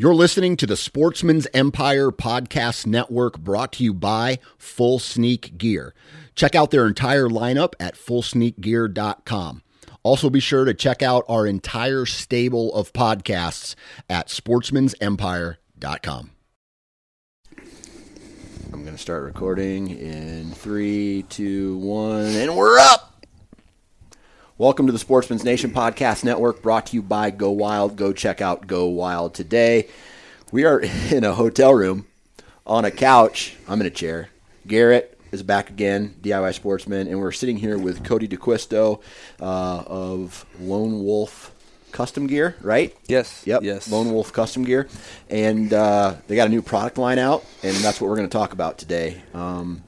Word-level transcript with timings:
You're 0.00 0.14
listening 0.14 0.56
to 0.58 0.66
the 0.66 0.76
Sportsman's 0.76 1.48
Empire 1.52 2.12
Podcast 2.12 2.86
Network 2.86 3.36
brought 3.36 3.72
to 3.72 3.82
you 3.82 3.92
by 3.92 4.38
Full 4.56 5.00
Sneak 5.00 5.58
Gear. 5.58 5.92
Check 6.36 6.54
out 6.54 6.70
their 6.70 6.86
entire 6.86 7.28
lineup 7.28 7.72
at 7.80 7.96
fullsneakgear.com. 7.96 9.62
Also, 10.04 10.30
be 10.30 10.38
sure 10.38 10.64
to 10.64 10.72
check 10.72 11.02
out 11.02 11.24
our 11.28 11.48
entire 11.48 12.06
stable 12.06 12.72
of 12.74 12.92
podcasts 12.92 13.74
at 14.08 14.28
sportsmansempire.com. 14.28 16.30
I'm 18.72 18.84
going 18.84 18.94
to 18.94 18.98
start 18.98 19.24
recording 19.24 19.90
in 19.90 20.52
three, 20.52 21.24
two, 21.28 21.76
one, 21.78 22.26
and 22.26 22.56
we're 22.56 22.78
up. 22.78 23.07
Welcome 24.58 24.86
to 24.86 24.92
the 24.92 24.98
Sportsman's 24.98 25.44
Nation 25.44 25.70
Podcast 25.70 26.24
Network, 26.24 26.62
brought 26.62 26.86
to 26.86 26.96
you 26.96 27.00
by 27.00 27.30
Go 27.30 27.52
Wild. 27.52 27.94
Go 27.94 28.12
check 28.12 28.40
out 28.40 28.66
Go 28.66 28.86
Wild 28.86 29.32
today. 29.32 29.86
We 30.50 30.64
are 30.64 30.80
in 31.12 31.22
a 31.22 31.32
hotel 31.32 31.72
room 31.72 32.08
on 32.66 32.84
a 32.84 32.90
couch. 32.90 33.54
I'm 33.68 33.80
in 33.80 33.86
a 33.86 33.90
chair. 33.90 34.30
Garrett 34.66 35.16
is 35.30 35.44
back 35.44 35.70
again, 35.70 36.16
DIY 36.22 36.54
Sportsman, 36.54 37.06
and 37.06 37.20
we're 37.20 37.30
sitting 37.30 37.56
here 37.56 37.78
with 37.78 38.02
Cody 38.02 38.26
DeQuisto 38.26 39.00
uh, 39.40 39.84
of 39.86 40.44
Lone 40.58 41.04
Wolf 41.04 41.54
Custom 41.92 42.26
Gear, 42.26 42.56
right? 42.60 42.96
Yes. 43.06 43.46
Yep. 43.46 43.62
Yes. 43.62 43.88
Lone 43.88 44.10
Wolf 44.10 44.32
Custom 44.32 44.64
Gear, 44.64 44.88
and 45.30 45.72
uh, 45.72 46.16
they 46.26 46.34
got 46.34 46.48
a 46.48 46.50
new 46.50 46.62
product 46.62 46.98
line 46.98 47.20
out, 47.20 47.44
and 47.62 47.76
that's 47.76 48.00
what 48.00 48.10
we're 48.10 48.16
going 48.16 48.28
to 48.28 48.36
talk 48.36 48.52
about 48.52 48.76
today. 48.76 49.22
Um, 49.34 49.84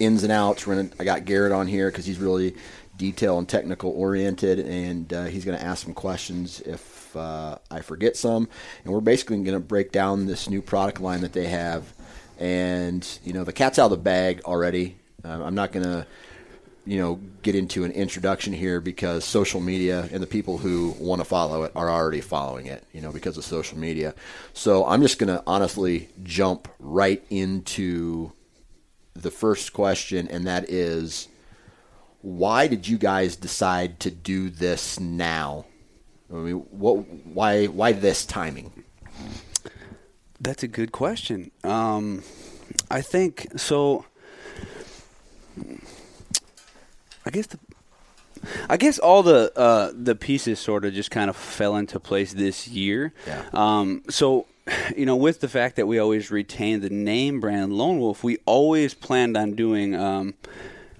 ins 0.00 0.22
and 0.22 0.32
outs. 0.32 0.66
We're 0.66 0.76
gonna, 0.76 0.90
I 0.98 1.04
got 1.04 1.24
Garrett 1.24 1.52
on 1.52 1.66
here 1.66 1.90
because 1.90 2.06
he's 2.06 2.18
really 2.18 2.56
detail 3.00 3.38
and 3.38 3.48
technical 3.48 3.90
oriented, 3.92 4.58
and 4.60 5.10
uh, 5.10 5.24
he's 5.24 5.46
going 5.46 5.58
to 5.58 5.64
ask 5.64 5.84
some 5.84 5.94
questions 5.94 6.60
if 6.60 7.16
uh, 7.16 7.56
I 7.70 7.80
forget 7.80 8.14
some. 8.14 8.46
And 8.84 8.92
we're 8.92 9.00
basically 9.00 9.38
going 9.38 9.54
to 9.54 9.58
break 9.58 9.90
down 9.90 10.26
this 10.26 10.50
new 10.50 10.60
product 10.60 11.00
line 11.00 11.22
that 11.22 11.32
they 11.32 11.46
have. 11.46 11.94
And 12.38 13.06
you 13.24 13.32
know, 13.32 13.42
the 13.42 13.54
cat's 13.54 13.78
out 13.78 13.86
of 13.86 13.90
the 13.92 13.96
bag 13.96 14.42
already. 14.44 14.96
Uh, 15.24 15.42
I'm 15.42 15.54
not 15.54 15.72
going 15.72 15.84
to 15.84 16.06
you 16.84 16.98
know 16.98 17.20
get 17.42 17.54
into 17.54 17.84
an 17.84 17.92
introduction 17.92 18.52
here 18.52 18.82
because 18.82 19.24
social 19.24 19.60
media 19.60 20.08
and 20.12 20.22
the 20.22 20.26
people 20.26 20.58
who 20.58 20.94
want 20.98 21.20
to 21.20 21.24
follow 21.24 21.62
it 21.62 21.72
are 21.74 21.90
already 21.90 22.22
following 22.22 22.66
it 22.66 22.82
you 22.94 23.02
know 23.02 23.12
because 23.12 23.36
of 23.36 23.44
social 23.44 23.76
media 23.76 24.14
so 24.54 24.86
i'm 24.86 25.02
just 25.02 25.18
going 25.18 25.28
to 25.28 25.42
honestly 25.46 26.08
jump 26.22 26.68
right 26.78 27.22
into 27.28 28.32
the 29.12 29.30
first 29.30 29.74
question 29.74 30.26
and 30.28 30.46
that 30.46 30.70
is 30.70 31.28
why 32.22 32.66
did 32.66 32.86
you 32.86 32.98
guys 32.98 33.36
decide 33.36 34.00
to 34.00 34.10
do 34.10 34.50
this 34.50 35.00
now? 35.00 35.66
I 36.30 36.36
mean, 36.36 36.54
what? 36.70 36.94
Why? 37.26 37.66
Why 37.66 37.92
this 37.92 38.24
timing? 38.24 38.84
That's 40.40 40.62
a 40.62 40.68
good 40.68 40.92
question. 40.92 41.50
Um, 41.64 42.22
I 42.90 43.00
think 43.00 43.48
so. 43.56 44.04
I 47.26 47.30
guess 47.30 47.46
the, 47.46 47.58
I 48.68 48.76
guess 48.76 48.98
all 48.98 49.22
the 49.22 49.52
uh, 49.56 49.92
the 49.94 50.14
pieces 50.14 50.58
sort 50.60 50.84
of 50.84 50.94
just 50.94 51.10
kind 51.10 51.28
of 51.28 51.36
fell 51.36 51.76
into 51.76 51.98
place 52.00 52.32
this 52.32 52.68
year. 52.68 53.12
Yeah. 53.26 53.44
Um, 53.52 54.02
so, 54.08 54.46
you 54.96 55.04
know, 55.04 55.16
with 55.16 55.40
the 55.40 55.48
fact 55.48 55.76
that 55.76 55.86
we 55.86 55.98
always 55.98 56.30
retained 56.30 56.82
the 56.82 56.90
name 56.90 57.40
brand 57.40 57.72
Lone 57.72 57.98
Wolf, 57.98 58.22
we 58.22 58.38
always 58.46 58.94
planned 58.94 59.36
on 59.36 59.54
doing 59.54 59.94
um, 59.94 60.34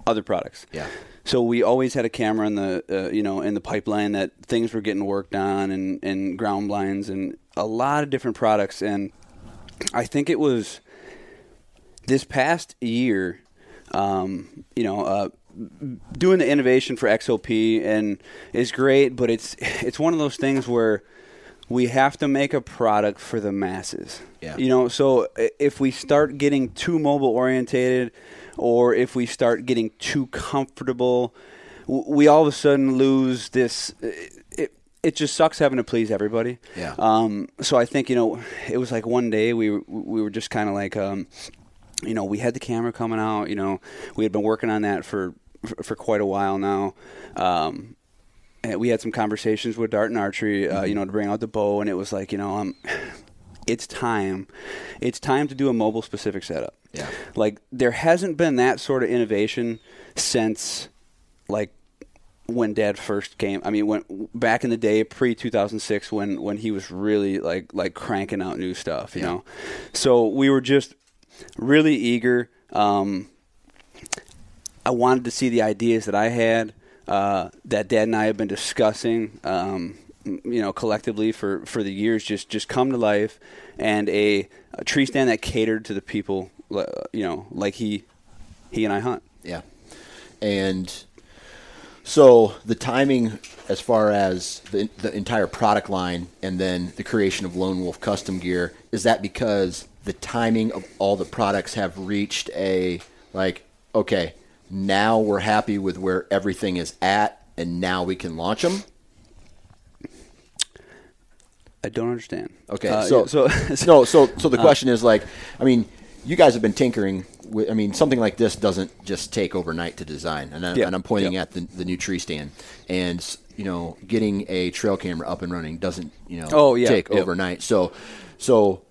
other 0.06 0.22
products. 0.22 0.66
Yeah. 0.72 0.88
So 1.24 1.42
we 1.42 1.62
always 1.62 1.94
had 1.94 2.04
a 2.04 2.08
camera 2.08 2.46
in 2.46 2.54
the 2.54 2.84
uh, 2.90 3.10
you 3.10 3.22
know 3.22 3.40
in 3.40 3.54
the 3.54 3.60
pipeline 3.60 4.12
that 4.12 4.32
things 4.42 4.72
were 4.72 4.80
getting 4.80 5.04
worked 5.04 5.34
on 5.34 5.70
and 5.70 5.98
and 6.02 6.38
ground 6.38 6.68
blinds 6.68 7.08
and 7.08 7.36
a 7.56 7.66
lot 7.66 8.02
of 8.02 8.10
different 8.10 8.36
products. 8.36 8.82
And 8.82 9.12
I 9.92 10.04
think 10.04 10.30
it 10.30 10.38
was 10.38 10.80
this 12.06 12.24
past 12.24 12.74
year 12.80 13.40
um, 13.92 14.64
you 14.74 14.84
know 14.84 15.04
uh, 15.04 15.28
doing 16.16 16.38
the 16.38 16.48
innovation 16.48 16.96
for 16.96 17.08
XOP 17.08 17.84
and 17.84 18.22
is 18.52 18.72
great 18.72 19.16
but 19.16 19.30
it's 19.30 19.56
it's 19.60 19.98
one 19.98 20.12
of 20.12 20.18
those 20.18 20.36
things 20.36 20.68
where 20.68 21.02
we 21.70 21.86
have 21.86 22.18
to 22.18 22.28
make 22.28 22.52
a 22.52 22.60
product 22.60 23.20
for 23.20 23.38
the 23.38 23.52
masses. 23.52 24.20
Yeah. 24.42 24.56
You 24.56 24.68
know, 24.68 24.88
so 24.88 25.28
if 25.36 25.78
we 25.78 25.92
start 25.92 26.36
getting 26.36 26.70
too 26.72 26.98
mobile 26.98 27.28
orientated 27.28 28.10
or 28.58 28.92
if 28.92 29.14
we 29.14 29.24
start 29.24 29.64
getting 29.66 29.90
too 30.00 30.26
comfortable, 30.26 31.32
we 31.86 32.26
all 32.26 32.42
of 32.42 32.48
a 32.48 32.52
sudden 32.52 32.96
lose 32.96 33.50
this. 33.50 33.94
It, 34.02 34.72
it 35.04 35.14
just 35.14 35.36
sucks 35.36 35.60
having 35.60 35.76
to 35.76 35.84
please 35.84 36.10
everybody. 36.10 36.58
Yeah. 36.76 36.96
Um, 36.98 37.48
so 37.60 37.78
I 37.78 37.86
think 37.86 38.10
you 38.10 38.16
know, 38.16 38.42
it 38.68 38.78
was 38.78 38.90
like 38.90 39.06
one 39.06 39.30
day 39.30 39.54
we 39.54 39.70
were, 39.70 39.82
we 39.86 40.20
were 40.20 40.30
just 40.30 40.50
kind 40.50 40.68
of 40.68 40.74
like, 40.74 40.96
um, 40.96 41.28
you 42.02 42.14
know, 42.14 42.24
we 42.24 42.38
had 42.38 42.52
the 42.52 42.60
camera 42.60 42.92
coming 42.92 43.20
out. 43.20 43.44
You 43.44 43.54
know, 43.54 43.80
we 44.16 44.24
had 44.24 44.32
been 44.32 44.42
working 44.42 44.70
on 44.70 44.82
that 44.82 45.04
for 45.04 45.34
for, 45.82 45.94
quite 45.94 46.20
a 46.20 46.26
while 46.26 46.58
now. 46.58 46.94
Um, 47.36 47.96
we 48.76 48.88
had 48.88 49.00
some 49.00 49.12
conversations 49.12 49.76
with 49.76 49.90
Darton 49.90 50.16
Archery, 50.16 50.68
uh, 50.68 50.84
you 50.84 50.94
know, 50.94 51.04
to 51.04 51.12
bring 51.12 51.28
out 51.28 51.40
the 51.40 51.46
bow, 51.48 51.80
and 51.80 51.88
it 51.88 51.94
was 51.94 52.12
like, 52.12 52.32
you 52.32 52.38
know, 52.38 52.56
um, 52.56 52.74
it's 53.66 53.86
time, 53.86 54.46
it's 55.00 55.20
time 55.20 55.48
to 55.48 55.54
do 55.54 55.68
a 55.68 55.72
mobile 55.72 56.02
specific 56.02 56.44
setup. 56.44 56.74
Yeah. 56.92 57.08
Like 57.36 57.60
there 57.70 57.92
hasn't 57.92 58.36
been 58.36 58.56
that 58.56 58.80
sort 58.80 59.02
of 59.02 59.10
innovation 59.10 59.78
since, 60.16 60.88
like, 61.48 61.72
when 62.46 62.74
Dad 62.74 62.98
first 62.98 63.38
came. 63.38 63.60
I 63.64 63.70
mean, 63.70 63.86
when 63.86 64.28
back 64.34 64.64
in 64.64 64.70
the 64.70 64.76
day, 64.76 65.04
pre 65.04 65.36
two 65.36 65.50
thousand 65.50 65.78
six, 65.78 66.10
when 66.10 66.42
when 66.42 66.56
he 66.56 66.72
was 66.72 66.90
really 66.90 67.38
like 67.38 67.72
like 67.72 67.94
cranking 67.94 68.42
out 68.42 68.58
new 68.58 68.74
stuff, 68.74 69.14
you 69.14 69.22
Yeah. 69.22 69.26
know. 69.28 69.44
So 69.92 70.26
we 70.26 70.50
were 70.50 70.60
just 70.60 70.96
really 71.56 71.94
eager. 71.94 72.50
Um, 72.72 73.28
I 74.84 74.90
wanted 74.90 75.24
to 75.26 75.30
see 75.30 75.48
the 75.48 75.62
ideas 75.62 76.06
that 76.06 76.16
I 76.16 76.30
had 76.30 76.74
uh, 77.08 77.50
that 77.64 77.88
Dad 77.88 78.04
and 78.04 78.16
I 78.16 78.26
have 78.26 78.36
been 78.36 78.48
discussing, 78.48 79.40
um, 79.44 79.98
you 80.24 80.60
know, 80.60 80.72
collectively 80.72 81.32
for, 81.32 81.64
for 81.66 81.82
the 81.82 81.92
years, 81.92 82.24
just 82.24 82.48
just 82.48 82.68
come 82.68 82.90
to 82.90 82.96
life, 82.96 83.38
and 83.78 84.08
a, 84.08 84.48
a 84.74 84.84
tree 84.84 85.06
stand 85.06 85.28
that 85.30 85.42
catered 85.42 85.84
to 85.86 85.94
the 85.94 86.02
people, 86.02 86.50
uh, 86.74 86.84
you 87.12 87.22
know, 87.22 87.46
like 87.50 87.74
he 87.74 88.04
he 88.70 88.84
and 88.84 88.92
I 88.92 89.00
hunt. 89.00 89.22
Yeah. 89.42 89.62
And 90.42 91.04
so 92.04 92.54
the 92.64 92.74
timing, 92.74 93.38
as 93.68 93.80
far 93.80 94.10
as 94.10 94.60
the 94.70 94.88
the 94.98 95.14
entire 95.14 95.46
product 95.46 95.90
line, 95.90 96.28
and 96.42 96.58
then 96.58 96.92
the 96.96 97.04
creation 97.04 97.46
of 97.46 97.56
Lone 97.56 97.80
Wolf 97.80 98.00
Custom 98.00 98.38
Gear, 98.38 98.74
is 98.92 99.02
that 99.02 99.22
because 99.22 99.88
the 100.04 100.12
timing 100.12 100.72
of 100.72 100.84
all 100.98 101.16
the 101.16 101.24
products 101.24 101.74
have 101.74 101.98
reached 101.98 102.50
a 102.54 103.00
like 103.32 103.64
okay 103.94 104.34
now 104.70 105.18
we're 105.18 105.40
happy 105.40 105.78
with 105.78 105.98
where 105.98 106.26
everything 106.32 106.76
is 106.76 106.94
at 107.02 107.44
and 107.56 107.80
now 107.80 108.02
we 108.02 108.16
can 108.16 108.36
launch 108.36 108.62
them 108.62 108.82
I 111.82 111.88
don't 111.88 112.10
understand. 112.10 112.50
Okay, 112.68 112.88
Uh, 112.88 113.04
so, 113.04 113.26
so 113.26 113.46
no, 113.86 114.04
so 114.04 114.26
so 114.36 114.48
the 114.48 114.58
question 114.58 114.88
is 114.88 115.02
like, 115.02 115.24
I 115.58 115.64
mean, 115.64 115.86
you 116.24 116.36
guys 116.36 116.52
have 116.52 116.62
been 116.62 116.74
tinkering. 116.74 117.24
with 117.46 117.70
I 117.70 117.74
mean, 117.74 117.94
something 117.94 118.20
like 118.20 118.36
this 118.36 118.54
doesn't 118.54 119.04
just 119.04 119.32
take 119.32 119.54
overnight 119.54 119.96
to 119.98 120.04
design, 120.04 120.50
and, 120.52 120.66
I, 120.66 120.74
Yeah, 120.74 120.90
I'm 120.92 121.02
pointing 121.02 121.32
yeah. 121.32 121.42
at 121.42 121.52
the, 121.52 121.60
the 121.60 121.84
new 121.84 121.96
tree 121.96 122.18
stand, 122.18 122.50
and 122.88 123.24
you 123.56 123.64
know, 123.64 123.96
getting 124.06 124.44
a 124.48 124.70
trail 124.70 124.96
camera 124.96 125.26
up 125.26 125.42
and 125.42 125.52
running 125.52 125.78
doesn't 125.78 126.12
you 126.28 126.40
know 126.40 126.48
Oh, 126.52 126.74
yeah, 126.74 126.88
take 126.88 127.10
overnight. 127.10 127.62
So 127.62 127.92
so 128.36 128.82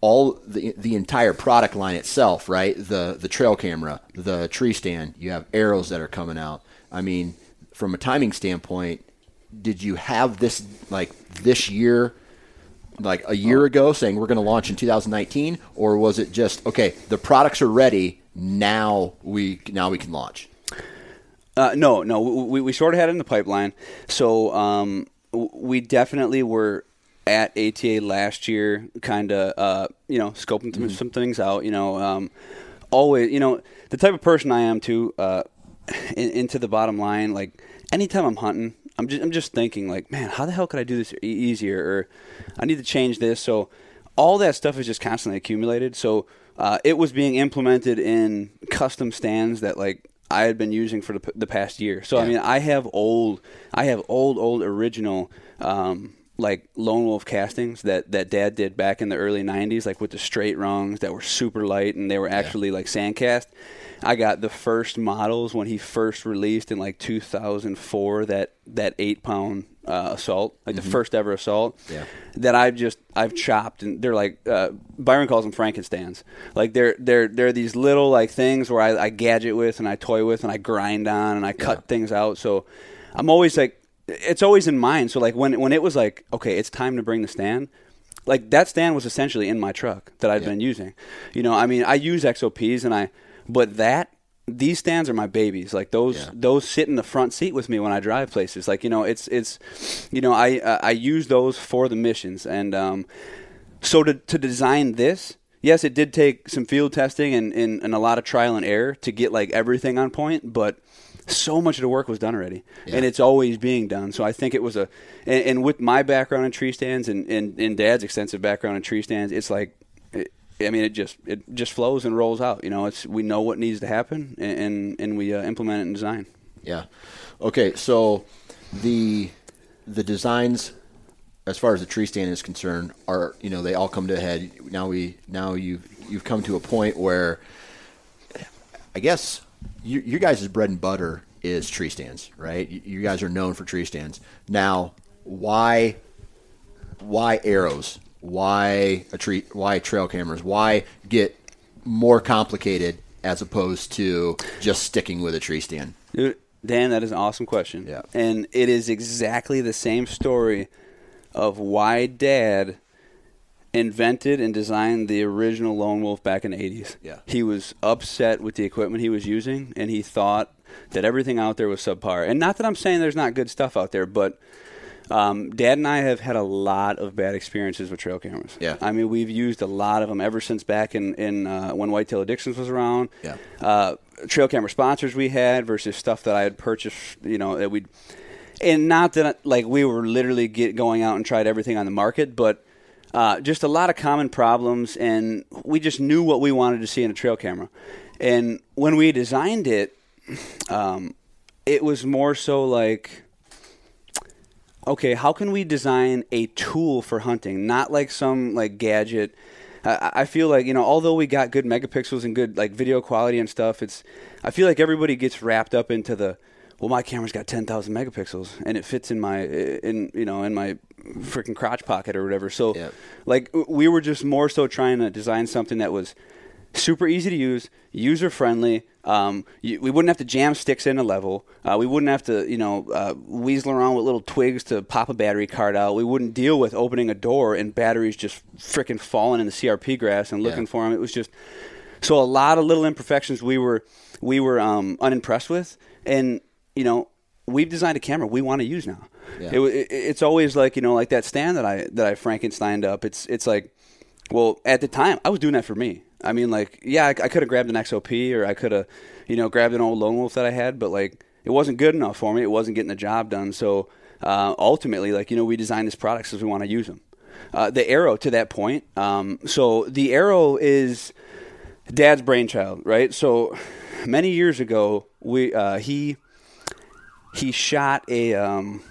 all 0.00 0.40
the 0.46 0.74
the 0.76 0.94
entire 0.94 1.32
product 1.34 1.74
line 1.76 1.96
itself, 1.96 2.48
right? 2.48 2.76
The 2.76 3.16
the 3.18 3.28
trail 3.28 3.56
camera, 3.56 4.00
the 4.14 4.48
tree 4.48 4.72
stand, 4.72 5.14
you 5.18 5.30
have 5.30 5.46
arrows 5.52 5.88
that 5.90 6.00
are 6.00 6.08
coming 6.08 6.38
out. 6.38 6.62
I 6.90 7.02
mean, 7.02 7.34
from 7.74 7.94
a 7.94 7.98
timing 7.98 8.32
standpoint, 8.32 9.04
did 9.60 9.82
you 9.82 9.96
have 9.96 10.38
this 10.38 10.62
like 10.90 11.10
this 11.42 11.68
year 11.68 12.14
like 12.98 13.22
a 13.26 13.34
year 13.36 13.64
ago 13.64 13.92
saying 13.92 14.16
we're 14.16 14.26
going 14.26 14.36
to 14.36 14.42
launch 14.42 14.68
in 14.68 14.76
2019 14.76 15.58
or 15.74 15.96
was 15.96 16.18
it 16.18 16.32
just 16.32 16.64
okay 16.66 16.90
the 17.08 17.16
products 17.16 17.62
are 17.62 17.70
ready 17.70 18.20
now 18.34 19.14
we 19.22 19.58
now 19.72 19.88
we 19.88 19.96
can 19.96 20.12
launch 20.12 20.48
Uh, 21.56 21.74
no, 21.76 22.02
no, 22.02 22.20
we, 22.20 22.60
we 22.60 22.72
sort 22.72 22.94
of 22.94 23.00
had 23.00 23.08
it 23.08 23.12
in 23.12 23.18
the 23.18 23.24
pipeline. 23.24 23.72
So 24.08 24.54
um, 24.54 25.06
we 25.32 25.80
definitely 25.80 26.42
were 26.42 26.84
at 27.30 27.56
ATA 27.56 28.00
last 28.04 28.48
year, 28.48 28.88
kind 29.00 29.30
of, 29.32 29.54
uh, 29.56 29.88
you 30.08 30.18
know, 30.18 30.32
scoping 30.32 30.72
th- 30.74 30.90
some 30.98 31.10
things 31.10 31.38
out. 31.38 31.64
You 31.64 31.70
know, 31.70 31.96
um, 31.96 32.30
always, 32.90 33.30
you 33.30 33.40
know, 33.40 33.60
the 33.90 33.96
type 33.96 34.12
of 34.14 34.20
person 34.20 34.50
I 34.52 34.60
am 34.60 34.80
too. 34.80 35.14
Uh, 35.18 35.42
in, 36.16 36.30
into 36.30 36.58
the 36.58 36.68
bottom 36.68 36.98
line, 36.98 37.32
like 37.34 37.62
anytime 37.92 38.24
I'm 38.24 38.36
hunting, 38.36 38.74
I'm 38.98 39.08
just 39.08 39.22
I'm 39.22 39.30
just 39.32 39.52
thinking 39.52 39.88
like, 39.88 40.10
man, 40.12 40.28
how 40.30 40.46
the 40.46 40.52
hell 40.52 40.66
could 40.66 40.78
I 40.78 40.84
do 40.84 40.96
this 40.96 41.12
e- 41.14 41.26
easier? 41.26 41.78
Or 41.84 42.08
I 42.60 42.66
need 42.66 42.78
to 42.78 42.84
change 42.84 43.18
this. 43.18 43.40
So 43.40 43.68
all 44.16 44.38
that 44.38 44.54
stuff 44.54 44.78
is 44.78 44.86
just 44.86 45.00
constantly 45.00 45.36
accumulated. 45.38 45.96
So 45.96 46.26
uh, 46.58 46.78
it 46.84 46.96
was 46.98 47.10
being 47.12 47.36
implemented 47.36 47.98
in 47.98 48.50
custom 48.70 49.10
stands 49.10 49.62
that 49.62 49.76
like 49.76 50.08
I 50.30 50.42
had 50.42 50.56
been 50.58 50.70
using 50.70 51.02
for 51.02 51.14
the, 51.14 51.20
p- 51.20 51.32
the 51.34 51.46
past 51.46 51.80
year. 51.80 52.04
So 52.04 52.18
I 52.18 52.28
mean, 52.28 52.38
I 52.38 52.58
have 52.60 52.86
old, 52.92 53.40
I 53.74 53.84
have 53.86 54.02
old, 54.08 54.38
old 54.38 54.62
original 54.62 55.30
um, 55.60 56.14
like 56.40 56.68
lone 56.76 57.04
wolf 57.04 57.24
castings 57.24 57.82
that 57.82 58.10
that 58.12 58.30
dad 58.30 58.54
did 58.54 58.76
back 58.76 59.00
in 59.02 59.08
the 59.08 59.16
early 59.16 59.42
90s 59.42 59.86
like 59.86 60.00
with 60.00 60.10
the 60.10 60.18
straight 60.18 60.56
rungs 60.58 61.00
that 61.00 61.12
were 61.12 61.20
super 61.20 61.66
light 61.66 61.94
and 61.94 62.10
they 62.10 62.18
were 62.18 62.28
actually 62.28 62.70
like 62.70 62.88
sand 62.88 63.14
cast 63.16 63.48
i 64.02 64.14
got 64.16 64.40
the 64.40 64.48
first 64.48 64.96
models 64.98 65.54
when 65.54 65.66
he 65.66 65.76
first 65.78 66.24
released 66.24 66.72
in 66.72 66.78
like 66.78 66.98
2004 66.98 68.26
that 68.26 68.52
that 68.66 68.94
eight 68.98 69.22
pound 69.22 69.66
uh, 69.86 70.10
assault 70.14 70.56
like 70.66 70.76
the 70.76 70.82
first 70.82 71.14
ever 71.14 71.32
assault 71.32 71.78
Yeah. 71.90 72.04
that 72.36 72.54
i've 72.54 72.74
just 72.76 72.98
i've 73.16 73.34
chopped 73.34 73.82
and 73.82 74.00
they're 74.00 74.14
like 74.14 74.38
uh, 74.46 74.70
byron 74.98 75.26
calls 75.26 75.44
them 75.44 75.52
frankenstans 75.52 76.22
like 76.54 76.74
they're 76.74 76.94
they're 76.98 77.26
they're 77.28 77.52
these 77.52 77.74
little 77.74 78.08
like 78.10 78.30
things 78.30 78.70
where 78.70 78.80
I, 78.82 78.96
I 79.04 79.08
gadget 79.10 79.56
with 79.56 79.78
and 79.80 79.88
i 79.88 79.96
toy 79.96 80.24
with 80.24 80.44
and 80.44 80.52
i 80.52 80.58
grind 80.58 81.08
on 81.08 81.36
and 81.36 81.46
i 81.46 81.52
cut 81.52 81.78
Yeah. 81.78 81.86
things 81.88 82.12
out. 82.12 82.38
So 82.38 82.66
i'm 83.14 83.28
always 83.30 83.56
like 83.56 83.79
it's 84.10 84.42
always 84.42 84.66
in 84.68 84.78
mind. 84.78 85.10
So 85.10 85.20
like 85.20 85.34
when 85.34 85.58
when 85.60 85.72
it 85.72 85.82
was 85.82 85.96
like, 85.96 86.24
okay, 86.32 86.58
it's 86.58 86.70
time 86.70 86.96
to 86.96 87.02
bring 87.02 87.22
the 87.22 87.28
stand. 87.28 87.68
Like 88.26 88.50
that 88.50 88.68
stand 88.68 88.94
was 88.94 89.06
essentially 89.06 89.48
in 89.48 89.58
my 89.58 89.72
truck 89.72 90.12
that 90.18 90.30
I've 90.30 90.42
Yeah. 90.42 90.48
been 90.50 90.60
using. 90.60 90.94
You 91.32 91.42
know, 91.42 91.54
I 91.54 91.66
mean, 91.66 91.84
I 91.84 91.94
use 91.94 92.22
XOPs 92.24 92.84
and 92.84 92.94
I, 92.94 93.10
but 93.48 93.76
that 93.78 94.12
these 94.46 94.78
stands 94.80 95.08
are 95.08 95.14
my 95.14 95.26
babies. 95.26 95.72
Like 95.72 95.90
those 95.90 96.16
Yeah. 96.18 96.30
those 96.34 96.68
sit 96.68 96.88
in 96.88 96.96
the 96.96 97.02
front 97.02 97.32
seat 97.32 97.54
with 97.54 97.68
me 97.68 97.78
when 97.80 97.92
I 97.92 98.00
drive 98.00 98.30
places. 98.30 98.68
Like 98.68 98.84
you 98.84 98.90
know, 98.90 99.04
it's 99.04 99.26
it's, 99.28 99.58
you 100.12 100.20
know, 100.20 100.32
I 100.32 100.58
uh, 100.58 100.78
I 100.82 100.90
use 100.90 101.28
those 101.28 101.56
for 101.58 101.88
the 101.88 101.96
missions 101.96 102.46
and 102.46 102.74
um, 102.74 103.06
so 103.80 104.02
to 104.02 104.14
to 104.14 104.38
design 104.38 104.92
this. 104.92 105.36
Yes, 105.62 105.84
it 105.84 105.92
did 105.92 106.12
take 106.14 106.48
some 106.48 106.64
field 106.64 106.94
testing 106.94 107.34
and, 107.34 107.52
and, 107.52 107.82
and 107.82 107.94
a 107.94 107.98
lot 107.98 108.16
of 108.16 108.24
trial 108.24 108.56
and 108.56 108.64
error 108.64 108.94
to 108.94 109.12
get 109.12 109.30
like 109.30 109.50
everything 109.50 109.98
on 109.98 110.08
point, 110.10 110.54
but 110.54 110.78
so 111.36 111.60
much 111.60 111.78
of 111.78 111.82
the 111.82 111.88
work 111.88 112.08
was 112.08 112.18
done 112.18 112.34
already, 112.34 112.62
Yeah. 112.86 112.96
and 112.96 113.04
it's 113.04 113.20
always 113.20 113.56
being 113.58 113.88
done. 113.88 114.12
So 114.12 114.24
I 114.24 114.32
think 114.32 114.54
it 114.54 114.62
was 114.62 114.76
a, 114.76 114.88
and, 115.26 115.44
and 115.44 115.62
with 115.64 115.80
my 115.80 116.02
background 116.02 116.46
in 116.46 116.52
tree 116.52 116.72
stands 116.72 117.08
and, 117.08 117.26
and, 117.28 117.58
and 117.58 117.76
Dad's 117.76 118.04
extensive 118.04 118.40
background 118.42 118.76
in 118.76 118.82
tree 118.82 119.02
stands, 119.02 119.32
it's 119.32 119.50
like, 119.50 119.76
it, 120.12 120.32
I 120.60 120.70
mean, 120.70 120.84
it 120.84 120.90
just 120.90 121.16
it 121.26 121.54
just 121.54 121.72
flows 121.72 122.04
and 122.04 122.16
rolls 122.16 122.40
out. 122.40 122.62
You 122.64 122.70
know, 122.70 122.86
it's 122.86 123.06
we 123.06 123.22
know 123.22 123.40
what 123.40 123.58
needs 123.58 123.80
to 123.80 123.86
happen, 123.86 124.34
and 124.38 124.58
and, 124.58 125.00
and 125.00 125.18
we 125.18 125.32
uh, 125.32 125.42
implement 125.42 125.78
it 125.78 125.82
in 125.82 125.92
design. 125.94 126.26
Yeah. 126.62 126.84
Okay, 127.40 127.74
so 127.74 128.24
the 128.82 129.30
the 129.86 130.02
designs 130.04 130.72
as 131.46 131.56
far 131.58 131.72
as 131.74 131.80
the 131.80 131.86
tree 131.86 132.04
stand 132.06 132.30
is 132.30 132.42
concerned 132.42 132.92
are 133.08 133.34
you 133.40 133.48
know 133.48 133.62
they 133.62 133.74
all 133.74 133.88
come 133.88 134.06
to 134.08 134.14
a 134.14 134.20
head 134.20 134.50
now 134.70 134.86
we 134.86 135.16
now 135.26 135.54
you 135.54 135.80
you've 136.08 136.22
come 136.22 136.42
to 136.42 136.54
a 136.54 136.60
point 136.60 136.96
where 136.96 137.40
I 138.94 139.00
guess 139.00 139.40
you, 139.82 140.00
you 140.00 140.18
guys' 140.18 140.46
bread 140.48 140.70
and 140.70 140.80
butter 140.80 141.22
is 141.42 141.70
tree 141.70 141.88
stands, 141.88 142.30
right? 142.36 142.68
You, 142.68 142.80
you 142.84 143.02
guys 143.02 143.22
are 143.22 143.28
known 143.28 143.54
for 143.54 143.64
tree 143.64 143.84
stands. 143.84 144.20
Now, 144.48 144.94
why 145.24 145.96
why 147.00 147.40
arrows? 147.44 147.98
Why 148.20 149.06
a 149.12 149.18
tree? 149.18 149.44
Why 149.52 149.78
trail 149.78 150.08
cameras? 150.08 150.42
Why 150.42 150.84
get 151.08 151.36
more 151.84 152.20
complicated 152.20 152.98
as 153.22 153.40
opposed 153.40 153.92
to 153.92 154.36
just 154.60 154.82
sticking 154.82 155.22
with 155.22 155.34
a 155.34 155.40
tree 155.40 155.60
stand? 155.60 155.94
Uh, 156.16 156.30
Dan, 156.64 156.90
that 156.90 157.02
is 157.02 157.12
an 157.12 157.18
awesome 157.18 157.46
question. 157.46 157.86
Yeah. 157.86 158.02
And 158.12 158.46
it 158.52 158.68
is 158.68 158.88
exactly 158.88 159.60
the 159.60 159.72
same 159.72 160.06
story 160.06 160.68
of 161.34 161.58
why 161.58 162.06
Dad 162.06 162.76
invented 163.72 164.40
and 164.40 164.52
designed 164.52 165.08
the 165.08 165.22
original 165.22 165.76
Lone 165.76 166.02
Wolf 166.02 166.22
back 166.22 166.44
in 166.44 166.50
the 166.50 166.56
80s. 166.56 166.96
Yeah. 167.02 167.20
He 167.26 167.42
was 167.42 167.74
upset 167.82 168.40
with 168.40 168.56
the 168.56 168.64
equipment 168.64 169.00
he 169.00 169.08
was 169.08 169.26
using, 169.26 169.72
and 169.76 169.90
he 169.90 170.02
thought 170.02 170.52
that 170.90 171.04
everything 171.04 171.38
out 171.38 171.56
there 171.56 171.68
was 171.68 171.80
subpar. 171.80 172.28
And 172.28 172.38
not 172.40 172.56
that 172.56 172.66
I'm 172.66 172.74
saying 172.74 173.00
there's 173.00 173.16
not 173.16 173.34
good 173.34 173.50
stuff 173.50 173.76
out 173.76 173.92
there, 173.92 174.06
but 174.06 174.40
um, 175.10 175.50
Dad 175.50 175.78
and 175.78 175.86
I 175.86 175.98
have 175.98 176.20
had 176.20 176.36
a 176.36 176.42
lot 176.42 176.98
of 176.98 177.16
bad 177.16 177.34
experiences 177.34 177.90
with 177.90 178.00
trail 178.00 178.18
cameras. 178.18 178.56
Yeah. 178.60 178.76
I 178.80 178.92
mean, 178.92 179.08
we've 179.08 179.30
used 179.30 179.62
a 179.62 179.66
lot 179.66 180.02
of 180.02 180.08
them 180.08 180.20
ever 180.20 180.40
since 180.40 180.62
back 180.62 180.94
in, 180.94 181.14
in 181.14 181.46
uh, 181.46 181.72
when 181.72 181.90
Whitetail 181.90 182.20
Addictions 182.20 182.56
was 182.56 182.68
around. 182.68 183.08
Yeah. 183.22 183.36
Uh, 183.60 183.96
trail 184.28 184.48
camera 184.48 184.70
sponsors 184.70 185.14
we 185.14 185.28
had 185.30 185.66
versus 185.66 185.96
stuff 185.96 186.22
that 186.24 186.36
I 186.36 186.42
had 186.42 186.58
purchased, 186.58 187.18
you 187.22 187.38
know, 187.38 187.56
that 187.56 187.70
we'd. 187.70 187.88
and 188.60 188.86
not 188.88 189.14
that 189.14 189.44
like 189.44 189.66
we 189.66 189.84
were 189.84 190.06
literally 190.06 190.46
get 190.46 190.76
going 190.76 191.02
out 191.02 191.16
and 191.16 191.26
tried 191.26 191.46
everything 191.46 191.76
on 191.76 191.86
the 191.86 191.92
market, 191.92 192.36
but 192.36 192.64
uh, 193.12 193.40
just 193.40 193.62
a 193.62 193.68
lot 193.68 193.90
of 193.90 193.96
common 193.96 194.28
problems, 194.28 194.96
and 194.96 195.44
we 195.64 195.80
just 195.80 196.00
knew 196.00 196.22
what 196.22 196.40
we 196.40 196.52
wanted 196.52 196.80
to 196.80 196.86
see 196.86 197.02
in 197.02 197.10
a 197.10 197.14
trail 197.14 197.36
camera. 197.36 197.68
And 198.20 198.60
when 198.74 198.96
we 198.96 199.12
designed 199.12 199.66
it, 199.66 199.96
um, 200.68 201.14
it 201.66 201.82
was 201.82 202.04
more 202.04 202.34
so 202.34 202.64
like, 202.64 203.22
okay, 204.86 205.14
how 205.14 205.32
can 205.32 205.52
we 205.52 205.64
design 205.64 206.24
a 206.30 206.46
tool 206.46 207.02
for 207.02 207.20
hunting, 207.20 207.66
not 207.66 207.90
like 207.90 208.10
some 208.10 208.54
like 208.54 208.78
gadget. 208.78 209.34
I 209.84 210.10
I 210.14 210.24
feel 210.24 210.48
like 210.48 210.66
you 210.66 210.74
know, 210.74 210.84
although 210.84 211.14
we 211.14 211.26
got 211.26 211.50
good 211.50 211.64
megapixels 211.64 212.24
and 212.24 212.34
good 212.34 212.56
like 212.56 212.72
video 212.72 213.00
quality 213.00 213.38
and 213.38 213.48
stuff, 213.48 213.82
it's. 213.82 214.04
I 214.42 214.50
feel 214.50 214.66
like 214.66 214.80
everybody 214.80 215.16
gets 215.16 215.42
wrapped 215.42 215.74
up 215.74 215.90
into 215.90 216.16
the, 216.16 216.38
well, 216.80 216.88
my 216.88 217.02
camera's 217.02 217.32
got 217.32 217.46
ten 217.46 217.66
thousand 217.66 217.94
megapixels 217.94 218.50
and 218.66 218.76
it 218.76 218.84
fits 218.84 219.10
in 219.10 219.20
my 219.20 219.44
in 219.44 220.10
you 220.14 220.24
know 220.24 220.42
in 220.42 220.54
my 220.54 220.76
freaking 221.02 221.54
crotch 221.54 221.84
pocket 221.84 222.16
or 222.16 222.24
whatever. 222.24 222.50
So, 222.50 222.74
Yeah. 222.74 222.88
like 223.26 223.50
we 223.68 223.86
were 223.88 224.00
just 224.00 224.24
more 224.24 224.48
so 224.48 224.66
trying 224.66 224.98
to 224.98 225.10
design 225.10 225.46
something 225.46 225.78
that 225.78 225.92
was 225.92 226.14
super 226.74 227.08
easy 227.08 227.30
to 227.30 227.36
use, 227.36 227.68
user 227.90 228.30
friendly. 228.30 228.84
Um, 229.02 229.44
you, 229.60 229.80
we 229.80 229.90
wouldn't 229.90 230.08
have 230.10 230.18
to 230.18 230.24
jam 230.24 230.54
sticks 230.54 230.86
in 230.86 230.98
a 230.98 231.02
level. 231.02 231.46
Uh, 231.64 231.76
we 231.78 231.86
wouldn't 231.86 232.10
have 232.10 232.22
to, 232.24 232.48
you 232.48 232.58
know, 232.58 232.86
uh, 232.92 233.14
weasel 233.26 233.72
around 233.72 233.96
with 233.96 234.04
little 234.04 234.20
twigs 234.20 234.62
to 234.64 234.82
pop 234.82 235.08
a 235.08 235.14
battery 235.14 235.46
card 235.48 235.74
out. 235.74 235.94
We 235.96 236.04
wouldn't 236.04 236.32
deal 236.34 236.60
with 236.60 236.74
opening 236.74 237.10
a 237.10 237.14
door 237.14 237.54
and 237.56 237.74
batteries 237.74 238.14
just 238.14 238.42
freaking 238.58 239.00
falling 239.00 239.40
in 239.40 239.46
the 239.46 239.52
CRP 239.52 239.98
grass 239.98 240.30
and 240.32 240.42
looking 240.42 240.60
Yeah. 240.64 240.66
for 240.70 240.84
them. 240.84 240.92
It 240.92 241.00
was 241.00 241.12
just 241.12 241.30
so 242.02 242.20
a 242.20 242.22
lot 242.24 242.56
of 242.58 242.64
little 242.66 242.84
imperfections 242.84 243.42
we 243.42 243.58
were 243.58 243.84
we 244.20 244.38
were 244.38 244.60
um, 244.60 244.96
unimpressed 245.00 245.48
with, 245.50 245.76
and 246.06 246.40
you 246.74 246.84
know. 246.84 247.08
We've 247.46 247.68
designed 247.68 247.96
a 247.96 248.00
camera 248.00 248.28
we 248.28 248.42
want 248.42 248.60
to 248.60 248.64
use 248.64 248.86
now. 248.86 249.08
Yeah. 249.40 249.48
It, 249.54 249.60
it, 249.60 249.86
it's 249.90 250.22
always 250.22 250.54
like 250.54 250.76
you 250.76 250.82
know, 250.82 250.94
like 250.94 251.08
that 251.08 251.24
stand 251.24 251.56
that 251.56 251.64
I 251.64 251.88
that 251.92 252.06
I 252.06 252.12
Frankensteined 252.12 252.84
up. 252.84 253.04
It's 253.04 253.26
it's 253.26 253.44
like 253.44 253.74
well, 254.30 254.60
at 254.64 254.80
the 254.80 254.88
time, 254.88 255.18
I 255.24 255.30
was 255.30 255.40
doing 255.40 255.54
that 255.54 255.64
for 255.64 255.74
me. 255.74 256.02
I 256.22 256.32
mean, 256.32 256.50
like, 256.50 256.80
yeah, 256.84 257.06
I, 257.06 257.10
I 257.10 257.28
could 257.28 257.42
have 257.42 257.48
grabbed 257.48 257.68
an 257.68 257.76
XOP 257.76 258.34
or 258.34 258.46
I 258.46 258.54
could 258.54 258.72
have, 258.72 258.86
you 259.26 259.36
know, 259.36 259.48
grabbed 259.48 259.74
an 259.74 259.80
old 259.80 259.98
Lone 259.98 260.16
Wolf 260.16 260.34
that 260.34 260.46
I 260.46 260.50
had, 260.50 260.78
but 260.78 260.90
like, 260.90 261.24
it 261.44 261.50
wasn't 261.50 261.78
good 261.78 261.94
enough 261.94 262.16
for 262.18 262.34
me. 262.34 262.42
It 262.42 262.50
wasn't 262.50 262.74
getting 262.74 262.88
the 262.88 262.94
job 262.94 263.30
done. 263.30 263.52
So 263.52 263.88
uh, 264.22 264.54
ultimately, 264.58 265.12
like, 265.12 265.30
you 265.30 265.36
know, 265.36 265.44
we 265.44 265.56
designed 265.56 265.86
this 265.86 265.94
product 265.94 266.28
because 266.28 266.42
we 266.42 266.48
want 266.48 266.62
to 266.62 266.68
use 266.68 266.86
them. 266.86 267.00
Uh, 267.52 267.70
the 267.70 267.88
Arrow 267.88 268.16
to 268.18 268.30
that 268.30 268.50
point. 268.50 268.84
Um, 268.96 269.38
so 269.46 269.84
the 269.86 270.12
Arrow 270.12 270.56
is 270.56 271.12
Dad's 271.92 272.22
brainchild, 272.22 272.82
right? 272.84 273.12
So 273.12 273.56
many 274.06 274.30
years 274.30 274.60
ago, 274.60 275.06
we 275.20 275.52
uh, 275.54 275.78
he 275.78 276.16
he 277.34 277.52
shot 277.52 278.04
a. 278.08 278.34
Um, 278.34 278.82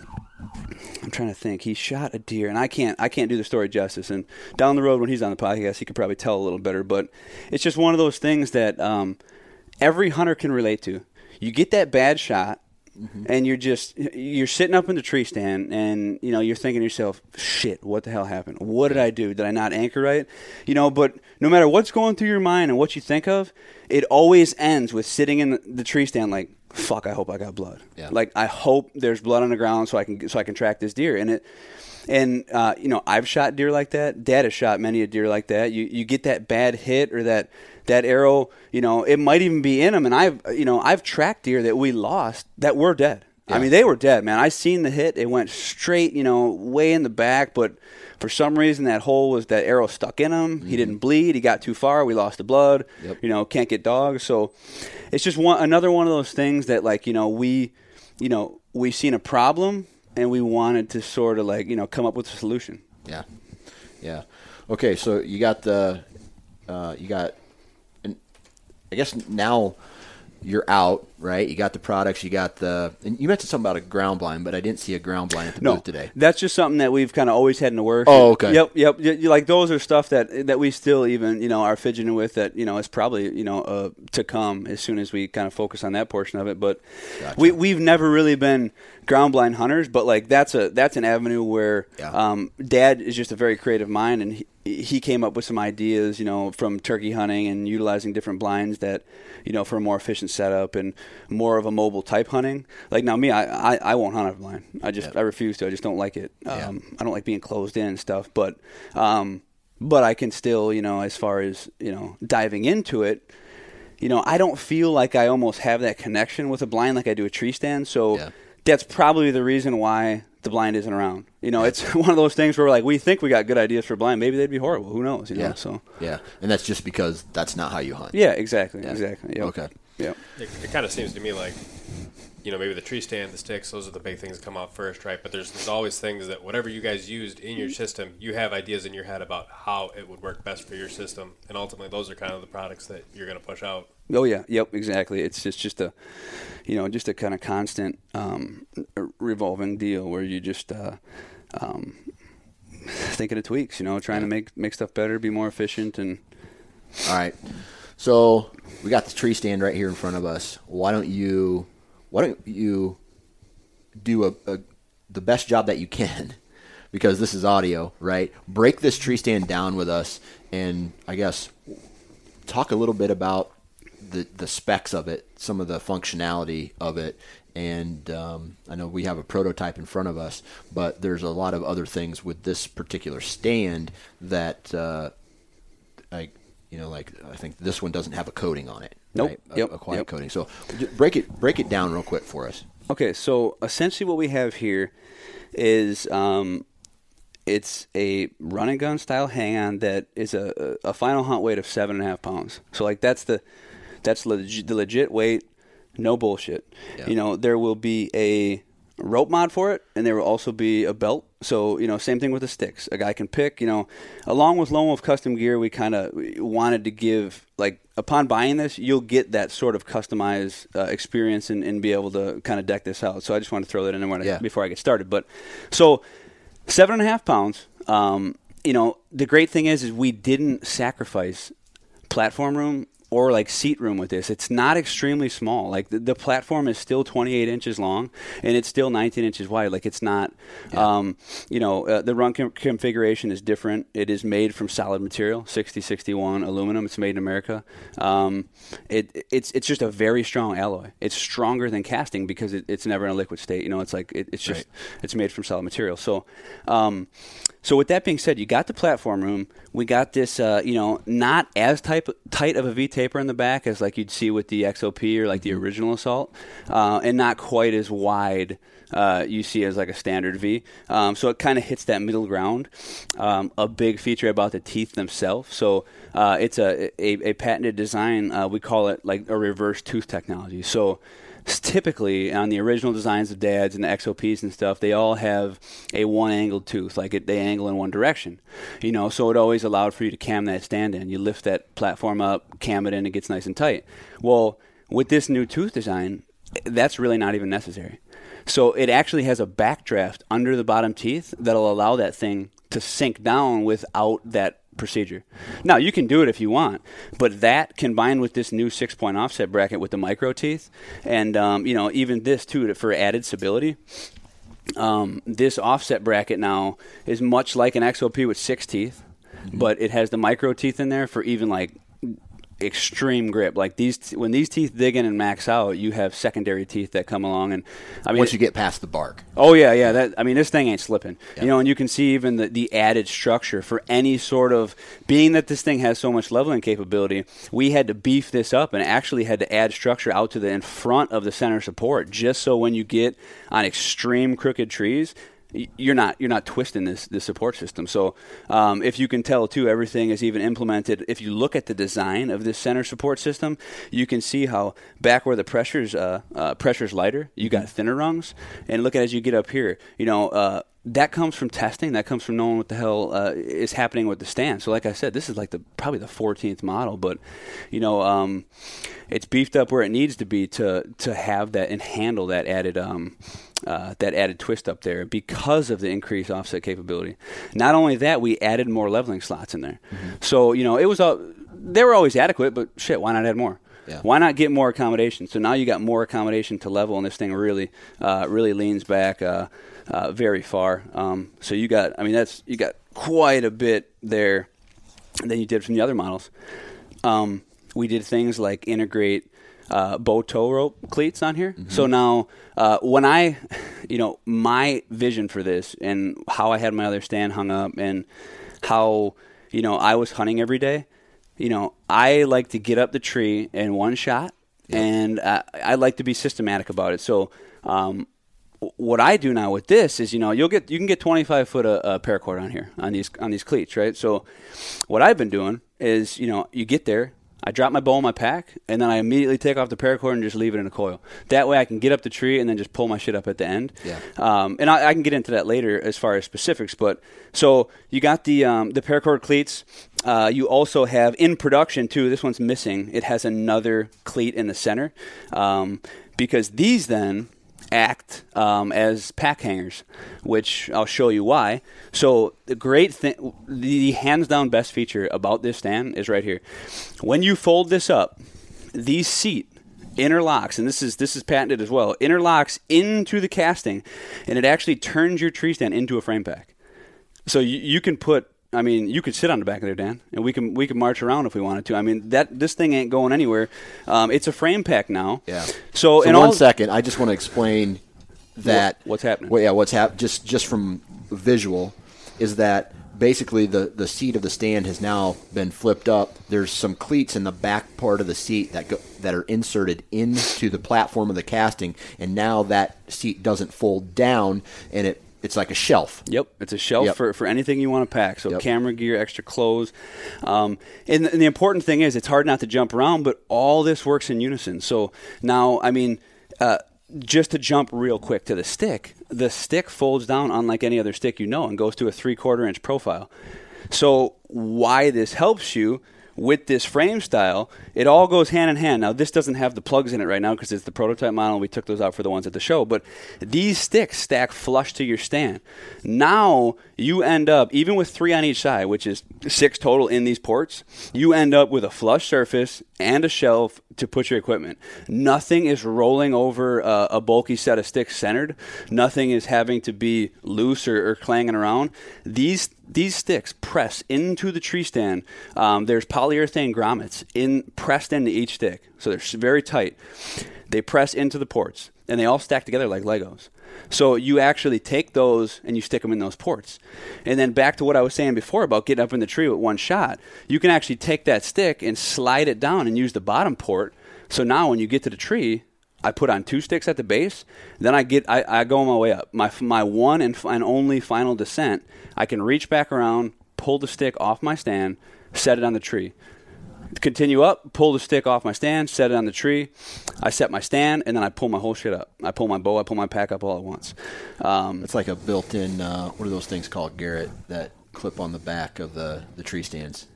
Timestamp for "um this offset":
314.75-316.03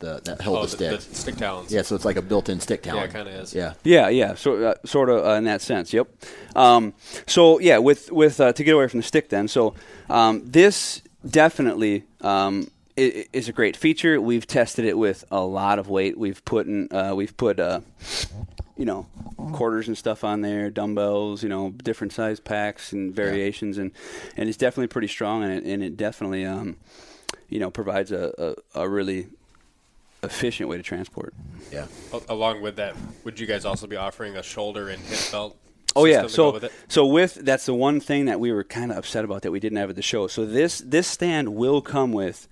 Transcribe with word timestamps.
the 0.00 0.20
that 0.24 0.40
held 0.40 0.58
oh, 0.58 0.62
the 0.62 0.68
stick. 0.68 1.00
The, 1.00 1.08
the 1.08 1.14
stick 1.14 1.36
talons. 1.36 1.72
Yeah, 1.72 1.82
so 1.82 1.94
it's 1.94 2.04
like 2.04 2.16
a 2.16 2.22
built-in 2.22 2.60
stick 2.60 2.82
talon. 2.82 3.02
Yeah, 3.02 3.08
it 3.08 3.12
kind 3.12 3.28
of 3.28 3.34
is. 3.34 3.54
Yeah, 3.54 3.74
yeah, 3.84 4.08
yeah. 4.08 4.34
So 4.34 4.62
uh, 4.64 4.74
sort 4.84 5.08
of 5.08 5.24
uh, 5.24 5.30
in 5.30 5.44
that 5.44 5.62
sense. 5.62 5.92
Yep. 5.92 6.08
Um, 6.56 6.94
so 7.26 7.60
yeah, 7.60 7.78
with 7.78 8.10
with 8.10 8.40
uh, 8.40 8.52
to 8.52 8.64
get 8.64 8.74
away 8.74 8.88
from 8.88 8.98
the 8.98 9.06
stick, 9.06 9.28
then. 9.28 9.48
So 9.48 9.74
um, 10.08 10.42
this 10.44 11.02
definitely 11.28 12.04
um, 12.20 12.70
is 12.96 13.48
a 13.48 13.52
great 13.52 13.76
feature. 13.76 14.20
We've 14.20 14.46
tested 14.46 14.84
it 14.84 14.98
with 14.98 15.24
a 15.30 15.40
lot 15.40 15.78
of 15.78 15.88
weight. 15.88 16.18
We've 16.18 16.44
put 16.44 16.66
in, 16.66 16.88
uh, 16.92 17.14
we've 17.14 17.36
put 17.36 17.60
uh, 17.60 17.80
you 18.76 18.84
know 18.84 19.06
quarters 19.52 19.88
and 19.88 19.96
stuff 19.96 20.24
on 20.24 20.40
there, 20.40 20.70
dumbbells, 20.70 21.42
you 21.42 21.48
know, 21.48 21.70
different 21.70 22.12
size 22.12 22.40
packs 22.40 22.92
and 22.92 23.14
variations, 23.14 23.76
yeah. 23.76 23.82
and 23.82 23.92
and 24.36 24.48
it's 24.48 24.58
definitely 24.58 24.88
pretty 24.88 25.08
strong, 25.08 25.42
and 25.42 25.52
it, 25.52 25.64
and 25.64 25.82
it 25.82 25.96
definitely 25.96 26.44
um, 26.44 26.76
you 27.48 27.60
know 27.60 27.70
provides 27.70 28.12
a, 28.12 28.56
a, 28.74 28.82
a 28.82 28.88
really 28.88 29.28
efficient 30.22 30.68
way 30.68 30.76
to 30.76 30.82
transport. 30.82 31.34
Yeah. 31.72 31.86
Along 32.28 32.62
with 32.62 32.76
that, 32.76 32.96
would 33.24 33.38
you 33.38 33.46
guys 33.46 33.64
also 33.64 33.86
be 33.86 33.96
offering 33.96 34.36
a 34.36 34.42
shoulder 34.42 34.88
and 34.88 35.00
hip 35.02 35.18
belt? 35.30 35.56
Oh 35.96 36.04
yeah, 36.04 36.28
so 36.28 36.52
with 36.52 36.84
so 36.88 37.04
with 37.04 37.34
that's 37.34 37.66
the 37.66 37.74
one 37.74 37.98
thing 37.98 38.26
that 38.26 38.38
we 38.38 38.52
were 38.52 38.62
kind 38.62 38.92
of 38.92 38.98
upset 38.98 39.24
about 39.24 39.42
that 39.42 39.50
we 39.50 39.58
didn't 39.58 39.78
have 39.78 39.90
at 39.90 39.96
the 39.96 40.02
show. 40.02 40.28
So 40.28 40.46
this 40.46 40.78
this 40.78 41.08
stand 41.08 41.56
will 41.56 41.82
come 41.82 42.12
with 42.12 42.46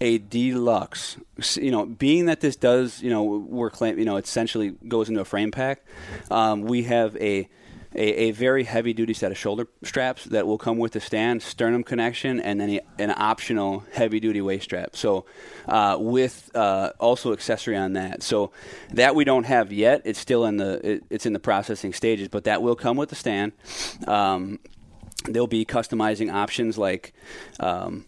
a 0.00 0.18
deluxe. 0.18 1.16
You 1.56 1.70
know, 1.70 1.86
being 1.86 2.26
that 2.26 2.40
this 2.40 2.56
does, 2.56 3.02
you 3.02 3.08
know, 3.08 3.22
we're 3.22 3.70
claim, 3.70 3.98
you 3.98 4.04
know, 4.04 4.16
essentially 4.16 4.74
goes 4.86 5.08
into 5.08 5.20
a 5.20 5.24
frame 5.24 5.50
pack. 5.50 5.82
Um, 6.30 6.62
we 6.62 6.82
have 6.82 7.16
a 7.16 7.48
a, 7.94 8.28
a 8.28 8.30
very 8.32 8.64
heavy 8.64 8.92
duty 8.92 9.14
set 9.14 9.30
of 9.30 9.38
shoulder 9.38 9.66
straps 9.82 10.24
that 10.26 10.46
will 10.46 10.58
come 10.58 10.78
with 10.78 10.92
the 10.92 11.00
stand, 11.00 11.42
sternum 11.42 11.82
connection, 11.82 12.40
and 12.40 12.60
then 12.60 12.70
a, 12.70 12.80
an 12.98 13.14
optional 13.16 13.84
heavy 13.92 14.20
duty 14.20 14.40
waist 14.40 14.64
strap. 14.64 14.96
So, 14.96 15.26
uh, 15.68 15.96
with 15.98 16.50
uh, 16.54 16.92
also 16.98 17.32
accessory 17.32 17.76
on 17.76 17.94
that. 17.94 18.22
So 18.22 18.52
that 18.90 19.14
we 19.14 19.24
don't 19.24 19.44
have 19.44 19.72
yet. 19.72 20.02
It's 20.04 20.18
still 20.18 20.44
in 20.44 20.56
the 20.56 20.92
it, 20.92 21.04
it's 21.10 21.26
in 21.26 21.32
the 21.32 21.40
processing 21.40 21.92
stages, 21.92 22.28
but 22.28 22.44
that 22.44 22.62
will 22.62 22.76
come 22.76 22.96
with 22.96 23.10
the 23.10 23.16
stand. 23.16 23.52
Um, 24.06 24.58
They'll 25.24 25.46
be 25.46 25.64
customizing 25.64 26.32
options 26.32 26.76
like 26.76 27.12
um, 27.60 28.06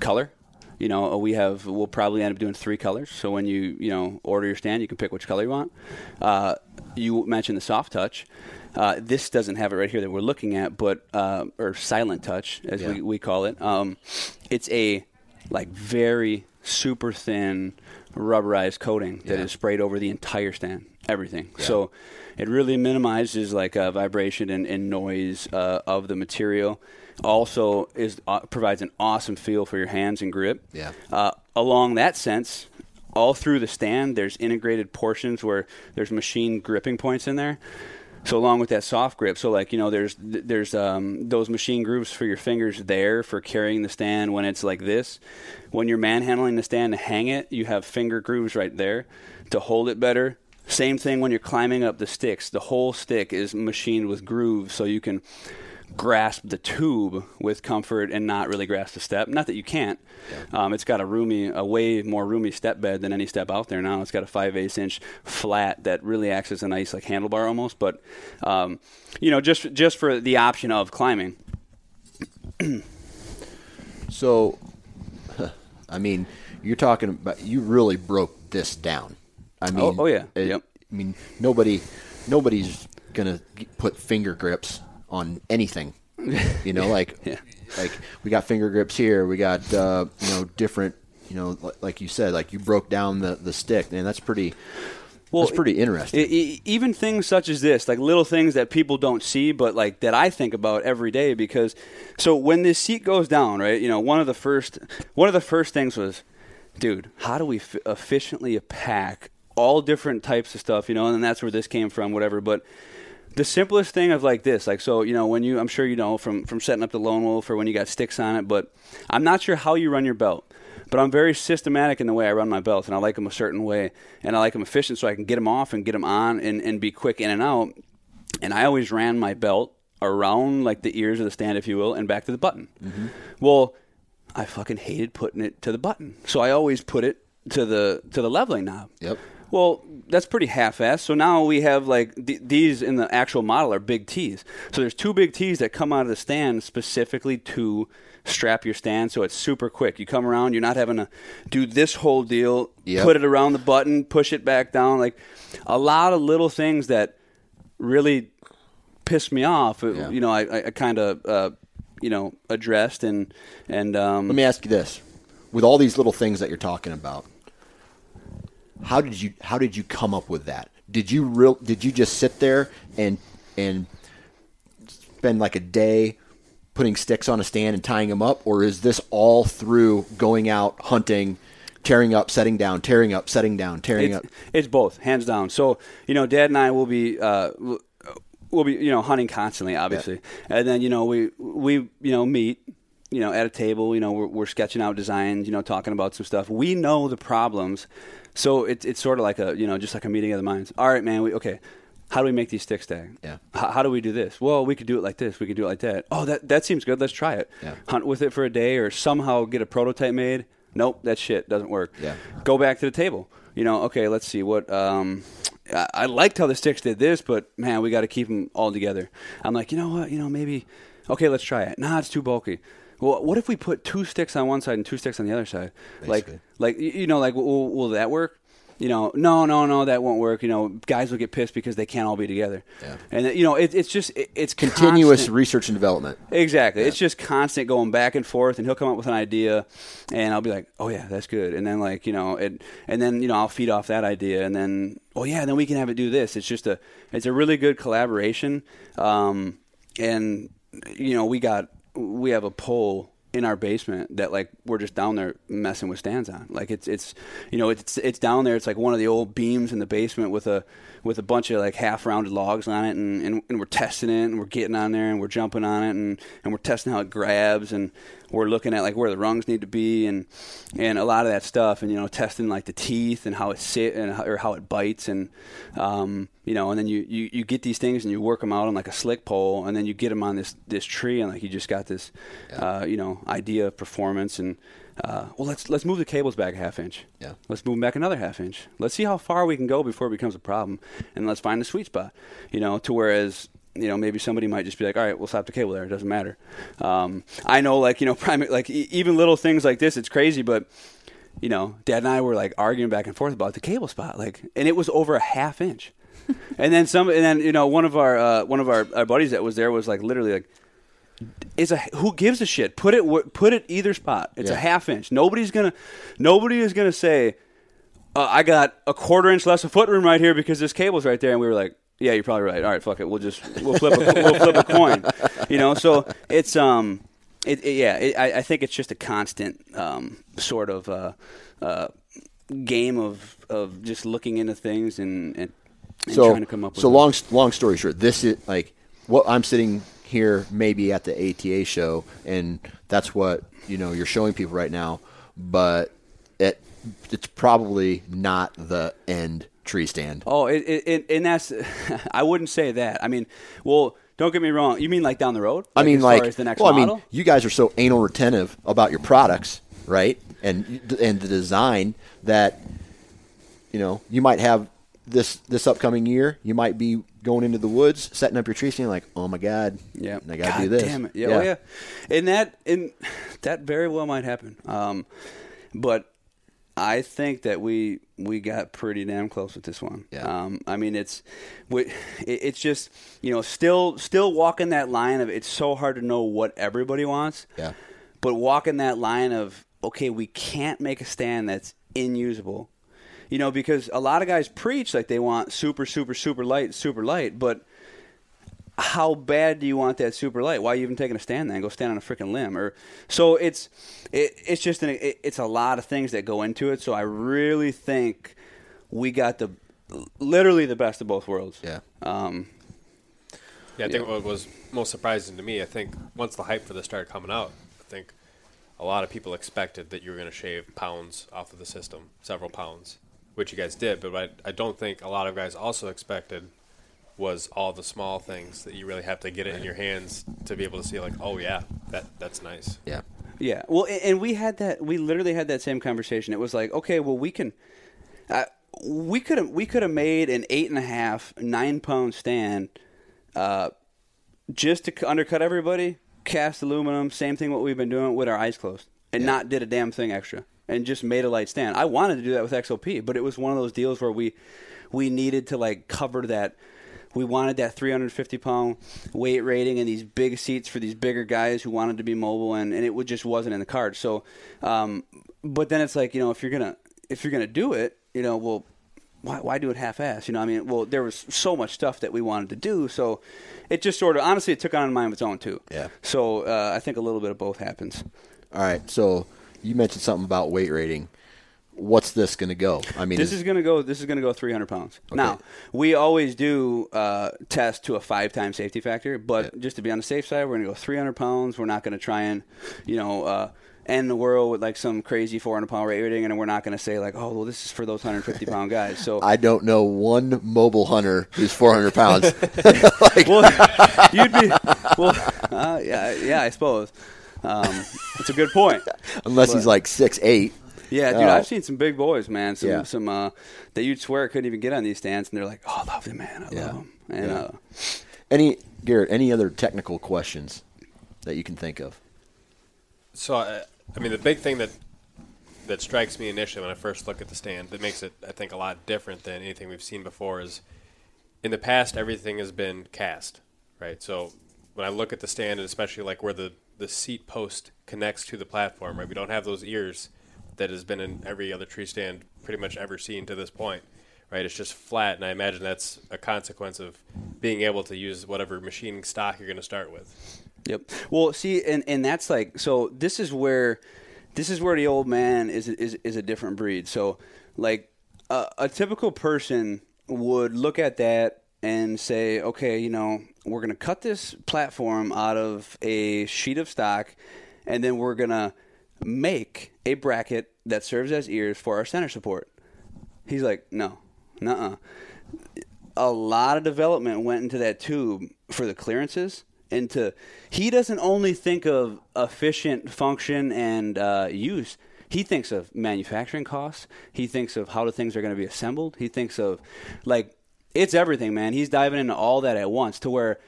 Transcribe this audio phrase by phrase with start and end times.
[0.00, 0.30] color.
[0.78, 3.10] You know, we have we'll probably end up doing three colors.
[3.10, 5.72] So when you you know order your stand, you can pick which color you want.
[6.20, 6.56] Uh,
[6.96, 8.26] you mentioned the soft touch.
[8.74, 12.22] Uh, this doesn't have it right here that we're looking at, but uh, or silent
[12.22, 12.92] touch as Yeah.
[12.92, 13.60] we, we call it.
[13.60, 13.96] Um,
[14.50, 15.04] it's a
[15.50, 17.74] like very super thin
[18.14, 19.46] rubberized coating that is Yeah.
[19.56, 21.50] sprayed over the entire stand, everything.
[21.58, 21.90] So
[22.38, 26.80] it really minimizes like uh, vibration and, and noise uh, of the material.
[27.22, 30.64] Also, is uh, provides an awesome feel for your hands and grip.
[30.72, 30.92] Yeah.
[31.12, 32.68] Uh, along that sense,
[33.12, 37.58] all through the stand, there's integrated portions where there's machine gripping points in there.
[38.24, 41.82] So along with that soft grip, so like you know, there's there's um, those machine
[41.82, 45.18] grooves for your fingers there for carrying the stand when it's like this.
[45.70, 49.06] When you're manhandling the stand to hang it, you have finger grooves right there
[49.50, 50.38] to hold it better.
[50.68, 52.48] Same thing when you're climbing up the sticks.
[52.48, 55.20] The whole stick is machined with grooves, so you can
[55.96, 59.28] grasp the tube with comfort and not really grasp the step.
[59.28, 59.98] Not that you can't.
[60.52, 63.68] Um, it's got a roomy, a way more roomy step bed than any step out
[63.68, 64.00] there now.
[64.02, 67.46] It's got a five eighths inch flat that really acts as a nice like handlebar
[67.46, 67.78] almost.
[67.78, 68.02] But
[68.42, 68.80] um,
[69.20, 71.36] you know, just just for the option of climbing.
[74.10, 74.58] So,
[75.88, 76.26] I mean,
[76.62, 79.16] you're talking about you really broke this down.
[79.60, 80.24] I mean, Oh- oh, yeah.
[80.34, 80.62] it- Yep.
[80.90, 81.80] I mean, nobody,
[82.28, 83.40] nobody's gonna
[83.78, 84.80] put finger grips
[85.12, 85.94] on anything.
[86.64, 87.38] You know, like, Yeah.
[87.78, 87.90] like
[88.22, 89.26] we got finger grips here.
[89.26, 90.94] We got uh, you know different.
[91.28, 94.54] You know, like you said, like you broke down the the stick, and that's pretty.
[95.32, 96.20] Well, that's pretty interesting.
[96.20, 99.74] E- e- even things such as this, like little things that people don't see, but
[99.74, 101.34] like that I think about every day.
[101.34, 101.74] Because
[102.18, 103.80] so when this seat goes down, right?
[103.80, 104.78] You know, one of the first
[105.14, 106.22] one of the first things was,
[106.78, 110.88] dude, how do we f- efficiently pack all different types of stuff?
[110.88, 112.40] You know, and that's where this came from, whatever.
[112.42, 112.62] But
[113.34, 115.96] the simplest thing of like this, like so, you know, when you, I'm sure you
[115.96, 118.48] know from from setting up the lone wolf or when you got sticks on it,
[118.48, 118.74] but
[119.10, 120.50] I'm not sure how you run your belt.
[120.90, 123.26] But I'm very systematic in the way I run my belts, and I like them
[123.26, 123.92] a certain way,
[124.22, 126.38] and I like them efficient so I can get them off and get them on
[126.38, 127.72] and, and be quick in and out.
[128.42, 131.78] And I always ran my belt around like the ears of the stand, if you
[131.78, 132.68] will, and back to the button.
[132.84, 133.06] Mm-hmm.
[133.40, 133.74] Well,
[134.34, 138.02] I fucking hated putting it to the button, so I always put it to the
[138.12, 138.90] to the leveling knob.
[139.00, 139.18] Yep.
[139.52, 141.00] Well, that's pretty half-assed.
[141.00, 144.44] So now we have like th- these in the actual model are big T's.
[144.72, 147.86] So there's two big T's that come out of the stand specifically to
[148.24, 149.98] strap your stand, so it's super quick.
[149.98, 151.08] You come around, you're not having to
[151.50, 153.04] do this whole deal, Yep.
[153.04, 154.98] put it around the button, push it back down.
[154.98, 155.16] Like
[155.66, 157.16] a lot of little things that
[157.78, 158.30] really
[159.04, 159.82] pissed me off.
[159.84, 160.08] uh, Yeah.
[160.10, 161.50] You know, I, I, I kind of uh,
[162.00, 163.34] you know addressed and
[163.68, 165.00] and um, Let me ask you this:
[165.52, 167.26] with all these little things that you're talking about,
[168.84, 170.70] how did you how did you come up with that?
[170.90, 173.18] Did you real did you just sit there and
[173.56, 173.86] and
[174.88, 176.18] spend like a day
[176.74, 180.48] putting sticks on a stand and tying them up, or is this all through going
[180.48, 181.36] out hunting,
[181.82, 184.24] tearing up, setting down, tearing up, setting down, tearing it's, up?
[184.52, 185.50] it's both, hands down.
[185.50, 187.50] So you know, Dad and I will be uh,
[188.50, 192.26] we'll be you know hunting constantly, obviously, and then you know we we you know
[192.26, 192.62] meet.
[193.10, 195.92] You know, at a table, you know, we're, we're sketching out designs, you know, talking
[195.92, 196.48] about some stuff.
[196.48, 197.86] We know the problems,
[198.34, 200.42] so it's it's sort of like a, you know, just like a meeting of the
[200.42, 200.72] minds.
[200.78, 201.22] All right, man.
[201.22, 201.60] We okay.
[202.10, 203.08] How do we make these sticks stay?
[203.24, 203.38] Yeah.
[203.54, 204.38] How, how do we do this?
[204.38, 205.40] Well, we could do it like this.
[205.40, 206.04] We could do it like that.
[206.10, 207.00] Oh, that that seems good.
[207.00, 207.50] Let's try it.
[207.62, 207.74] Yeah.
[207.88, 210.44] Hunt with it for a day, or somehow get a prototype made.
[210.74, 211.94] Nope, that shit doesn't work.
[212.00, 212.16] Yeah.
[212.44, 213.28] Go back to the table.
[213.54, 214.70] You know, okay, let's see what.
[214.70, 215.22] Um,
[215.72, 218.50] I, I liked how the sticks did this, but man, we got to keep them
[218.54, 219.10] all together.
[219.42, 220.10] I'm like, you know what?
[220.10, 220.66] You know, maybe.
[221.08, 221.78] Okay, let's try it.
[221.78, 222.60] Nah, it's too bulky.
[223.02, 225.32] Well, what if we put two sticks on one side and two sticks on the
[225.32, 225.72] other side?
[226.02, 226.40] Basically.
[226.58, 228.38] Like, like you know, like will, will that work?
[228.78, 230.42] You know, no, no, no, that won't work.
[230.42, 232.64] You know, guys will get pissed because they can't all be together.
[232.80, 232.96] Yeah.
[233.10, 236.16] And you know, it, it's just it, it's Continuous constant- research and development.
[236.30, 236.82] Exactly.
[236.82, 239.66] It's just constant going back and forth, and he'll come up with an idea,
[240.12, 243.02] and I'll be like, "Oh yeah, that's good." And then like you know, it, and
[243.02, 245.76] then you know, I'll feed off that idea, and then oh yeah, then we can
[245.76, 246.36] have it do this.
[246.36, 246.78] It's just a,
[247.10, 248.62] it's a really good collaboration,
[248.96, 249.58] um,
[249.98, 250.50] and
[250.96, 254.94] you know, we got we have a pole in our basement that like we're just
[254.94, 256.46] down there messing with stands on.
[256.50, 257.14] Like it's it's
[257.50, 258.56] you know it's it's down there.
[258.56, 260.64] It's like one of the old beams in the basement with a
[261.02, 264.10] with a bunch of like half rounded logs on it, and, and and we're testing
[264.10, 266.92] it, and we're getting on there, and we're jumping on it, and and we're testing
[266.92, 267.90] how it grabs, and
[268.30, 270.26] we're looking at like where the rungs need to be, and
[270.76, 273.50] and a lot of that stuff, and you know testing like the teeth and how
[273.50, 275.30] it sit and how, or how it bites, and
[275.76, 278.52] um you know, and then you, you you get these things and you work them
[278.52, 281.20] out on like a slick pole, and then you get them on this this tree,
[281.20, 282.12] and like you just got this
[282.56, 284.56] uh, you know idea of performance and.
[285.02, 287.06] Uh, well, let's let's move the cables back a half inch.
[287.18, 287.32] Yeah.
[287.48, 288.68] Let's move them back another half inch.
[288.78, 290.80] Let's see how far we can go before it becomes a problem,
[291.16, 292.12] and let's find the sweet spot.
[292.50, 295.26] You know, to whereas you know, maybe somebody might just be like, all right, we'll
[295.28, 295.84] slap the cable there.
[295.84, 296.36] It doesn't matter.
[296.78, 300.08] Um, I know, like, you know, primary, like e- even little things like this, it's
[300.08, 300.66] crazy, but
[301.40, 304.18] you know, Dad and I were like arguing back and forth about the cable spot,
[304.18, 305.92] like, and it was over a half inch.
[306.58, 309.06] And then some, and then you know, one of our uh, one of our, our
[309.06, 310.48] buddies that was there was like literally like,
[311.56, 312.76] is a who gives a shit?
[312.76, 314.32] Put it put it either spot.
[314.36, 314.58] It's a Yeah.
[314.60, 315.12] half inch.
[315.12, 315.72] Nobody's gonna
[316.18, 317.36] nobody is gonna say,
[318.16, 321.04] uh, I got a quarter inch less of foot room right here because this cable's
[321.06, 321.30] right there.
[321.32, 322.64] And we were like, yeah, you're probably right.
[322.64, 323.08] All right, fuck it.
[323.08, 325.04] We'll just we'll flip a, we'll flip a coin.
[325.48, 327.00] You know, so it's um,
[327.46, 331.12] it, it- yeah, it, I, I think it's just a constant um sort of uh,
[331.60, 331.88] uh
[332.64, 335.52] game of of just looking into things and, and
[336.08, 338.74] so trying to come up with so long long story short this is like
[339.06, 344.06] what i'm sitting here maybe at the ata show and that's what you know you're
[344.06, 345.00] showing people right now
[345.36, 345.92] but
[346.38, 346.60] it
[347.10, 351.52] it's probably not the end tree stand Oh, it, it, and that's
[352.10, 353.02] I wouldn't say that.
[353.02, 353.26] I mean,
[353.64, 354.80] well, don't get me wrong.
[354.80, 355.66] You mean like down the road?
[355.74, 356.94] I mean, like, the next well, model?
[356.94, 360.20] I mean, you guys are so anal retentive about your products, right?
[360.42, 362.60] And and the design that
[363.72, 364.68] you know you might have
[365.12, 366.38] this this upcoming year.
[366.42, 369.38] You might be going into the woods, setting up your tree stand, like, oh my
[369.38, 370.82] god, Yeah, I got to do this.
[370.82, 371.12] Damn it.
[371.14, 371.54] Yeah, well, yeah,
[372.10, 372.90] and that and
[373.42, 374.56] that very well might happen.
[374.66, 375.06] Um,
[375.74, 376.12] but
[376.76, 380.06] I think that we we got pretty damn close with this one.
[380.10, 380.22] Yeah.
[380.22, 381.22] Um, I mean, it's
[381.68, 381.92] we, it,
[382.26, 386.22] it's just you know still still walking that line of it's so hard to know
[386.22, 387.46] what everybody wants.
[387.56, 387.72] Yeah.
[388.20, 392.70] But walking that line of okay, we can't make a stand that's inusable.
[393.32, 396.74] You know, because a lot of guys preach like they want super, super, super light,
[396.74, 397.64] super light, but
[398.76, 400.62] how bad do you want that super light?
[400.62, 401.62] Why are you even taking a stand then?
[401.62, 402.74] Go stand on a freaking limb, or
[403.08, 403.70] so it's
[404.12, 406.82] it, it's just an, it, it's a lot of things that go into it.
[406.82, 408.36] So I really think
[408.90, 409.48] we got the
[410.18, 411.58] literally the best of both worlds.
[411.64, 411.80] Yeah.
[412.02, 412.48] Um,
[413.78, 416.74] Yeah, I think what was most surprising to me, I think once the hype for
[416.74, 418.12] this started coming out, I think
[418.78, 421.64] a lot of people expected that you were going to shave pounds off of the
[421.64, 422.98] system, several pounds,
[423.34, 424.00] which you guys did.
[424.00, 426.48] But what I, I don't think a lot of guys also expected
[427.16, 430.24] was all the small things that you really have to get it in your hands
[430.46, 432.78] to be able to see, like, oh yeah, that that's nice.
[432.86, 433.02] Yeah.
[433.38, 433.62] Yeah.
[433.68, 434.84] Well, a- and we had that.
[434.84, 436.32] We literally had that same conversation.
[436.32, 437.52] It was like, okay, well, we can.
[438.30, 438.44] Uh,
[438.84, 442.70] we could have we could have made an eight and a half nine pound stand,
[443.36, 443.70] uh,
[444.52, 445.98] just to c- undercut everybody.
[446.24, 447.52] Cast aluminum, same thing.
[447.52, 450.44] What we've been doing with our eyes closed, and not did a damn thing extra,
[450.72, 451.76] and just made a light stand.
[451.76, 454.12] I wanted to do that with XOP, but it was one of those deals where
[454.12, 454.34] we
[454.90, 456.56] we needed to like cover that.
[457.14, 458.76] We wanted that 350 pound
[459.12, 462.54] weight rating and these big seats for these bigger guys who wanted to be mobile,
[462.54, 463.98] and, and it would, just wasn't in the cards.
[463.98, 464.24] So,
[464.62, 465.04] um,
[465.44, 466.76] but then it's like you know if you're gonna
[467.10, 468.64] if you're gonna do it, you know, well,
[469.22, 470.26] why, why do it half-ass?
[470.28, 472.88] You know, I mean, well, there was so much stuff that we wanted to do,
[472.88, 473.20] so
[473.70, 475.60] it just sort of honestly it took on a mind of its own too.
[475.70, 475.88] Yeah.
[476.02, 478.04] So uh, I think a little bit of both happens.
[478.52, 478.88] All right.
[478.90, 479.26] So
[479.62, 481.08] you mentioned something about weight rating.
[481.74, 482.82] What's this going to go?
[482.98, 483.80] I mean, This is gonna go.
[483.80, 485.00] This is gonna go 300 pounds.
[485.10, 485.38] Now
[485.72, 489.98] we always do uh, test to a five-time safety factor, but just to be on
[489.98, 491.58] the safe side, we're gonna go 300 pounds.
[491.58, 492.42] We're not gonna try and,
[492.84, 493.50] you know, uh,
[493.86, 496.78] end the world with like some crazy 400 pound weight rating, and we're not gonna
[496.78, 498.98] say like, oh, well, this is for those 150 pound guys.
[498.98, 502.24] So I don't know one mobile hunter who's 400 pounds.
[503.26, 504.52] well, you'd be
[504.98, 505.16] well,
[505.50, 506.92] uh, yeah, yeah, I suppose.
[507.44, 507.84] Um,
[508.20, 508.82] it's a good point.
[509.24, 510.52] unless he's like six eight.
[510.90, 511.28] Yeah, dude, Oh.
[511.30, 512.54] I've seen some big boys, man.
[512.56, 512.82] Some Yeah.
[512.82, 513.30] some uh,
[513.74, 516.04] that you'd swear couldn't even get on these stands, and they're like, "Oh, I love
[516.04, 516.44] them, man.
[516.44, 516.66] I Yeah.
[516.66, 517.38] love him." And Yeah.
[517.38, 517.50] uh,
[518.30, 519.10] Any Garrett?
[519.10, 520.62] Any other technical questions
[521.22, 521.98] that you can think of?
[523.14, 523.62] So, I,
[523.96, 524.70] I mean, the big thing that
[525.66, 528.32] that strikes me initially when I first look at the stand that makes it, I
[528.32, 530.60] think, a lot different than anything we've seen before is
[531.44, 533.40] in the past everything has been cast,
[533.78, 534.02] right?
[534.02, 534.32] So
[534.74, 536.52] when I look at the stand, and especially like where the
[536.82, 539.08] the seat post connects to the platform, right?
[539.08, 540.08] We don't have those ears
[540.56, 543.84] that has been in every other tree stand pretty much ever seen to this point.
[544.32, 546.96] Right, it's just flat, and I imagine that's a consequence of
[547.38, 550.42] being able to use whatever machining stock you're going to start with.
[550.66, 550.90] Yep.
[551.10, 552.88] Well, see, and and that's like so.
[552.96, 553.78] This is where,
[554.34, 556.88] this is where the old man is is is a different breed.
[556.88, 557.18] So,
[557.58, 557.92] like
[558.30, 563.74] a, a typical person would look at that and say, okay, you know, we're gonna
[563.74, 567.14] cut this platform out of a sheet of stock,
[567.66, 568.54] and then we're gonna
[569.04, 572.48] make a bracket that serves as ears for our center support.
[573.26, 573.98] He's like, no,
[574.40, 574.76] nuh-uh.
[575.96, 579.44] A lot of development went into that tube for the clearances.
[579.70, 580.12] Into
[580.50, 584.76] he doesn't only think of efficient function and uh, use.
[585.08, 586.86] He thinks of manufacturing costs.
[587.12, 588.96] He thinks of how the things are going to be assembled.
[588.98, 589.60] He thinks of
[590.04, 590.34] like
[590.74, 591.52] it's everything, man.
[591.52, 593.38] He's diving into all that at once to where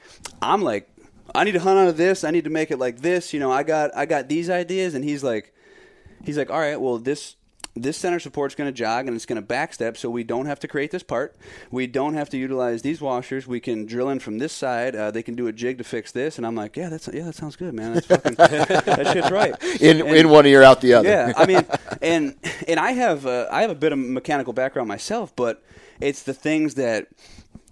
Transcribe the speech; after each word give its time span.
I'm 0.41 0.61
like, 0.61 0.89
I 1.33 1.43
need 1.43 1.53
to 1.53 1.59
hunt 1.59 1.79
out 1.79 1.87
of 1.87 1.97
this. 1.97 2.23
I 2.23 2.31
need 2.31 2.43
to 2.45 2.49
make 2.49 2.71
it 2.71 2.77
like 2.79 2.99
this. 3.01 3.33
You 3.33 3.39
know, 3.39 3.51
I 3.51 3.63
got 3.63 3.95
I 3.95 4.05
got 4.05 4.27
these 4.29 4.49
ideas, 4.49 4.93
and 4.95 5.03
he's 5.03 5.23
like, 5.23 5.53
he's 6.23 6.37
like, 6.37 6.49
all 6.49 6.59
right, 6.59 6.79
well 6.79 6.97
this 6.97 7.35
this 7.77 7.97
center 7.97 8.19
support's 8.19 8.55
going 8.55 8.69
to 8.69 8.71
jog 8.71 9.05
and 9.05 9.17
it's 9.17 9.25
going 9.25 9.35
to 9.41 9.45
backstep, 9.45 9.97
so 9.97 10.09
we 10.09 10.23
don't 10.23 10.45
have 10.45 10.61
to 10.61 10.67
create 10.67 10.91
this 10.91 11.03
part. 11.03 11.35
We 11.71 11.87
don't 11.87 12.13
have 12.13 12.29
to 12.29 12.37
utilize 12.37 12.83
these 12.83 13.01
washers. 13.01 13.47
We 13.47 13.59
can 13.59 13.85
drill 13.85 14.07
in 14.07 14.19
from 14.19 14.37
this 14.37 14.53
side. 14.53 14.95
Uh, 14.95 15.11
they 15.11 15.21
can 15.21 15.35
do 15.35 15.47
a 15.47 15.51
jig 15.51 15.77
to 15.79 15.83
fix 15.83 16.13
this, 16.13 16.37
and 16.37 16.47
I'm 16.47 16.55
like, 16.55 16.77
yeah, 16.77 16.87
that's 16.87 17.09
yeah, 17.13 17.23
that 17.25 17.35
sounds 17.35 17.57
good, 17.57 17.73
man. 17.73 17.95
That's 17.95 18.05
fucking 18.07 18.35
that 18.35 19.09
shit's 19.11 19.29
right. 19.29 19.53
In 19.81 19.99
And- 20.07 20.15
in 20.15 20.29
one 20.29 20.45
ear, 20.45 20.63
out 20.63 20.79
the 20.79 20.93
other. 20.93 21.09
yeah, 21.09 21.33
I 21.35 21.45
mean, 21.45 21.65
and 22.01 22.35
and 22.67 22.79
I 22.79 22.91
have 22.91 23.25
uh, 23.25 23.47
I 23.51 23.61
have 23.63 23.71
a 23.71 23.75
bit 23.75 23.91
of 23.91 23.99
mechanical 23.99 24.53
background 24.53 24.87
myself, 24.87 25.35
but 25.35 25.61
it's 25.99 26.23
the 26.23 26.33
things 26.33 26.75
that 26.75 27.07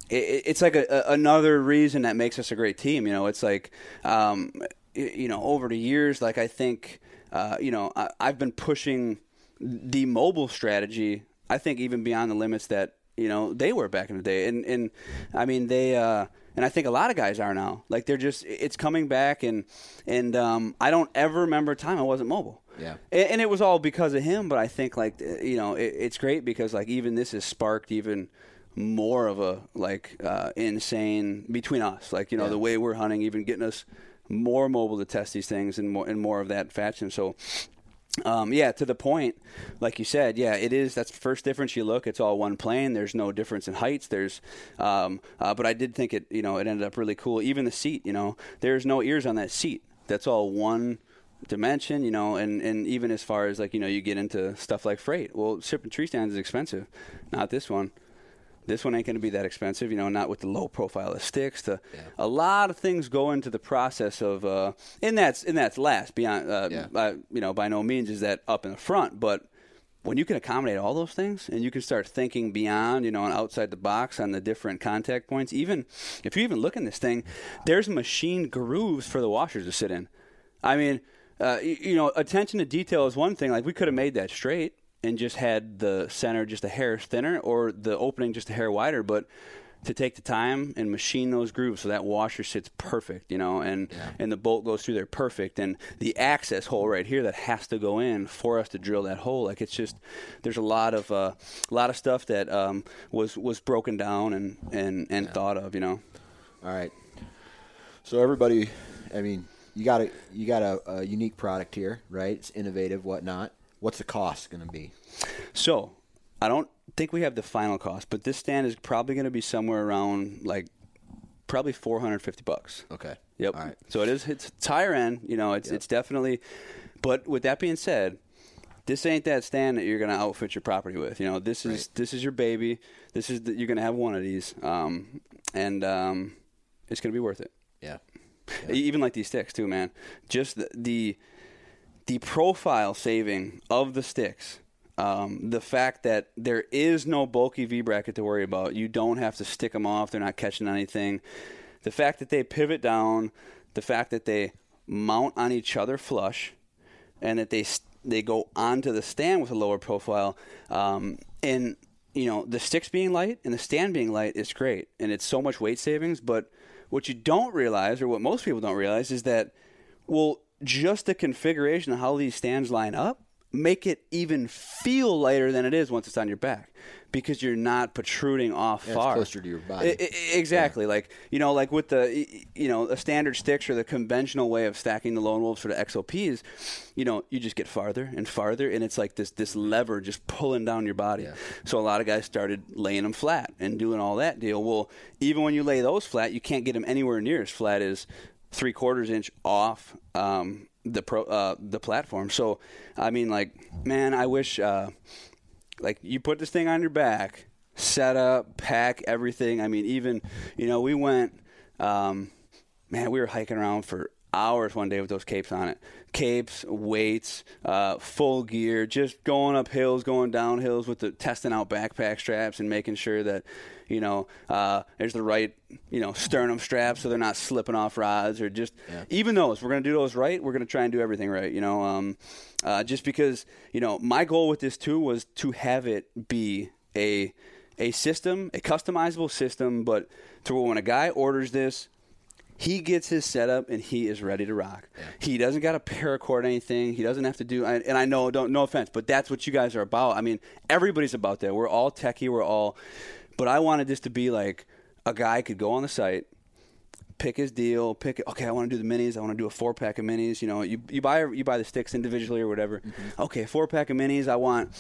it, 0.10 0.44
it's 0.46 0.62
like 0.62 0.76
a, 0.76 0.86
a, 0.90 1.14
another 1.14 1.62
reason 1.62 2.04
that 2.04 2.16
makes 2.16 2.40
us 2.40 2.52
a 2.52 2.56
great 2.56 2.78
team. 2.78 3.08
You 3.08 3.14
know, 3.14 3.28
it's 3.28 3.44
like 3.44 3.72
um, 4.04 4.52
you 4.94 5.28
know 5.28 5.44
over 5.44 5.68
the 5.68 5.78
years, 5.78 6.22
like 6.22 6.38
I 6.38 6.48
think 6.48 7.00
uh, 7.32 7.58
you 7.60 7.72
know 7.72 7.92
I, 7.96 8.10
I've 8.20 8.40
been 8.40 8.52
pushing 8.52 9.20
the 9.60 10.06
mobile 10.06 10.48
strategy. 10.48 11.24
I 11.50 11.58
think 11.58 11.80
even 11.80 12.04
beyond 12.04 12.32
the 12.32 12.36
limits 12.36 12.68
that 12.68 12.96
you 13.18 13.28
know 13.28 13.54
they 13.54 13.74
were 13.74 13.90
back 13.90 14.10
in 14.10 14.18
the 14.18 14.24
day, 14.24 14.48
and 14.48 14.66
and 14.66 14.92
I 15.34 15.46
mean 15.46 15.68
they. 15.68 15.96
Uh, 15.96 16.28
and 16.56 16.64
I 16.64 16.70
think 16.70 16.86
a 16.86 16.92
lot 16.92 17.10
of 17.10 17.16
guys 17.16 17.40
are 17.40 17.54
now. 17.54 17.84
Like 17.90 18.06
they're 18.06 18.18
just, 18.18 18.46
it's 18.46 18.78
coming 18.78 19.08
back, 19.08 19.42
and 19.44 19.66
and 20.06 20.36
um, 20.36 20.76
I 20.80 20.92
don't 20.92 21.10
ever 21.16 21.42
remember 21.42 21.72
a 21.72 21.76
time 21.76 21.98
I 21.98 22.04
wasn't 22.04 22.30
mobile. 22.30 22.62
Yeah. 22.80 22.96
And, 23.12 23.32
and 23.32 23.42
it 23.42 23.50
was 23.50 23.62
all 23.62 23.80
because 23.80 24.14
of 24.14 24.24
him, 24.24 24.50
but 24.50 24.58
I 24.58 24.68
think 24.68 24.98
like 24.98 25.22
uh, 25.22 25.42
you 25.44 25.58
know 25.58 25.76
it, 25.76 25.94
it's 25.98 26.18
great 26.18 26.44
because 26.46 26.74
like 26.74 26.88
even 26.88 27.16
this 27.16 27.32
has 27.32 27.46
sparked 27.46 27.92
even 27.92 28.30
more 28.76 29.28
of 29.28 29.40
a 29.40 29.62
like 29.74 30.20
uh, 30.24 30.50
insane 30.56 31.46
between 31.52 31.82
us. 31.82 32.12
Like 32.12 32.32
you 32.32 32.38
know 32.38 32.46
Yeah. 32.46 32.50
the 32.52 32.60
way 32.60 32.78
we're 32.78 32.96
hunting, 32.96 33.22
even 33.22 33.44
getting 33.44 33.64
us 33.64 33.86
more 34.30 34.70
mobile 34.70 34.98
to 34.98 35.06
test 35.06 35.34
these 35.34 35.48
things 35.48 35.78
and 35.78 35.90
more 35.90 36.08
and 36.08 36.20
more 36.20 36.40
of 36.42 36.48
that 36.50 36.72
fashion. 36.72 37.12
So. 37.12 37.36
Um, 38.26 38.54
yeah, 38.54 38.72
to 38.74 38.86
the 38.86 38.94
point, 38.94 39.42
like 39.80 39.98
you 39.98 40.06
said, 40.06 40.38
yeah, 40.38 40.54
it 40.54 40.72
is. 40.72 40.94
That's 40.94 41.10
the 41.10 41.18
first 41.18 41.44
difference. 41.44 41.76
You 41.76 41.84
look, 41.84 42.06
it's 42.06 42.20
all 42.20 42.38
one 42.38 42.58
plane. 42.58 42.94
There's 42.94 43.16
no 43.16 43.32
difference 43.32 43.68
in 43.68 43.74
heights. 43.74 44.06
There's, 44.08 44.40
um, 44.78 45.20
uh, 45.40 45.56
but 45.56 45.66
I 45.66 45.74
did 45.74 45.96
think 45.96 46.14
it, 46.14 46.28
you 46.30 46.44
know, 46.44 46.58
it 46.58 46.68
ended 46.68 46.86
up 46.86 46.96
really 46.96 47.16
cool. 47.16 47.42
Even 47.42 47.66
the 47.66 47.72
seat, 47.72 48.06
you 48.06 48.14
know, 48.14 48.38
there's 48.60 48.86
no 48.86 49.02
ears 49.02 49.26
on 49.26 49.34
that 49.38 49.50
seat. 49.50 49.82
That's 50.06 50.28
all 50.28 50.52
one 50.52 51.00
dimension, 51.48 52.04
you 52.04 52.12
know, 52.12 52.36
and, 52.36 52.62
and 52.62 52.88
even 52.88 53.12
as 53.12 53.24
far 53.24 53.48
as 53.48 53.60
like, 53.60 53.74
you 53.74 53.80
know, 53.80 53.88
you 53.88 54.02
get 54.02 54.18
into 54.18 54.56
stuff 54.56 54.86
like 54.86 55.00
freight. 55.00 55.36
Well, 55.36 55.62
shipping 55.62 55.90
tree 55.92 56.08
stands 56.08 56.34
is 56.34 56.40
expensive. 56.40 56.88
Not 57.32 57.50
this 57.50 57.70
one. 57.70 57.92
This 58.66 58.86
one 58.86 58.96
ain't 58.96 59.06
going 59.06 59.18
to 59.18 59.22
be 59.22 59.32
that 59.32 59.44
expensive, 59.46 59.92
you 59.92 59.98
know, 59.98 60.08
not 60.08 60.30
with 60.30 60.40
the 60.40 60.48
low 60.48 60.70
profile 60.70 61.12
of 61.12 61.22
sticks. 61.22 61.62
To, 61.64 61.82
A 62.18 62.28
lot 62.28 62.70
of 62.70 62.78
things 62.78 63.10
go 63.10 63.32
into 63.32 63.50
the 63.50 63.60
process 63.60 64.22
of, 64.22 64.46
uh, 64.46 64.72
and 65.02 65.18
that's 65.18 65.44
and 65.44 65.58
that's 65.58 65.78
last 65.78 66.16
beyond, 66.16 66.50
uh, 66.50 66.70
Yeah. 66.72 66.88
uh, 66.96 67.14
you 67.30 67.42
know, 67.42 67.54
by 67.54 67.68
no 67.68 67.84
means 67.84 68.10
is 68.10 68.22
that 68.22 68.42
up 68.48 68.66
in 68.66 68.72
the 68.72 68.78
front, 68.78 69.20
but 69.20 69.50
when 70.04 70.18
you 70.18 70.24
can 70.26 70.36
accommodate 70.38 70.78
all 70.78 70.94
those 70.94 71.12
things 71.14 71.50
and 71.50 71.62
you 71.62 71.72
can 71.72 71.82
start 71.82 72.08
thinking 72.08 72.52
beyond, 72.54 73.04
you 73.06 73.12
know, 73.12 73.26
and 73.26 73.34
outside 73.34 73.70
the 73.70 73.78
box 73.78 74.18
on 74.20 74.32
the 74.32 74.40
different 74.42 74.80
contact 74.82 75.28
points, 75.28 75.52
even 75.54 75.86
if 76.24 76.36
you 76.38 76.44
even 76.44 76.60
look 76.60 76.76
in 76.78 76.86
this 76.86 76.98
thing, 76.98 77.24
there's 77.66 77.90
machined 77.90 78.50
grooves 78.52 79.08
for 79.08 79.20
the 79.20 79.30
washers 79.30 79.66
to 79.66 79.72
sit 79.74 79.92
in. 79.92 80.08
I 80.64 80.78
mean, 80.78 81.02
uh, 81.40 81.60
you 81.62 81.96
know, 81.96 82.12
attention 82.16 82.60
to 82.60 82.66
detail 82.66 83.08
is 83.08 83.16
one 83.16 83.36
thing. 83.36 83.52
Like 83.52 83.66
we 83.66 83.74
could 83.74 83.88
have 83.88 83.96
made 83.96 84.14
that 84.16 84.30
straight 84.30 84.74
and 85.04 85.18
just 85.18 85.36
had 85.36 85.80
the 85.80 86.08
center 86.10 86.46
just 86.46 86.64
a 86.64 86.70
hair 86.70 86.98
thinner 86.98 87.40
or 87.40 87.72
the 87.72 87.98
opening 87.98 88.34
just 88.34 88.50
a 88.50 88.54
hair 88.54 88.72
wider, 88.72 89.04
but 89.04 89.26
to 89.84 89.94
take 89.94 90.16
the 90.16 90.22
time 90.22 90.74
and 90.78 90.90
machine 90.90 91.30
those 91.30 91.52
grooves 91.52 91.82
so 91.82 91.90
that 91.90 92.06
washer 92.06 92.44
sits 92.44 92.70
perfect, 92.78 93.32
you 93.32 93.38
know, 93.38 93.62
and 93.62 93.92
and 94.18 94.32
the 94.32 94.38
bolt 94.38 94.64
goes 94.64 94.82
through 94.84 94.94
there 94.94 95.06
perfect, 95.06 95.60
and 95.60 95.78
the 96.00 96.16
access 96.18 96.68
hole 96.68 96.88
right 96.88 97.06
here 97.06 97.24
that 97.24 97.36
has 97.36 97.68
to 97.68 97.78
go 97.78 98.00
in 98.00 98.28
for 98.28 98.60
us 98.60 98.70
to 98.70 98.80
drill 98.80 99.04
that 99.04 99.18
hole, 99.18 99.44
like 99.44 99.62
it's 99.62 99.76
just 99.76 99.98
there's 100.42 100.58
a 100.58 100.62
lot 100.62 100.94
of 100.94 101.12
uh, 101.12 101.34
a 101.70 101.74
lot 101.74 101.90
of 101.90 101.98
stuff 101.98 102.26
that 102.28 102.52
um, 102.52 102.84
was 103.12 103.38
was 103.38 103.60
broken 103.60 103.98
down 103.98 104.34
and 104.34 104.58
and 104.72 105.08
and 105.10 105.30
thought 105.34 105.58
of, 105.58 105.76
you 105.76 105.82
know. 105.82 106.00
All 106.64 106.74
right. 106.74 106.92
So 108.06 108.22
everybody, 108.22 108.70
I 109.14 109.22
mean, 109.22 109.48
you 109.76 109.84
got 109.86 110.02
a 110.02 110.12
you 110.34 110.46
got 110.48 110.62
a, 110.62 110.82
a 111.00 111.04
unique 111.04 111.38
product 111.38 111.76
here, 111.76 112.02
right? 112.10 112.38
It's 112.38 112.52
innovative, 112.52 113.06
whatnot. 113.06 113.52
What's 113.80 113.98
the 113.98 114.04
cost 114.04 114.50
going 114.50 114.66
to 114.66 114.72
be? 114.72 114.92
So, 115.54 115.92
I 116.42 116.48
don't 116.48 116.70
think 116.96 117.12
we 117.12 117.22
have 117.22 117.36
the 117.36 117.44
final 117.44 117.78
cost, 117.78 118.10
but 118.10 118.24
this 118.24 118.38
stand 118.38 118.66
is 118.66 118.76
probably 118.76 119.16
going 119.16 119.26
to 119.26 119.32
be 119.32 119.42
somewhere 119.42 119.84
around 119.86 120.42
like 120.44 120.68
probably 121.48 121.74
450 121.74 122.44
bucks. 122.44 122.86
Okay. 122.92 123.16
Yep. 123.38 123.56
All 123.56 123.66
right. 123.66 123.76
So 123.90 124.02
it 124.02 124.10
is 124.10 124.28
it's, 124.28 124.48
it's 124.50 124.68
higher 124.68 124.94
end, 124.94 125.22
you 125.28 125.36
know, 125.38 125.54
it's 125.54 125.70
it's 125.70 125.88
definitely 125.88 126.40
but 127.02 127.28
with 127.28 127.44
that 127.44 127.60
being 127.60 127.76
said, 127.76 128.18
this 128.86 129.06
ain't 129.06 129.26
that 129.26 129.44
stand 129.44 129.78
that 129.78 129.84
you're 129.84 130.00
going 130.00 130.10
to 130.12 130.16
outfit 130.16 130.56
your 130.56 130.62
property 130.62 130.98
with. 130.98 131.20
You 131.20 131.26
know, 131.26 131.40
this 131.40 131.66
is 131.66 131.72
Right. 131.72 131.90
this 131.96 132.14
is 132.14 132.24
your 132.24 132.32
baby. 132.32 132.80
This 133.14 133.30
is 133.30 133.42
the, 133.44 133.54
you're 133.54 133.68
going 133.68 133.78
to 133.78 133.84
have 133.84 133.96
one 133.96 134.16
of 134.16 134.22
these 134.22 134.56
um, 134.64 135.22
and 135.54 135.84
um, 135.84 136.34
it's 136.90 137.02
going 137.02 137.12
to 137.12 137.16
be 137.16 137.20
worth 137.20 137.42
it. 137.42 137.52
Yeah. 137.82 137.98
E- 138.70 138.74
Even 138.74 139.02
like 139.02 139.14
these 139.14 139.28
sticks 139.28 139.54
too, 139.54 139.68
man. 139.68 139.92
Just 140.30 140.56
the 140.58 140.70
the, 140.74 141.18
the 142.08 142.20
profile 142.20 142.94
saving 142.94 143.62
of 143.70 143.94
the 143.94 144.04
sticks. 144.04 144.60
Um, 144.98 145.50
the 145.50 145.62
fact 145.62 146.04
that 146.04 146.30
there 146.38 146.66
is 146.72 147.08
no 147.08 147.26
bulky 147.26 147.66
V 147.66 147.82
bracket 147.82 148.16
to 148.16 148.24
worry 148.24 148.44
about. 148.44 148.76
You 148.76 148.88
don't 148.88 149.18
have 149.18 149.36
to 149.38 149.46
stick 149.46 149.72
them 149.72 149.88
off. 149.88 150.12
They're 150.12 150.22
not 150.22 150.38
catching 150.38 150.68
anything. 150.68 151.22
The 151.82 151.92
fact 151.92 152.20
that 152.20 152.30
they 152.30 152.44
pivot 152.44 152.82
down. 152.82 153.32
The 153.74 153.82
fact 153.82 154.12
that 154.12 154.26
they 154.26 154.54
mount 154.86 155.34
on 155.36 155.52
each 155.52 155.76
other 155.76 155.98
flush, 155.98 156.54
and 157.22 157.40
that 157.40 157.50
they 157.50 157.66
they 158.06 158.22
go 158.22 158.50
onto 158.56 158.92
the 158.92 159.02
stand 159.02 159.42
with 159.42 159.50
a 159.50 159.56
lower 159.56 159.80
profile. 159.80 160.38
Um, 160.70 161.18
and 161.42 161.76
you 162.14 162.28
know 162.28 162.46
the 162.46 162.60
sticks 162.60 162.90
being 162.90 163.12
light 163.12 163.40
and 163.44 163.52
the 163.52 163.58
stand 163.58 163.94
being 163.96 164.12
light 164.12 164.36
is 164.36 164.54
great, 164.54 164.90
and 165.00 165.12
it's 165.12 165.26
so 165.26 165.42
much 165.42 165.60
weight 165.60 165.80
savings. 165.80 166.22
But 166.22 166.52
what 166.94 167.08
you 167.08 167.16
don't 167.16 167.56
realize, 167.56 168.04
or 168.04 168.08
what 168.08 168.22
most 168.22 168.46
people 168.46 168.62
don't 168.62 168.76
realize, 168.76 169.10
is 169.10 169.24
that 169.24 169.52
well, 170.06 170.42
just 170.64 171.08
the 171.08 171.16
configuration 171.16 171.92
of 171.92 171.98
how 171.98 172.18
these 172.18 172.36
stands 172.36 172.70
line 172.70 172.94
up 172.94 173.24
make 173.56 173.86
it 173.86 174.04
even 174.10 174.48
feel 174.48 175.20
lighter 175.20 175.52
than 175.52 175.64
it 175.66 175.74
is 175.76 175.92
once 175.92 176.08
it's 176.08 176.18
on 176.18 176.28
your 176.28 176.38
back 176.38 176.72
because 177.12 177.44
you're 177.44 177.56
not 177.56 177.94
protruding 177.94 178.52
off 178.52 178.84
Yeah, 178.88 178.94
it's 178.94 178.98
far 178.98 179.14
closer 179.14 179.40
to 179.40 179.48
your 179.48 179.60
body. 179.60 179.90
I- 179.92 179.98
I- 180.02 180.38
exactly 180.38 180.88
like 180.88 181.10
you 181.30 181.38
know 181.38 181.54
like 181.54 181.72
with 181.72 181.90
the 181.90 182.26
you 182.56 182.68
know 182.68 182.88
a 182.88 182.98
standard 182.98 183.36
sticks 183.36 183.70
or 183.70 183.76
the 183.76 183.84
conventional 183.84 184.50
way 184.50 184.66
of 184.66 184.76
stacking 184.76 185.14
the 185.14 185.22
lone 185.22 185.42
wolves 185.44 185.62
for 185.62 185.68
the 185.68 185.76
xops 185.76 186.42
you 186.96 187.06
know 187.06 187.24
you 187.30 187.40
just 187.40 187.56
get 187.56 187.68
farther 187.68 188.10
and 188.18 188.28
farther 188.28 188.72
and 188.72 188.84
it's 188.84 188.98
like 188.98 189.14
this 189.16 189.30
this 189.30 189.56
lever 189.56 190.02
just 190.02 190.26
pulling 190.26 190.66
down 190.66 190.86
your 190.86 190.96
body 190.96 191.24
Yeah. 191.24 191.36
so 191.64 191.78
a 191.78 191.82
lot 191.82 192.02
of 192.02 192.08
guys 192.08 192.26
started 192.26 192.64
laying 192.70 193.04
them 193.04 193.14
flat 193.14 193.54
and 193.60 193.78
doing 193.78 194.00
all 194.00 194.16
that 194.16 194.40
deal 194.40 194.64
well 194.64 194.90
even 195.20 195.44
when 195.44 195.54
you 195.54 195.62
lay 195.62 195.82
those 195.82 196.08
flat 196.08 196.34
you 196.34 196.42
can't 196.42 196.66
get 196.66 196.74
them 196.74 196.86
anywhere 196.88 197.22
near 197.22 197.44
as 197.44 197.52
flat 197.52 197.84
as 197.84 198.08
three 198.52 198.74
quarters 198.74 199.12
inch 199.12 199.30
off 199.46 199.96
um, 200.16 200.68
the 200.86 201.02
pro 201.02 201.24
uh, 201.24 201.56
the 201.60 201.80
platform. 201.80 202.30
So 202.30 202.60
I 202.98 203.10
mean, 203.10 203.30
like, 203.30 203.52
man, 203.86 204.14
I 204.14 204.26
wish 204.26 204.60
uh, 204.60 204.90
like 205.80 206.00
you 206.02 206.20
put 206.20 206.40
this 206.40 206.50
thing 206.50 206.68
on 206.68 206.82
your 206.82 206.90
back, 206.90 207.48
set 207.76 208.16
up, 208.16 208.58
pack 208.58 209.02
everything. 209.08 209.62
I 209.62 209.68
mean, 209.68 209.86
even 209.86 210.22
you 210.58 210.68
know, 210.68 210.82
we 210.82 210.94
went. 210.94 211.40
Um, 211.80 212.32
man, 212.90 213.10
we 213.10 213.20
were 213.20 213.26
hiking 213.28 213.58
around 213.58 213.84
for 213.84 214.12
hours 214.34 214.76
one 214.76 214.90
day 214.90 215.00
with 215.02 215.10
those 215.10 215.24
capes 215.24 215.52
on 215.52 215.70
it. 215.70 215.80
Capes, 216.12 216.64
weights, 216.68 217.44
uh, 217.66 217.98
full 217.98 218.44
gear, 218.44 218.86
just 218.86 219.24
going 219.24 219.56
up 219.56 219.68
hills, 219.68 220.04
going 220.04 220.32
down 220.32 220.60
hills 220.60 220.88
with 220.88 221.00
the 221.00 221.12
testing 221.12 221.54
out 221.54 221.70
backpack 221.70 222.20
straps 222.20 222.60
and 222.60 222.70
making 222.70 222.96
sure 222.96 223.24
that, 223.24 223.44
you 223.94 224.02
know, 224.02 224.28
uh, 224.50 224.84
there's 224.98 225.14
the 225.14 225.22
right, 225.22 225.54
you 225.90 226.00
know, 226.00 226.14
sternum 226.14 226.60
straps 226.60 227.02
so 227.02 227.10
they're 227.10 227.18
not 227.18 227.36
slipping 227.38 227.76
off 227.76 227.98
rods 227.98 228.42
or 228.42 228.50
just 228.50 228.74
Yeah. 228.90 229.06
even 229.10 229.36
those. 229.36 229.62
We're 229.62 229.70
gonna 229.70 229.82
do 229.82 229.94
those 229.94 230.16
right. 230.16 230.44
We're 230.44 230.54
gonna 230.54 230.66
try 230.66 230.84
and 230.84 230.92
do 230.92 231.00
everything 231.02 231.30
right. 231.30 231.52
You 231.52 231.62
know, 231.62 231.84
um, 231.84 232.18
uh, 232.64 232.84
just 232.84 233.04
because 233.06 233.46
you 233.72 233.80
know 233.80 234.00
my 234.00 234.26
goal 234.26 234.48
with 234.50 234.60
this 234.60 234.78
too 234.78 235.00
was 235.00 235.26
to 235.36 235.52
have 235.52 235.86
it 235.88 236.28
be 236.28 236.70
a 236.96 237.34
a 237.80 237.92
system, 237.92 238.52
a 238.54 238.60
customizable 238.60 239.32
system, 239.32 239.84
but 239.84 240.08
to 240.44 240.54
where 240.54 240.64
when 240.64 240.78
a 240.78 240.82
guy 240.82 241.10
orders 241.10 241.52
this, 241.52 241.88
he 242.56 242.80
gets 242.82 243.10
his 243.10 243.26
setup 243.26 243.68
and 243.68 243.82
he 243.82 244.08
is 244.08 244.22
ready 244.22 244.46
to 244.46 244.54
rock. 244.54 244.88
He 245.20 245.40
doesn't 245.40 245.62
got 245.62 245.72
to 245.72 245.80
paracord 245.80 246.46
anything. 246.46 246.94
He 246.94 247.02
doesn't 247.02 247.24
have 247.24 247.38
to 247.38 247.44
do. 247.44 247.66
And 247.66 247.98
I 247.98 248.06
know, 248.06 248.30
don't 248.30 248.52
no 248.52 248.62
offense, 248.62 248.90
but 248.94 249.08
that's 249.08 249.30
what 249.32 249.48
you 249.48 249.52
guys 249.52 249.76
are 249.76 249.82
about. 249.82 250.16
I 250.16 250.22
mean, 250.22 250.40
everybody's 250.70 251.16
about 251.16 251.40
that. 251.40 251.56
We're 251.56 251.68
all 251.68 251.92
techie. 251.92 252.30
We're 252.30 252.44
all. 252.44 252.78
But 253.38 253.48
I 253.48 253.60
wanted 253.60 253.88
this 253.88 254.00
to 254.02 254.10
be 254.10 254.30
like 254.30 254.66
a 255.06 255.14
guy 255.14 255.42
could 255.42 255.58
go 255.58 255.72
on 255.72 255.82
the 255.82 255.88
site, 255.88 256.26
pick 257.18 257.38
his 257.38 257.52
deal. 257.52 257.96
Pick 257.96 258.22
okay, 258.28 258.46
I 258.46 258.52
want 258.52 258.70
to 258.70 258.76
do 258.76 258.82
the 258.82 258.88
minis. 258.88 259.18
I 259.18 259.22
want 259.22 259.32
to 259.32 259.38
do 259.38 259.46
a 259.46 259.50
four 259.50 259.74
pack 259.74 259.98
of 259.98 260.06
minis. 260.06 260.42
You 260.42 260.48
know, 260.48 260.62
you 260.62 260.82
you 260.90 261.02
buy 261.02 261.26
you 261.26 261.44
buy 261.44 261.58
the 261.58 261.64
sticks 261.64 261.96
individually 261.96 262.42
or 262.42 262.48
whatever. 262.48 262.80
Mm-hmm. 262.80 263.22
Okay, 263.22 263.46
four 263.46 263.68
pack 263.68 263.90
of 263.90 263.98
minis. 263.98 264.28
I 264.28 264.36
want 264.36 264.72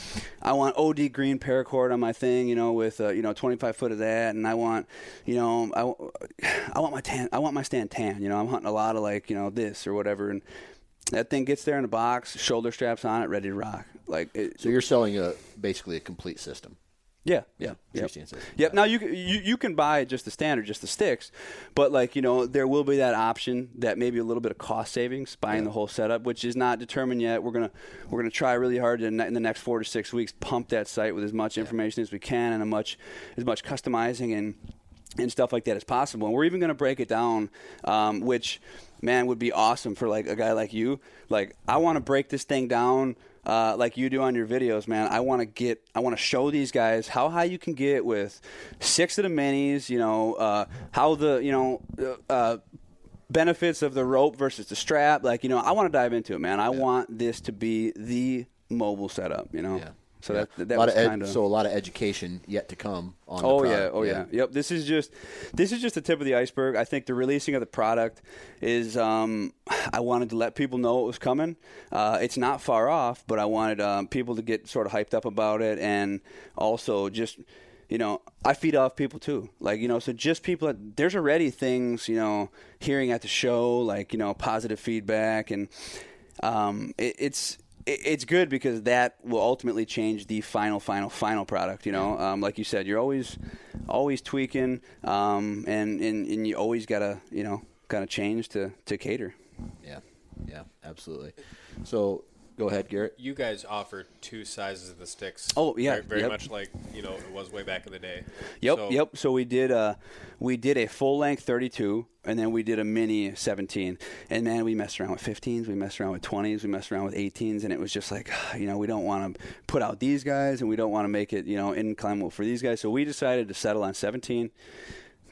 I 0.41 0.53
want 0.53 0.75
OD 0.77 1.11
green 1.11 1.39
paracord 1.39 1.93
on 1.93 1.99
my 1.99 2.13
thing. 2.13 2.47
You 2.47 2.55
know, 2.55 2.73
with 2.73 2.99
uh, 3.01 3.09
you 3.09 3.21
know 3.21 3.33
twenty 3.33 3.55
five 3.55 3.75
foot 3.75 3.91
of 3.91 3.99
that, 3.99 4.35
and 4.35 4.47
I 4.47 4.53
want 4.53 4.87
you 5.25 5.35
know 5.35 5.71
I, 5.73 6.61
I 6.73 6.79
want 6.79 6.93
my 6.93 7.01
tan. 7.01 7.29
I 7.31 7.39
want 7.39 7.53
my 7.53 7.63
stand 7.63 7.91
tan. 7.91 8.21
You 8.21 8.29
know, 8.29 8.39
I'm 8.39 8.47
hunting 8.47 8.67
a 8.67 8.73
lot 8.73 8.95
of 8.95 9.01
like 9.01 9.29
you 9.29 9.35
know 9.35 9.49
this 9.49 9.87
or 9.87 9.93
whatever, 9.93 10.29
and 10.29 10.41
that 11.11 11.29
thing 11.29 11.45
gets 11.45 11.63
there 11.63 11.77
in 11.77 11.85
a 11.85 11.89
box, 11.89 12.37
shoulder 12.39 12.71
straps 12.71 13.05
on 13.05 13.23
it, 13.23 13.27
ready 13.27 13.49
to 13.49 13.55
rock. 13.55 13.85
Like 14.07 14.29
it, 14.33 14.59
So 14.59 14.69
you're 14.69 14.81
selling 14.81 15.17
a 15.17 15.33
basically 15.59 15.97
a 15.97 15.99
complete 15.99 16.39
system. 16.39 16.77
Yeah, 17.25 17.41
yeah, 17.57 17.69
Tree 17.69 17.75
yep. 17.93 18.09
Yep. 18.57 18.73
Now 18.73 18.83
you, 18.83 18.99
can- 18.99 19.13
you 19.13 19.39
you 19.43 19.55
can 19.57 19.75
buy 19.75 20.03
just 20.03 20.25
the 20.25 20.31
standard, 20.31 20.65
just 20.65 20.81
the 20.81 20.87
sticks, 20.87 21.31
but 21.73 21.91
like 21.91 22.15
you 22.15 22.21
know 22.21 22.45
there 22.45 22.67
will 22.67 22.83
be 22.83 22.97
that 22.97 23.13
option 23.13 23.69
that 23.77 23.97
maybe 23.97 24.19
a 24.19 24.23
little 24.23 24.41
bit 24.41 24.51
of 24.51 24.57
cost 24.57 24.91
savings 24.91 25.37
buying 25.37 25.63
the 25.63 25.71
whole 25.71 25.87
setup, 25.87 26.23
which 26.23 26.43
is 26.43 26.55
not 26.55 26.79
determined 26.79 27.21
yet. 27.21 27.41
We're 27.41 27.51
gonna 27.51 27.71
we're 28.09 28.19
gonna 28.19 28.29
try 28.29 28.53
really 28.53 28.77
hard 28.77 28.99
to, 28.99 29.05
in 29.05 29.17
the 29.17 29.39
next 29.39 29.61
four 29.61 29.79
to 29.79 29.85
six 29.85 30.11
weeks 30.11 30.33
pump 30.39 30.69
that 30.69 30.87
site 30.87 31.15
with 31.15 31.23
as 31.23 31.33
much 31.33 31.57
information 31.57 32.01
as 32.01 32.11
we 32.11 32.19
can 32.19 32.53
and 32.53 32.61
a 32.61 32.65
much 32.65 32.97
as 33.37 33.45
much 33.45 33.63
customizing 33.63 34.37
and 34.37 34.55
and 35.17 35.31
stuff 35.31 35.53
like 35.53 35.63
that 35.65 35.77
as 35.77 35.83
possible. 35.83 36.27
And 36.27 36.35
we're 36.35 36.45
even 36.45 36.59
going 36.59 36.69
to 36.69 36.73
break 36.73 36.99
it 36.99 37.07
down, 37.07 37.49
um, 37.83 38.19
which 38.21 38.59
man 39.01 39.27
would 39.27 39.37
be 39.39 39.51
awesome 39.51 39.95
for 39.95 40.07
like 40.07 40.27
a 40.27 40.35
guy 40.35 40.53
like 40.53 40.73
you. 40.73 40.99
Like 41.29 41.55
I 41.67 41.77
want 41.77 41.97
to 41.97 41.99
break 42.01 42.29
this 42.29 42.43
thing 42.43 42.67
down. 42.67 43.15
Uh, 43.45 43.75
like 43.77 43.97
you 43.97 44.09
do 44.09 44.21
on 44.21 44.35
your 44.35 44.47
videos, 44.47 44.87
man. 44.87 45.11
I 45.11 45.19
want 45.19 45.41
to 45.41 45.45
get, 45.45 45.83
I 45.93 45.99
want 45.99 46.15
to 46.15 46.21
show 46.21 46.49
these 46.49 46.71
guys 46.71 47.07
how 47.09 47.29
high 47.29 47.43
you 47.43 47.57
can 47.59 47.73
get 47.73 48.05
with 48.05 48.39
six 48.79 49.17
of 49.17 49.23
the 49.23 49.29
minis. 49.29 49.89
You 49.89 49.99
know, 49.99 50.33
uh, 50.35 50.65
how 50.91 51.15
the, 51.15 51.37
you 51.43 51.51
know, 51.51 51.81
uh, 52.29 52.57
benefits 53.29 53.81
of 53.81 53.93
the 53.93 54.05
rope 54.05 54.37
versus 54.37 54.67
the 54.67 54.75
strap. 54.75 55.23
Like, 55.23 55.43
you 55.43 55.49
know, 55.49 55.57
I 55.59 55.71
want 55.71 55.91
to 55.91 55.97
dive 55.97 56.13
into 56.13 56.33
it, 56.35 56.39
man. 56.39 56.59
I 56.59 56.69
want 56.69 57.17
this 57.17 57.41
to 57.41 57.51
be 57.51 57.91
the 57.95 58.45
mobile 58.69 59.09
setup. 59.09 59.49
You 59.53 59.61
know, 59.61 59.77
Yeah. 59.77 59.89
So 60.23 60.33
Yeah. 60.33 60.45
that 60.57 60.67
that 60.69 60.75
a 60.75 60.79
lot 60.79 60.85
was 60.87 60.95
of 60.95 60.99
ed- 61.01 61.07
kind 61.09 61.21
of 61.21 61.27
so 61.27 61.45
a 61.45 61.47
lot 61.47 61.65
of 61.65 61.73
education 61.73 62.41
yet 62.47 62.69
to 62.69 62.75
come 62.75 63.15
on. 63.27 63.41
the 63.41 63.47
Oh 63.47 63.63
yeah, 63.65 63.89
oh 63.91 64.03
yeah. 64.03 64.25
Yep. 64.31 64.51
This 64.53 64.71
is 64.71 64.85
just 64.85 65.11
this 65.53 65.71
is 65.71 65.81
just 65.81 65.95
the 65.95 66.01
tip 66.01 66.19
of 66.19 66.25
the 66.25 66.35
iceberg. 66.35 66.75
I 66.77 66.85
think 66.85 67.05
the 67.05 67.13
releasing 67.13 67.55
of 67.55 67.59
the 67.59 67.65
product 67.65 68.21
is 68.61 68.95
um, 68.97 69.53
I 69.91 69.99
wanted 69.99 70.29
to 70.29 70.37
let 70.37 70.55
people 70.55 70.77
know 70.79 71.03
it 71.03 71.07
was 71.07 71.19
coming. 71.19 71.57
Uh, 71.91 72.19
it's 72.21 72.37
not 72.37 72.61
far 72.61 72.89
off, 72.89 73.23
but 73.27 73.37
I 73.37 73.45
wanted 73.45 73.81
um, 73.81 74.07
people 74.07 74.35
to 74.37 74.41
get 74.41 74.67
sort 74.67 74.87
of 74.87 74.93
hyped 74.93 75.13
up 75.13 75.25
about 75.25 75.61
it, 75.61 75.77
and 75.79 76.21
also 76.57 77.09
just 77.09 77.39
you 77.89 77.97
know 77.97 78.21
I 78.45 78.53
feed 78.53 78.75
off 78.75 78.95
people 78.95 79.19
too. 79.19 79.49
Like 79.59 79.81
you 79.81 79.87
know, 79.89 79.99
so 79.99 80.13
just 80.13 80.41
people. 80.43 80.67
That, 80.69 80.95
there's 80.95 81.15
already 81.15 81.49
things 81.51 82.07
you 82.07 82.15
know 82.15 82.49
hearing 82.79 83.11
at 83.11 83.21
the 83.21 83.27
show, 83.27 83.79
like 83.79 84.13
you 84.13 84.19
know 84.19 84.33
positive 84.33 84.79
feedback, 84.79 85.51
and 85.51 85.67
um, 86.41 86.93
it, 86.97 87.15
it's 87.19 87.57
it- 87.57 87.62
it's 87.85 88.25
good 88.25 88.49
because 88.49 88.83
that 88.83 89.17
will 89.23 89.41
ultimately 89.41 89.85
change 89.85 90.27
the 90.27 90.41
final, 90.41 90.79
final, 90.79 91.09
final 91.09 91.45
product. 91.45 91.85
You 91.85 91.91
know, 91.91 92.17
um, 92.19 92.41
like 92.41 92.57
you 92.57 92.63
said, 92.63 92.87
you're 92.87 92.99
always, 92.99 93.37
always 93.87 94.21
tweaking, 94.21 94.81
um, 95.03 95.65
and, 95.67 95.99
and 96.01 96.27
and 96.27 96.47
you 96.47 96.55
always 96.55 96.85
gotta, 96.85 97.21
you 97.31 97.43
know, 97.43 97.61
kind 97.87 98.03
of 98.03 98.09
change 98.09 98.49
to 98.49 98.71
to 98.85 98.97
cater. 98.97 99.35
Yeah, 99.83 99.99
yeah, 100.47 100.63
absolutely. 100.83 101.33
So 101.83 102.23
go 102.57 102.69
ahead, 102.69 102.89
Garrett. 102.89 103.15
You 103.17 103.33
guys 103.33 103.65
offer 103.65 104.05
two 104.21 104.45
sizes 104.45 104.89
of 104.89 104.99
the 104.99 105.07
sticks. 105.07 105.49
Oh, 105.57 105.75
yeah, 105.77 105.93
very, 105.93 106.03
very 106.03 106.21
yep. 106.21 106.31
much 106.31 106.49
like 106.49 106.69
you 106.93 107.01
know 107.01 107.13
it 107.13 107.31
was 107.31 107.51
way 107.51 107.63
back 107.63 107.85
in 107.85 107.91
the 107.91 107.99
day. 107.99 108.23
Yep, 108.61 108.77
So- 108.77 108.89
yep. 108.91 109.17
So 109.17 109.31
we 109.31 109.45
did 109.45 109.71
a 109.71 109.97
we 110.39 110.57
did 110.57 110.77
a 110.77 110.87
full 110.87 111.17
length 111.17 111.43
32, 111.43 112.05
and 112.25 112.37
then 112.37 112.51
we 112.51 112.63
did 112.63 112.79
a 112.79 112.83
mini 112.83 113.33
17. 113.35 113.97
And 114.29 114.43
man, 114.43 114.65
we 114.65 114.75
messed 114.75 114.99
around 114.99 115.11
with 115.11 115.23
15s, 115.23 115.67
we 115.67 115.75
messed 115.75 116.01
around 116.01 116.11
with 116.11 116.21
20s, 116.21 116.63
we 116.63 116.69
messed 116.69 116.91
around 116.91 117.05
with 117.05 117.15
18s, 117.15 117.63
and 117.63 117.71
it 117.71 117.79
was 117.79 117.91
just 117.91 118.11
like, 118.11 118.29
you 118.57 118.67
know, 118.67 118.77
we 118.77 118.87
don't 118.87 119.03
want 119.03 119.35
to 119.35 119.41
put 119.67 119.81
out 119.81 119.99
these 119.99 120.23
guys, 120.23 120.61
and 120.61 120.69
we 120.69 120.75
don't 120.75 120.91
want 120.91 121.05
to 121.05 121.09
make 121.09 121.33
it, 121.33 121.45
you 121.45 121.55
know, 121.57 121.71
inclimbable 121.71 122.31
for 122.31 122.43
these 122.43 122.61
guys. 122.61 122.81
So 122.81 122.89
we 122.89 123.05
decided 123.05 123.47
to 123.47 123.53
settle 123.53 123.83
on 123.83 123.93
17. 123.93 124.51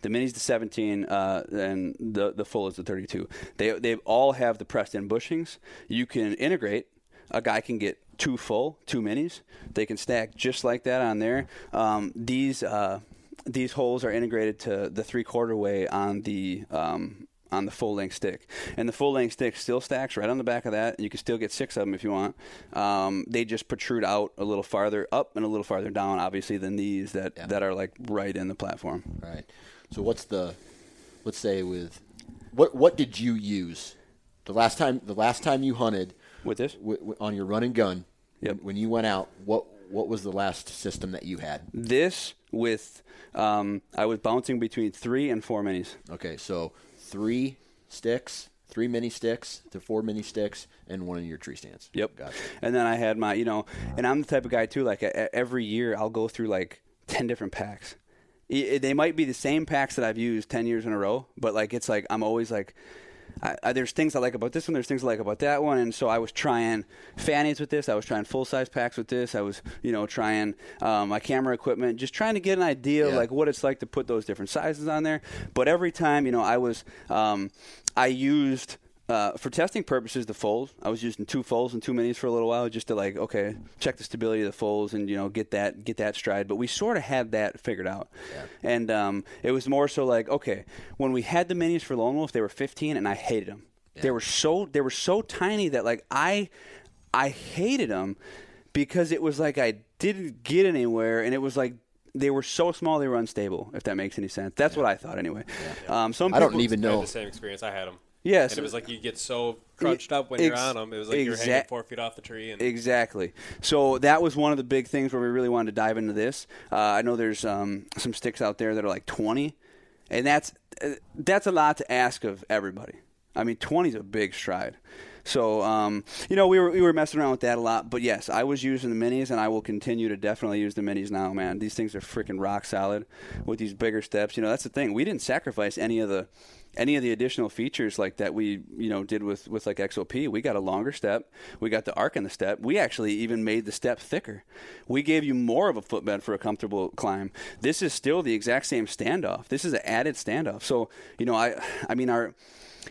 The 0.01 0.09
minis 0.09 0.33
the 0.33 0.39
17, 0.39 1.05
uh, 1.05 1.43
and 1.51 1.95
the 1.99 2.33
the 2.33 2.43
full 2.43 2.67
is 2.67 2.75
the 2.75 2.83
32. 2.83 3.29
They 3.57 3.71
they 3.77 3.95
all 3.97 4.31
have 4.31 4.57
the 4.57 4.65
pressed 4.65 4.95
in 4.95 5.07
bushings. 5.07 5.59
You 5.87 6.07
can 6.07 6.33
integrate. 6.35 6.87
A 7.31 7.41
guy 7.41 7.61
can 7.61 7.77
get 7.77 7.97
two 8.17 8.37
full, 8.37 8.77
two 8.85 9.01
minis. 9.01 9.41
They 9.73 9.85
can 9.85 9.97
stack 9.97 10.35
just 10.35 10.63
like 10.63 10.83
that 10.83 11.01
on 11.01 11.19
there. 11.19 11.47
Um, 11.73 12.11
these 12.15 12.61
uh, 12.63 12.99
these 13.45 13.71
holes 13.71 14.03
are 14.03 14.11
integrated 14.11 14.59
to 14.59 14.89
the 14.89 15.03
three 15.03 15.23
quarter 15.23 15.55
way 15.55 15.87
on 15.87 16.21
the 16.21 16.65
um, 16.69 17.27
on 17.51 17.65
the 17.65 17.71
full 17.71 17.95
length 17.95 18.15
stick, 18.15 18.47
and 18.77 18.87
the 18.87 18.93
full 18.93 19.11
length 19.13 19.33
stick 19.33 19.55
still 19.55 19.81
stacks 19.81 20.15
right 20.15 20.29
on 20.29 20.37
the 20.37 20.43
back 20.43 20.65
of 20.65 20.71
that. 20.73 20.99
You 20.99 21.09
can 21.09 21.17
still 21.19 21.37
get 21.37 21.51
six 21.51 21.75
of 21.77 21.81
them 21.81 21.93
if 21.93 22.03
you 22.03 22.11
want. 22.11 22.35
Um, 22.73 23.25
they 23.27 23.43
just 23.45 23.67
protrude 23.67 24.05
out 24.05 24.31
a 24.37 24.43
little 24.45 24.63
farther 24.63 25.07
up 25.11 25.35
and 25.35 25.43
a 25.43 25.47
little 25.47 25.63
farther 25.63 25.89
down, 25.89 26.19
obviously, 26.19 26.57
than 26.57 26.75
these 26.75 27.13
that 27.13 27.33
Yeah. 27.35 27.47
that 27.47 27.63
are 27.63 27.73
like 27.73 27.91
right 28.07 28.35
in 28.35 28.47
the 28.47 28.55
platform. 28.55 29.03
Right. 29.21 29.43
So 29.91 30.01
what's 30.01 30.25
the 30.25 30.53
let's 31.25 31.37
say 31.37 31.63
with 31.63 31.99
what 32.51 32.75
what 32.75 32.95
did 32.97 33.19
you 33.19 33.33
use 33.33 33.95
the 34.45 34.53
last 34.53 34.77
time 34.77 35.01
the 35.05 35.13
last 35.13 35.43
time 35.43 35.63
you 35.63 35.75
hunted 35.75 36.13
With 36.43 36.57
this, 36.57 36.73
w- 36.73 36.97
w- 36.97 37.15
on 37.19 37.35
your 37.35 37.45
run 37.45 37.63
and 37.63 37.73
gun? 37.75 38.05
Yep. 38.41 38.57
When, 38.63 38.75
you 38.75 38.89
went 38.89 39.05
out, 39.07 39.29
what 39.45 39.65
what 39.91 40.07
was 40.07 40.23
the 40.23 40.31
last 40.31 40.69
system 40.69 41.11
that 41.11 41.23
you 41.23 41.37
had? 41.37 41.61
this 41.73 42.33
with 42.51 43.03
um, 43.35 43.81
I 43.97 44.05
was 44.05 44.19
bouncing 44.19 44.59
between 44.59 44.91
three 44.91 45.29
and 45.29 45.43
four 45.43 45.63
minis. 45.63 45.95
Okay, 46.09 46.37
so 46.37 46.71
three 46.97 47.57
sticks, 47.89 48.49
three 48.69 48.87
mini 48.87 49.09
sticks 49.09 49.61
to 49.71 49.79
four 49.79 50.01
mini 50.01 50.21
sticks, 50.23 50.67
and 50.87 51.05
one 51.07 51.17
of 51.17 51.25
your 51.25 51.37
tree 51.37 51.55
stands. 51.55 51.89
Yep. 51.93 52.15
Gotcha. 52.15 52.33
And 52.61 52.73
then 52.73 52.85
I 52.85 52.95
had 52.95 53.17
my, 53.17 53.33
you 53.33 53.45
know, 53.45 53.65
and 53.97 54.07
I'm 54.07 54.21
the 54.21 54.27
type 54.27 54.45
of 54.45 54.51
guy 54.51 54.65
too. 54.65 54.83
Like 54.83 55.03
every 55.03 55.65
year, 55.65 55.95
I'll 55.97 56.09
go 56.09 56.27
through 56.27 56.47
like 56.47 56.81
ten 57.07 57.27
different 57.27 57.53
packs. 57.53 57.95
I- 58.51 58.71
I- 58.73 58.77
They 58.79 58.93
might 58.93 59.15
be 59.15 59.25
the 59.25 59.33
same 59.33 59.65
packs 59.65 59.95
that 59.97 60.05
I've 60.05 60.17
used 60.17 60.49
ten 60.49 60.65
years 60.67 60.85
in 60.85 60.93
a 60.93 60.97
row, 60.97 61.27
but 61.37 61.53
like 61.53 61.73
it's 61.73 61.87
like 61.89 62.05
I'm 62.09 62.23
always 62.23 62.49
like. 62.49 62.73
I, 63.41 63.55
I, 63.63 63.73
there's 63.73 63.91
things 63.91 64.15
I 64.15 64.19
like 64.19 64.33
about 64.33 64.51
this 64.51 64.67
one. 64.67 64.73
There's 64.73 64.87
things 64.87 65.03
I 65.03 65.07
like 65.07 65.19
about 65.19 65.39
that 65.39 65.63
one, 65.63 65.77
and 65.77 65.93
so 65.93 66.07
I 66.07 66.19
was 66.19 66.31
trying 66.31 66.85
fannies 67.17 67.59
with 67.59 67.69
this. 67.69 67.89
I 67.89 67.95
was 67.95 68.05
trying 68.05 68.25
full 68.25 68.45
size 68.45 68.69
packs 68.69 68.97
with 68.97 69.07
this. 69.07 69.35
I 69.35 69.41
was, 69.41 69.61
you 69.81 69.91
know, 69.91 70.05
trying 70.05 70.55
um, 70.81 71.09
my 71.09 71.19
camera 71.19 71.53
equipment, 71.53 71.97
just 71.99 72.13
trying 72.13 72.33
to 72.35 72.39
get 72.39 72.57
an 72.57 72.63
idea 72.63 73.07
of 73.07 73.13
like 73.13 73.31
what 73.31 73.47
it's 73.47 73.63
like 73.63 73.79
to 73.79 73.85
put 73.85 74.07
those 74.07 74.25
different 74.25 74.49
sizes 74.49 74.87
on 74.87 75.03
there. 75.03 75.21
But 75.53 75.67
every 75.67 75.91
time, 75.91 76.25
you 76.25 76.31
know, 76.31 76.41
I 76.41 76.57
was, 76.57 76.83
um, 77.09 77.51
I 77.95 78.07
used 78.07 78.77
uh, 79.11 79.37
for 79.37 79.49
testing 79.49 79.83
purposes, 79.83 80.25
the 80.25 80.33
folds. 80.33 80.73
I 80.81 80.89
was 80.89 81.03
using 81.03 81.25
two 81.25 81.43
folds 81.43 81.73
and 81.73 81.83
two 81.83 81.93
minis 81.93 82.15
for 82.15 82.27
a 82.27 82.31
little 82.31 82.47
while, 82.47 82.67
just 82.69 82.87
to 82.87 82.95
like, 82.95 83.17
okay, 83.17 83.55
check 83.79 83.97
the 83.97 84.03
stability 84.03 84.41
of 84.41 84.47
the 84.47 84.51
folds 84.53 84.93
and 84.93 85.09
you 85.09 85.15
know 85.17 85.29
get 85.29 85.51
that 85.51 85.83
get 85.83 85.97
that 85.97 86.15
stride. 86.15 86.47
But 86.47 86.55
we 86.55 86.67
sort 86.67 86.97
of 86.97 87.03
had 87.03 87.31
that 87.31 87.59
figured 87.59 87.87
out, 87.87 88.09
and 88.63 88.89
um, 88.89 89.23
it 89.43 89.51
was 89.51 89.67
more 89.67 89.87
so 89.87 90.05
like, 90.05 90.29
okay, 90.29 90.65
when 90.97 91.11
we 91.11 91.21
had 91.23 91.47
the 91.49 91.55
minis 91.55 91.81
for 91.81 91.95
Lone 91.95 92.15
Wolf, 92.15 92.31
they 92.31 92.41
were 92.41 92.49
15, 92.49 92.97
and 92.97 93.07
I 93.07 93.15
hated 93.15 93.47
them. 93.49 93.63
They 93.95 94.11
were 94.11 94.21
so 94.21 94.69
they 94.71 94.81
were 94.81 94.89
so 94.89 95.21
tiny 95.21 95.67
that 95.69 95.83
like 95.83 96.05
I 96.09 96.49
I 97.13 97.29
hated 97.29 97.89
them 97.89 98.15
because 98.73 99.11
it 99.11 99.21
was 99.21 99.39
like 99.39 99.57
I 99.57 99.75
didn't 99.99 100.43
get 100.43 100.65
anywhere, 100.65 101.21
and 101.21 101.33
it 101.33 101.39
was 101.39 101.57
like. 101.57 101.75
They 102.13 102.29
were 102.29 102.43
so 102.43 102.73
small 102.73 102.99
they 102.99 103.07
were 103.07 103.15
unstable. 103.15 103.71
If 103.73 103.83
that 103.83 103.95
makes 103.95 104.17
any 104.17 104.27
sense, 104.27 104.51
that's 104.57 104.75
what 104.75 104.85
I 104.85 104.95
thought 104.95 105.17
anyway. 105.17 105.45
Um, 105.87 106.11
some 106.11 106.33
I 106.33 106.39
don't 106.39 106.59
even 106.59 106.83
I 106.83 106.89
had 106.89 106.95
know. 106.95 107.01
the 107.01 107.07
same 107.07 107.25
experience. 107.25 107.63
I 107.63 107.71
had 107.71 107.87
them. 107.87 107.99
Yes. 108.23 108.51
and 108.51 108.59
it 108.59 108.61
was 108.61 108.73
like 108.73 108.87
you 108.87 108.99
get 108.99 109.17
so 109.17 109.57
crunched 109.77 110.11
up 110.11 110.29
when 110.29 110.41
you're 110.41 110.55
on 110.55 110.75
them. 110.75 110.93
It 110.93 110.99
was 110.99 111.09
like 111.09 111.19
you're 111.19 111.35
hanging 111.35 111.63
four 111.67 111.83
feet 111.83 111.99
off 111.99 112.15
the 112.15 112.21
tree. 112.21 112.51
And 112.51 112.61
Exactly. 112.61 113.33
So 113.61 113.97
that 113.99 114.21
was 114.21 114.35
one 114.35 114.51
of 114.51 114.57
the 114.57 114.63
big 114.63 114.87
things 114.87 115.11
where 115.11 115.21
we 115.21 115.27
really 115.27 115.49
wanted 115.49 115.71
to 115.71 115.75
dive 115.75 115.97
into 115.97 116.13
this. 116.13 116.45
Uh, 116.71 116.77
I 116.77 117.01
know 117.01 117.15
there's 117.15 117.43
um, 117.45 117.85
some 117.97 118.13
sticks 118.13 118.41
out 118.41 118.57
there 118.57 118.75
that 118.75 118.85
are 118.85 118.89
like 118.89 119.05
20, 119.05 119.55
and 120.09 120.25
that's 120.25 120.53
uh, 120.83 120.91
that's 121.15 121.47
a 121.47 121.51
lot 121.51 121.77
to 121.77 121.91
ask 121.91 122.23
of 122.23 122.43
everybody. 122.49 122.99
I 123.35 123.43
mean, 123.43 123.55
20 123.55 123.89
is 123.89 123.95
a 123.95 124.03
big 124.03 124.33
stride. 124.33 124.77
So 125.23 125.61
um, 125.61 126.03
you 126.29 126.35
know, 126.35 126.47
we 126.47 126.59
were 126.59 126.71
we 126.71 126.81
were 126.81 126.93
messing 126.93 127.19
around 127.19 127.31
with 127.31 127.41
that 127.41 127.57
a 127.57 127.61
lot. 127.61 127.89
But 127.89 128.01
yes, 128.01 128.29
I 128.29 128.43
was 128.43 128.63
using 128.63 128.97
the 128.97 129.05
minis, 129.05 129.29
and 129.29 129.39
I 129.39 129.47
will 129.47 129.61
continue 129.61 130.09
to 130.09 130.17
definitely 130.17 130.59
use 130.59 130.73
the 130.73 130.81
minis 130.81 131.11
now. 131.11 131.31
Man, 131.33 131.59
these 131.59 131.73
things 131.73 131.95
are 131.95 132.01
freaking 132.01 132.39
rock 132.39 132.65
solid 132.65 133.05
with 133.45 133.59
these 133.59 133.73
bigger 133.73 134.01
steps. 134.01 134.35
You 134.35 134.43
know, 134.43 134.49
that's 134.49 134.63
the 134.63 134.69
thing. 134.69 134.93
We 134.93 135.03
didn't 135.03 135.21
sacrifice 135.21 135.77
any 135.77 135.99
of 135.99 136.09
the 136.09 136.27
any 136.77 136.95
of 136.95 137.03
the 137.03 137.11
additional 137.11 137.49
features 137.49 137.99
like 137.99 138.17
that 138.17 138.33
we 138.33 138.61
you 138.77 138.89
know 138.89 139.03
did 139.03 139.23
with 139.23 139.47
with 139.47 139.65
like 139.65 139.77
XOP. 139.77 140.27
We 140.27 140.41
got 140.41 140.55
a 140.55 140.59
longer 140.59 140.91
step. 140.91 141.31
We 141.59 141.69
got 141.69 141.85
the 141.85 141.93
arc 141.95 142.15
in 142.15 142.23
the 142.23 142.29
step. 142.29 142.59
We 142.59 142.77
actually 142.77 143.13
even 143.13 143.43
made 143.43 143.65
the 143.65 143.71
step 143.71 143.99
thicker. 143.99 144.43
We 144.87 145.03
gave 145.03 145.23
you 145.23 145.33
more 145.33 145.69
of 145.69 145.77
a 145.77 145.81
footbed 145.81 146.23
for 146.23 146.33
a 146.33 146.37
comfortable 146.37 146.89
climb. 146.89 147.31
This 147.59 147.81
is 147.81 147.93
still 147.93 148.23
the 148.23 148.33
exact 148.33 148.65
same 148.65 148.85
standoff. 148.85 149.47
This 149.47 149.65
is 149.65 149.73
an 149.73 149.81
added 149.83 150.15
standoff. 150.15 150.63
So 150.63 150.89
you 151.17 151.25
know, 151.25 151.35
I 151.35 151.61
I 151.89 151.95
mean 151.95 152.09
our 152.09 152.33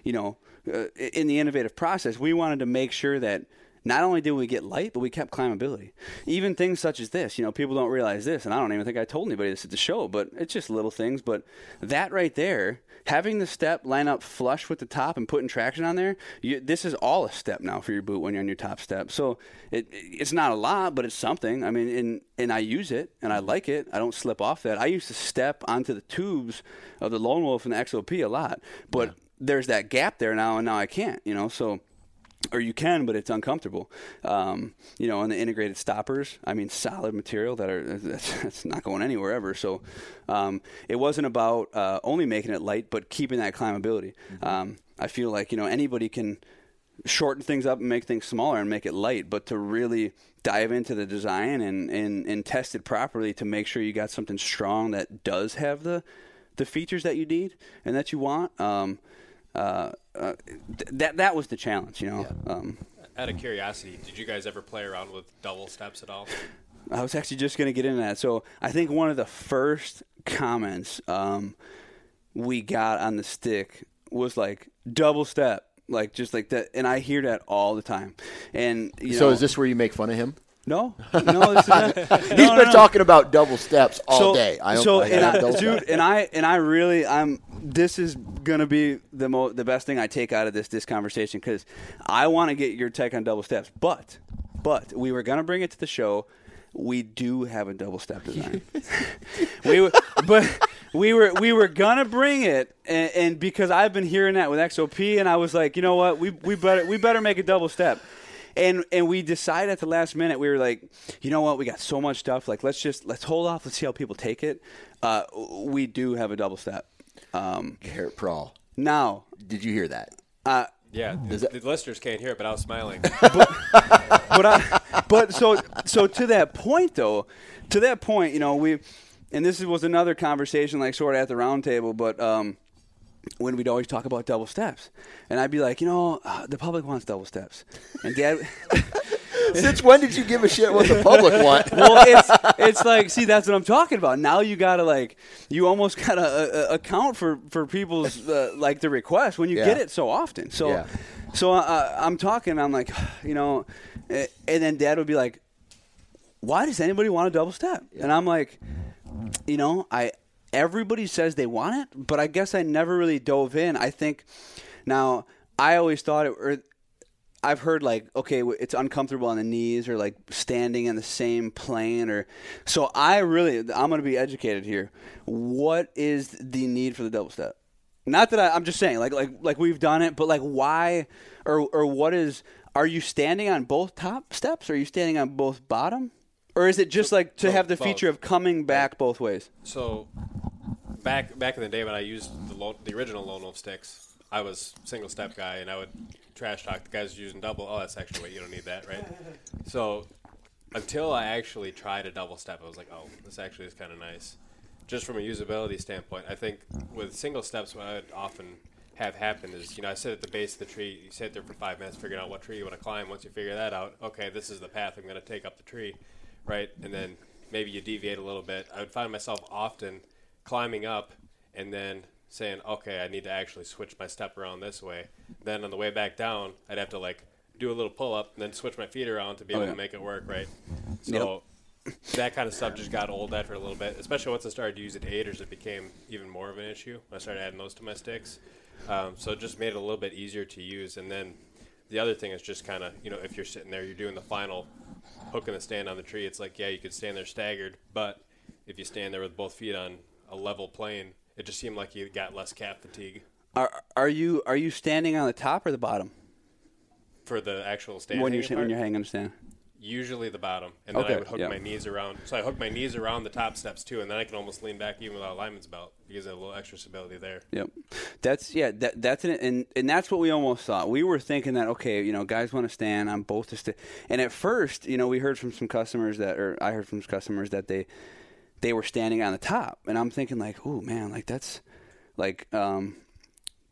you 0.05 0.13
know 0.13 0.37
uh, 0.73 0.87
in 0.97 1.27
the 1.27 1.39
innovative 1.39 1.75
process, 1.75 2.19
we 2.19 2.33
wanted 2.33 2.59
to 2.59 2.67
make 2.67 2.93
sure 2.93 3.19
that 3.19 3.47
not 3.85 4.03
only 4.03 4.21
did 4.21 4.33
we 4.33 4.47
get 4.47 4.63
light, 4.63 4.93
but 4.93 5.01
we 5.01 5.09
kept 5.09 5.31
climbability. 5.31 5.93
Even 6.27 6.55
things 6.55 6.81
such 6.81 7.01
as 7.01 7.11
this, 7.11 7.39
you 7.39 7.45
know, 7.45 7.53
people 7.53 7.75
don't 7.75 7.91
realize 7.91 8.27
this, 8.27 8.45
and 8.45 8.53
I 8.53 8.59
don't 8.59 8.73
even 8.73 8.85
think 8.85 8.99
I 8.99 9.07
told 9.07 9.29
anybody 9.29 9.51
this 9.51 9.65
at 9.65 9.71
the 9.71 9.77
show, 9.77 10.07
but 10.07 10.29
it's 10.37 10.53
just 10.53 10.69
little 10.69 10.91
things. 10.91 11.23
But 11.23 11.45
that 11.81 12.13
right 12.13 12.35
there, 12.35 12.81
having 13.07 13.39
the 13.39 13.47
step 13.47 13.85
line 13.85 14.09
up 14.09 14.23
flush 14.23 14.69
with 14.69 14.79
the 14.79 14.87
top 14.87 15.17
and 15.17 15.29
putting 15.29 15.49
traction 15.49 15.85
on 15.85 15.97
there, 15.97 16.17
you, 16.43 16.61
this 16.61 16.85
is 16.85 16.95
all 16.95 17.25
a 17.25 17.33
step 17.33 17.61
now 17.61 17.81
for 17.81 17.93
your 17.93 18.03
boot 18.03 18.21
when 18.21 18.35
you're 18.35 18.43
on 18.43 18.49
your 18.49 18.57
top 18.57 18.81
step. 18.81 19.11
So 19.11 19.39
it, 19.71 19.87
it's 19.91 20.33
not 20.33 20.53
a 20.53 20.55
lot, 20.55 20.95
but 20.95 21.05
it's 21.05 21.15
something. 21.15 21.65
I 21.65 21.71
mean, 21.71 21.89
and 21.97 22.21
and 22.39 22.53
I 22.53 22.59
use 22.59 22.91
it 22.91 23.11
and 23.23 23.33
I 23.33 23.39
mm-hmm. 23.39 23.47
like 23.47 23.69
it. 23.69 23.89
I 23.93 23.99
don't 23.99 24.15
slip 24.15 24.41
off 24.41 24.63
that. 24.63 24.81
I 24.81 24.87
used 24.87 25.09
to 25.09 25.15
step 25.15 25.65
onto 25.69 25.95
the 25.95 26.01
tubes 26.03 26.63
of 27.01 27.11
the 27.11 27.19
Lone 27.19 27.43
Wolf 27.43 27.65
and 27.65 27.75
the 27.75 27.79
XOP 27.79 28.25
a 28.25 28.29
lot, 28.29 28.61
but 28.91 29.09
yeah. 29.09 29.15
there's 29.41 29.67
that 29.67 29.89
gap 29.89 30.19
there 30.19 30.35
now, 30.35 30.59
and 30.59 30.65
now 30.65 30.77
I 30.77 30.87
can't. 30.87 31.21
You 31.25 31.35
know, 31.35 31.49
so 31.49 31.81
or 32.53 32.61
you 32.61 32.73
can, 32.73 33.07
but 33.07 33.17
it's 33.17 33.31
uncomfortable. 33.31 33.91
Um, 34.25 34.75
you 34.99 35.09
know, 35.09 35.23
and 35.23 35.31
the 35.31 35.39
integrated 35.39 35.77
stoppers, 35.77 36.39
I 36.45 36.55
mean, 36.55 36.69
solid 36.69 37.15
material 37.15 37.57
that 37.57 37.71
are 37.71 37.83
that's, 37.99 38.43
that's 38.43 38.65
not 38.65 38.83
going 38.83 39.03
anywhere 39.03 39.33
ever. 39.33 39.55
So 39.55 39.83
um, 40.29 40.61
it 40.89 40.97
wasn't 40.97 41.27
about 41.27 41.75
uh, 41.75 42.01
only 42.05 42.27
making 42.27 42.53
it 42.53 42.63
light, 42.63 42.91
but 42.91 43.11
keeping 43.11 43.39
that 43.39 43.55
climbability. 43.55 44.15
Mm-hmm. 44.33 44.45
Um, 44.45 44.77
I 44.99 45.07
feel 45.07 45.31
like 45.31 45.51
you 45.53 45.59
know 45.59 45.67
anybody 45.67 46.09
can 46.09 46.39
shorten 47.07 47.43
things 47.43 47.67
up 47.67 47.79
and 47.79 47.89
make 47.89 48.05
things 48.05 48.27
smaller 48.27 48.59
and 48.59 48.69
make 48.69 48.85
it 48.85 48.95
light, 48.95 49.31
but 49.31 49.47
to 49.47 49.57
really 49.57 50.13
dive 50.43 50.73
into 50.73 50.95
the 50.95 51.07
design 51.07 51.61
and, 51.61 51.91
and, 51.91 52.27
and 52.27 52.45
test 52.45 52.75
it 52.75 52.85
properly 52.85 53.33
to 53.35 53.45
make 53.45 53.67
sure 53.67 53.83
you 53.83 53.93
got 53.93 54.11
something 54.11 54.39
strong 54.39 54.91
that 54.91 55.25
does 55.25 55.55
have 55.55 55.83
the 55.83 56.03
the 56.57 56.67
features 56.67 57.03
that 57.05 57.17
you 57.17 57.25
need 57.25 57.55
and 57.87 57.97
that 57.97 58.13
you 58.13 58.19
want. 58.19 58.59
Um, 58.61 58.99
uh, 59.55 59.93
uh, 60.15 60.35
th- 60.47 60.91
that 60.93 61.17
that 61.17 61.37
was 61.37 61.49
the 61.49 61.57
challenge, 61.57 62.01
you 62.01 62.11
know. 62.11 62.27
Yeah. 62.47 62.53
Um, 62.53 62.79
Out 63.17 63.29
of 63.29 63.39
curiosity, 63.39 63.99
did 64.05 64.17
you 64.17 64.25
guys 64.25 64.47
ever 64.47 64.63
play 64.63 64.83
around 64.83 65.11
with 65.13 65.25
double 65.43 65.67
steps 65.67 66.03
at 66.03 66.11
all? 66.11 66.27
I 66.91 67.03
was 67.03 67.15
actually 67.15 67.37
just 67.37 67.59
going 67.59 67.67
to 67.67 67.73
get 67.73 67.85
into 67.85 68.01
that. 68.01 68.19
So 68.19 68.43
I 68.61 68.71
think 68.73 68.91
one 68.91 69.11
of 69.11 69.17
the 69.17 69.27
first 69.27 70.03
comments 70.25 71.01
um, 71.07 71.55
we 72.35 72.63
got 72.63 73.01
on 73.01 73.17
the 73.17 73.23
stick 73.25 73.85
was 74.11 74.37
like 74.37 74.69
double 74.91 75.25
step, 75.25 75.67
like 75.89 76.13
just 76.13 76.33
like 76.35 76.49
that, 76.51 76.69
and 76.75 76.87
I 76.87 76.99
hear 77.01 77.23
that 77.23 77.43
all 77.47 77.75
the 77.75 77.83
time. 77.83 78.15
And 78.55 78.93
so 79.13 79.27
know, 79.27 79.29
is 79.31 79.41
this 79.41 79.57
where 79.59 79.67
you 79.67 79.77
make 79.77 79.93
fun 79.93 80.11
of 80.11 80.17
him? 80.17 80.35
No, 80.67 80.95
no, 81.15 81.55
this 81.55 81.63
is 81.63 81.69
not, 81.69 81.97
He's 82.21 82.31
no, 82.31 82.57
been 82.57 82.67
no. 82.67 82.73
talking 82.73 83.01
about 83.01 83.33
double 83.33 83.57
steps 83.57 83.99
all 84.07 84.19
so, 84.19 84.35
day. 84.35 84.59
I 84.63 84.77
so, 84.77 85.01
I 85.01 85.09
and 85.09 85.25
I, 85.25 85.59
dude, 85.59 85.85
and 85.85 86.03
I 86.03 86.29
and 86.33 86.45
I 86.45 86.57
really, 86.57 87.07
I'm. 87.07 87.41
This 87.63 87.99
is 87.99 88.15
gonna 88.15 88.67
be 88.67 88.99
the 89.13 89.29
mo- 89.29 89.53
the 89.53 89.65
best 89.65 89.87
thing 89.87 89.99
I 89.99 90.07
take 90.07 90.33
out 90.33 90.47
of 90.47 90.53
this 90.53 90.69
this 90.69 90.85
conversation 90.85 91.41
because 91.41 91.65
I 92.07 92.27
want 92.27 92.51
to 92.51 92.55
get 92.55 92.73
your 92.75 92.91
take 92.91 93.15
on 93.15 93.25
double 93.25 93.43
steps. 93.43 93.71
But, 93.81 94.19
but 94.63 94.93
we 94.93 95.13
were 95.13 95.23
gonna 95.23 95.45
bring 95.45 95.63
it 95.63 95.71
to 95.71 95.81
the 95.81 95.87
show. 95.87 96.27
We 96.75 97.03
do 97.03 97.45
have 97.45 97.67
a 97.69 97.75
double 97.75 97.99
step 97.99 98.25
design. 98.25 98.61
we 99.65 99.81
were, 99.81 99.93
but 100.27 100.69
we 100.93 101.15
were 101.15 101.33
we 101.41 101.55
were 101.55 101.69
gonna 101.69 102.05
bring 102.05 102.43
it, 102.43 102.77
and, 102.85 103.11
and 103.13 103.41
because 103.41 103.71
I've 103.71 103.95
been 103.95 104.07
hearing 104.07 104.35
that 104.35 104.51
with 104.51 104.61
XOP, 104.61 105.19
and 105.19 105.27
I 105.27 105.37
was 105.37 105.55
like, 105.55 105.75
you 105.75 105.83
know 105.83 105.97
what, 105.97 106.19
we 106.19 106.31
we 106.31 106.55
better 106.55 106.85
we 106.85 106.99
better 106.99 107.23
make 107.23 107.39
a 107.39 107.43
double 107.43 107.71
step 107.71 107.99
and 108.57 108.85
and 108.93 109.09
we 109.09 109.23
decided 109.23 109.71
at 109.71 109.81
the 109.81 109.87
last 109.87 110.17
minute 110.17 110.39
we 110.39 110.49
were 110.49 110.59
like, 110.59 110.91
you 111.21 111.31
know 111.31 111.41
what, 111.41 111.59
we 111.59 111.65
got 111.65 111.81
so 111.81 112.01
much 112.01 112.19
stuff. 112.19 112.49
Like 112.49 112.63
let's 112.63 112.81
just 112.81 113.07
let's 113.07 113.25
hold 113.25 113.47
off. 113.47 113.65
Let's 113.65 113.79
see 113.79 113.87
how 113.87 113.93
people 113.93 114.15
take 114.15 114.43
it. 114.43 114.63
Uh, 115.03 115.23
we 115.63 115.87
do 115.87 116.15
have 116.15 116.31
a 116.31 116.37
double 116.37 116.57
step. 116.57 116.87
Um, 117.33 117.79
Garrett 117.81 118.17
Prawl. 118.17 118.55
Now, 118.77 119.25
did 119.47 119.65
you 119.65 119.73
hear 119.73 119.89
that? 119.89 120.15
Uh, 120.45 120.67
yeah, 120.93 121.17
the, 121.29 121.37
the, 121.37 121.61
listeners 121.61 122.01
can't 122.01 122.21
hear 122.21 122.31
it, 122.31 122.39
but 122.39 122.47
I 122.47 122.51
was 122.51 122.63
smiling. 122.63 123.01
but, 123.21 123.33
but, 123.73 124.47
I, 124.47 124.81
but 125.09 125.33
so 125.33 125.61
so 125.85 126.07
to 126.09 126.27
that 126.29 126.53
point 126.55 126.97
though, 126.97 127.27
to 127.71 127.81
that 127.81 128.01
point, 128.01 128.33
you 128.33 128.41
know, 128.41 128.57
we, 128.57 128.81
and 129.31 129.47
this 129.47 129.61
was 129.61 129.85
another 129.85 130.15
conversation 130.15 130.81
like 130.81 130.95
sort 130.95 131.15
of 131.15 131.21
at 131.21 131.29
the 131.29 131.37
round 131.37 131.63
table, 131.63 131.93
but 131.93 132.19
um, 132.19 132.57
when 133.39 133.57
we'd 133.57 133.69
always 133.69 133.87
talk 133.87 134.05
about 134.05 134.27
double 134.27 134.47
steps, 134.47 134.91
and 135.29 135.39
I'd 135.41 135.51
be 135.51 135.61
like, 135.61 135.81
you 135.81 135.87
know, 135.87 136.21
uh, 136.25 136.47
the 136.47 136.59
public 136.59 136.85
wants 136.85 137.05
double 137.05 137.25
steps, 137.25 137.65
and 138.03 138.15
Dad. 138.15 138.47
Since 139.55 139.83
when 139.83 140.01
did 140.01 140.15
you 140.15 140.25
give 140.25 140.45
a 140.45 140.49
shit 140.49 140.73
what 140.73 140.87
the 140.87 141.03
public 141.03 141.33
want? 141.45 141.73
well, 141.73 142.05
it's 142.07 142.31
it's 142.59 142.85
like, 142.85 143.11
see, 143.11 143.25
that's 143.25 143.49
what 143.49 143.55
I'm 143.55 143.65
talking 143.65 143.99
about. 143.99 144.19
Now 144.19 144.41
you 144.41 144.55
gotta 144.55 144.85
like, 144.85 145.17
you 145.49 145.67
almost 145.67 145.97
gotta 145.97 146.21
uh, 146.21 146.69
uh, 146.71 146.75
account 146.75 147.17
for 147.17 147.41
for 147.51 147.67
people's 147.67 148.29
uh, 148.29 148.53
like 148.57 148.81
the 148.81 148.91
request 148.91 149.39
when 149.39 149.49
you 149.49 149.59
yeah. 149.59 149.65
get 149.65 149.79
it 149.79 149.91
so 149.91 150.09
often. 150.09 150.51
So, 150.51 150.71
yeah. 150.71 150.87
so 151.35 151.53
uh, 151.53 151.97
I'm 151.99 152.17
talking. 152.17 152.59
I'm 152.59 152.73
like, 152.73 152.91
you 153.25 153.35
know, 153.35 153.67
and 154.09 154.29
then 154.47 154.77
Dad 154.77 154.99
would 154.99 155.07
be 155.07 155.17
like, 155.17 155.41
"Why 156.41 156.67
does 156.67 156.79
anybody 156.81 157.09
want 157.09 157.29
a 157.29 157.31
double 157.31 157.53
step?" 157.53 157.83
Yeah. 157.93 158.05
And 158.05 158.13
I'm 158.13 158.27
like, 158.27 158.61
you 159.47 159.57
know, 159.57 159.87
I 159.91 160.13
everybody 160.53 161.07
says 161.07 161.35
they 161.35 161.47
want 161.47 161.77
it, 161.77 162.07
but 162.07 162.21
I 162.21 162.27
guess 162.27 162.55
I 162.55 162.63
never 162.63 162.97
really 162.97 163.19
dove 163.19 163.57
in. 163.57 163.77
I 163.77 163.91
think 163.91 164.25
now 164.87 165.27
I 165.59 165.77
always 165.77 166.03
thought 166.03 166.27
it. 166.27 166.31
Or 166.31 166.59
I've 167.43 167.61
heard 167.61 167.83
like 167.83 168.07
okay, 168.15 168.43
it's 168.43 168.75
uncomfortable 168.75 169.29
on 169.29 169.37
the 169.37 169.45
knees 169.45 169.89
or 169.89 169.97
like 169.97 170.17
standing 170.31 170.87
in 170.87 170.97
the 170.97 171.03
same 171.03 171.51
plane 171.51 172.11
or. 172.11 172.27
So 172.65 172.91
I 172.95 173.19
really, 173.19 173.59
I'm 173.59 173.89
going 173.89 174.01
to 174.01 174.03
be 174.03 174.19
educated 174.19 174.65
here. 174.65 174.91
What 175.25 175.91
is 175.95 176.37
the 176.41 176.67
need 176.67 176.97
for 176.97 177.03
the 177.03 177.11
double 177.11 177.31
step? 177.31 177.57
Not 178.07 178.31
that 178.31 178.41
I, 178.41 178.51
I'm 178.51 178.65
just 178.65 178.79
saying, 178.79 178.99
like 178.99 179.13
like 179.13 179.31
like 179.41 179.59
we've 179.59 179.79
done 179.79 180.03
it, 180.03 180.17
but 180.17 180.29
like 180.29 180.41
why, 180.41 181.07
or 181.45 181.61
or 181.61 181.87
what 181.87 182.15
is? 182.15 182.43
Are 182.75 182.87
you 182.87 183.01
standing 183.01 183.49
on 183.49 183.65
both 183.65 183.95
top 183.95 184.33
steps? 184.33 184.71
Or 184.71 184.75
are 184.75 184.77
you 184.77 184.85
standing 184.85 185.19
on 185.19 185.31
both 185.31 185.67
bottom? 185.69 186.13
Or 186.61 186.69
is 186.69 186.79
it 186.79 186.91
just 186.91 187.09
so, 187.09 187.17
like 187.17 187.37
to 187.37 187.51
have 187.51 187.69
the 187.69 187.77
both. 187.77 187.89
feature 187.89 188.11
of 188.11 188.21
coming 188.21 188.65
back 188.65 188.99
both 188.99 189.19
ways? 189.19 189.49
So 189.65 190.09
back 191.03 191.39
back 191.39 191.57
in 191.57 191.63
the 191.63 191.71
day 191.71 191.85
when 191.85 191.95
I 191.95 192.01
used 192.01 192.51
the 192.51 192.55
lo- 192.55 192.77
the 192.85 192.95
original 192.95 193.25
Lone 193.25 193.41
Wolf 193.41 193.57
sticks, 193.57 194.15
I 194.31 194.43
was 194.43 194.75
single 194.85 195.09
step 195.09 195.35
guy, 195.35 195.57
and 195.57 195.71
I 195.71 195.79
would 195.79 195.89
trash 196.35 196.65
talk 196.65 196.85
the 196.85 196.91
guys 196.91 197.19
using 197.19 197.41
double. 197.41 197.67
Oh, 197.67 197.79
that's 197.79 197.97
extra 197.97 198.23
weight. 198.23 198.33
You 198.33 198.41
don't 198.41 198.51
need 198.51 198.67
that, 198.67 198.87
right? 198.87 199.07
So 199.69 200.07
until 200.75 201.15
I 201.15 201.29
actually 201.29 201.73
tried 201.73 202.05
a 202.05 202.11
double 202.11 202.37
step, 202.37 202.61
I 202.63 202.69
was 202.69 202.77
like, 202.77 202.93
oh, 202.93 203.09
this 203.25 203.39
actually 203.39 203.67
is 203.67 203.73
kind 203.73 203.91
of 203.91 203.99
nice. 203.99 204.37
Just 204.87 205.07
from 205.07 205.17
a 205.17 205.21
usability 205.21 205.81
standpoint, 205.81 206.27
I 206.29 206.35
think 206.35 206.59
with 206.95 207.15
single 207.15 207.43
steps, 207.43 207.75
what 207.75 207.87
I 207.87 207.95
would 207.95 208.13
often 208.15 208.57
have 208.97 209.15
happen 209.15 209.55
is, 209.55 209.79
you 209.79 209.83
know, 209.83 209.89
I 209.89 209.95
sit 209.95 210.13
at 210.13 210.21
the 210.21 210.29
base 210.29 210.53
of 210.55 210.59
the 210.59 210.65
tree, 210.67 211.01
you 211.05 211.11
sit 211.11 211.33
there 211.33 211.43
for 211.43 211.55
five 211.55 211.79
minutes 211.79 211.97
figuring 211.97 212.21
out 212.23 212.29
what 212.29 212.43
tree 212.43 212.59
you 212.59 212.65
want 212.65 212.77
to 212.77 212.83
climb. 212.83 213.09
Once 213.09 213.25
you 213.25 213.31
figure 213.31 213.55
that 213.55 213.73
out, 213.73 213.95
okay, 214.03 214.29
this 214.29 214.51
is 214.51 214.61
the 214.61 214.69
path 214.69 214.95
I'm 214.99 215.05
going 215.05 215.15
to 215.15 215.21
take 215.21 215.47
up 215.47 215.57
the 215.57 215.63
tree, 215.63 215.95
right? 216.47 216.71
And 216.83 216.93
then 216.93 217.17
maybe 217.53 217.71
you 217.71 217.81
deviate 217.81 218.19
a 218.19 218.23
little 218.23 218.43
bit. 218.43 218.67
I 218.75 218.81
would 218.81 218.93
find 218.93 219.11
myself 219.11 219.41
often 219.51 220.01
climbing 220.45 220.87
up 220.87 221.13
and 221.55 221.73
then 221.73 222.05
saying, 222.29 222.61
okay, 222.67 223.03
I 223.03 223.09
need 223.09 223.25
to 223.25 223.31
actually 223.31 223.65
switch 223.65 223.97
my 223.99 224.07
step 224.07 224.39
around 224.39 224.61
this 224.61 224.83
way. 224.83 225.09
Then 225.45 225.65
on 225.65 225.71
the 225.71 225.77
way 225.77 225.91
back 225.91 226.17
down, 226.17 226.53
I'd 226.69 226.79
have 226.79 226.91
to 226.91 226.99
like 226.99 227.25
do 227.59 227.71
a 227.71 227.75
little 227.75 227.91
pull 227.91 228.15
up 228.15 228.33
and 228.35 228.43
then 228.43 228.53
switch 228.53 228.79
my 228.79 228.87
feet 228.87 229.09
around 229.09 229.37
to 229.37 229.45
be 229.45 229.53
able 229.53 229.65
oh, 229.65 229.67
yeah. 229.67 229.73
to 229.73 229.77
make 229.77 229.95
it 229.95 230.01
work, 230.01 230.25
right? 230.27 230.47
So 231.03 231.43
yep. 231.85 231.95
that 232.13 232.35
kind 232.35 232.47
of 232.47 232.55
stuff 232.55 232.77
just 232.77 232.93
got 232.93 233.11
old 233.11 233.35
after 233.35 233.55
a 233.55 233.59
little 233.59 233.75
bit, 233.75 233.97
especially 233.99 234.31
once 234.31 234.47
I 234.47 234.49
started 234.49 234.79
using 234.79 235.05
aiders, 235.07 235.41
it 235.41 235.51
became 235.51 235.91
even 236.09 236.29
more 236.29 236.49
of 236.49 236.59
an 236.59 236.65
issue. 236.65 237.01
I 237.13 237.19
started 237.19 237.41
adding 237.43 237.59
those 237.59 237.75
to 237.75 237.85
my 237.85 237.95
sticks. 237.95 238.39
Um, 238.89 239.15
so 239.17 239.33
it 239.33 239.41
just 239.41 239.59
made 239.59 239.69
it 239.69 239.77
a 239.77 239.81
little 239.81 239.97
bit 239.97 240.15
easier 240.15 240.45
to 240.45 240.63
use. 240.63 240.97
And 240.97 241.11
then 241.11 241.35
the 241.91 241.99
other 241.99 242.15
thing 242.15 242.31
is 242.31 242.41
just 242.41 242.65
kind 242.65 242.83
of, 242.83 242.93
you 243.03 243.11
know, 243.11 243.19
if 243.23 243.37
you're 243.37 243.45
sitting 243.45 243.71
there, 243.71 243.85
you're 243.85 243.95
doing 243.95 244.15
the 244.15 244.21
final 244.23 244.67
hook 245.33 245.49
in 245.49 245.55
the 245.55 245.61
stand 245.61 245.89
on 245.89 245.97
the 245.97 246.03
tree, 246.03 246.25
it's 246.25 246.41
like, 246.41 246.59
yeah, 246.59 246.69
you 246.69 246.79
could 246.79 246.95
stand 246.95 247.17
there 247.17 247.27
staggered, 247.27 247.77
but 247.93 248.21
if 248.67 248.79
you 248.79 248.85
stand 248.85 249.13
there 249.13 249.21
with 249.21 249.37
both 249.37 249.55
feet 249.55 249.75
on 249.75 249.99
a 250.31 250.37
level 250.37 250.69
plane, 250.69 251.13
it 251.37 251.47
just 251.47 251.59
seemed 251.59 251.77
like 251.77 251.95
you 251.95 252.09
got 252.09 252.35
less 252.35 252.53
calf 252.53 252.79
fatigue. 252.81 253.23
Are 253.57 253.83
are 253.97 254.09
you 254.09 254.43
are 254.47 254.57
you 254.57 254.71
standing 254.71 255.17
on 255.17 255.27
the 255.27 255.33
top 255.33 255.67
or 255.67 255.73
the 255.73 255.79
bottom? 255.79 256.13
For 257.25 257.41
the 257.41 257.67
actual 257.67 257.99
stand 257.99 258.21
when 258.21 258.33
you're 258.33 258.43
part? 258.45 258.61
when 258.61 258.71
you're 258.71 258.79
hanging 258.79 258.97
on 258.97 259.03
the 259.03 259.09
stand. 259.09 259.33
Usually 259.83 260.29
the 260.29 260.39
bottom, 260.39 260.73
and 260.87 260.95
then 260.95 261.05
okay. 261.05 261.15
I 261.15 261.19
would 261.19 261.27
hook 261.27 261.39
yep. 261.39 261.49
my 261.49 261.57
knees 261.57 261.87
around. 261.87 262.19
So 262.25 262.37
I 262.37 262.43
hook 262.43 262.59
my 262.59 262.69
knees 262.69 262.97
around 262.97 263.25
the 263.25 263.31
top 263.31 263.57
steps 263.57 263.83
too, 263.83 264.03
and 264.03 264.11
then 264.11 264.19
I 264.19 264.25
can 264.25 264.35
almost 264.35 264.63
lean 264.63 264.77
back 264.77 264.97
even 265.01 265.15
without 265.15 265.33
a 265.33 265.35
lineman's 265.35 265.67
belt 265.67 265.95
because 266.07 266.27
I 266.27 266.31
have 266.31 266.39
a 266.39 266.41
little 266.41 266.55
extra 266.55 266.77
stability 266.77 267.17
there. 267.17 267.41
Yep, 267.51 267.71
that's 268.21 268.55
yeah, 268.55 268.73
that, 268.73 269.01
that's 269.01 269.25
an, 269.25 269.31
and 269.31 269.65
and 269.75 269.89
that's 269.89 270.11
what 270.11 270.21
we 270.21 270.31
almost 270.31 270.65
thought. 270.65 270.91
We 270.91 271.03
were 271.03 271.19
thinking 271.19 271.55
that 271.55 271.69
okay, 271.69 272.03
you 272.03 272.13
know, 272.13 272.25
guys 272.25 272.53
want 272.53 272.67
to 272.67 272.73
stand 272.73 273.09
on 273.09 273.23
both 273.23 273.49
the 273.49 273.57
st- 273.57 273.77
and 274.11 274.21
at 274.21 274.33
first, 274.33 274.87
you 274.87 274.99
know, 274.99 275.09
we 275.09 275.19
heard 275.19 275.39
from 275.39 275.51
some 275.51 275.67
customers 275.67 276.19
that, 276.19 276.39
or 276.39 276.59
I 276.61 276.73
heard 276.73 276.87
from 276.87 277.01
some 277.01 277.09
customers 277.09 277.49
that 277.51 277.67
they 277.67 277.87
they 278.61 278.75
were 278.75 278.83
standing 278.83 279.23
on 279.23 279.33
the 279.33 279.39
top, 279.39 279.79
and 279.87 279.99
I'm 279.99 280.11
thinking 280.11 280.39
like, 280.39 280.67
oh 280.67 280.83
man, 280.83 281.11
like 281.11 281.25
that's 281.25 281.63
like 282.19 282.47
um, 282.53 282.97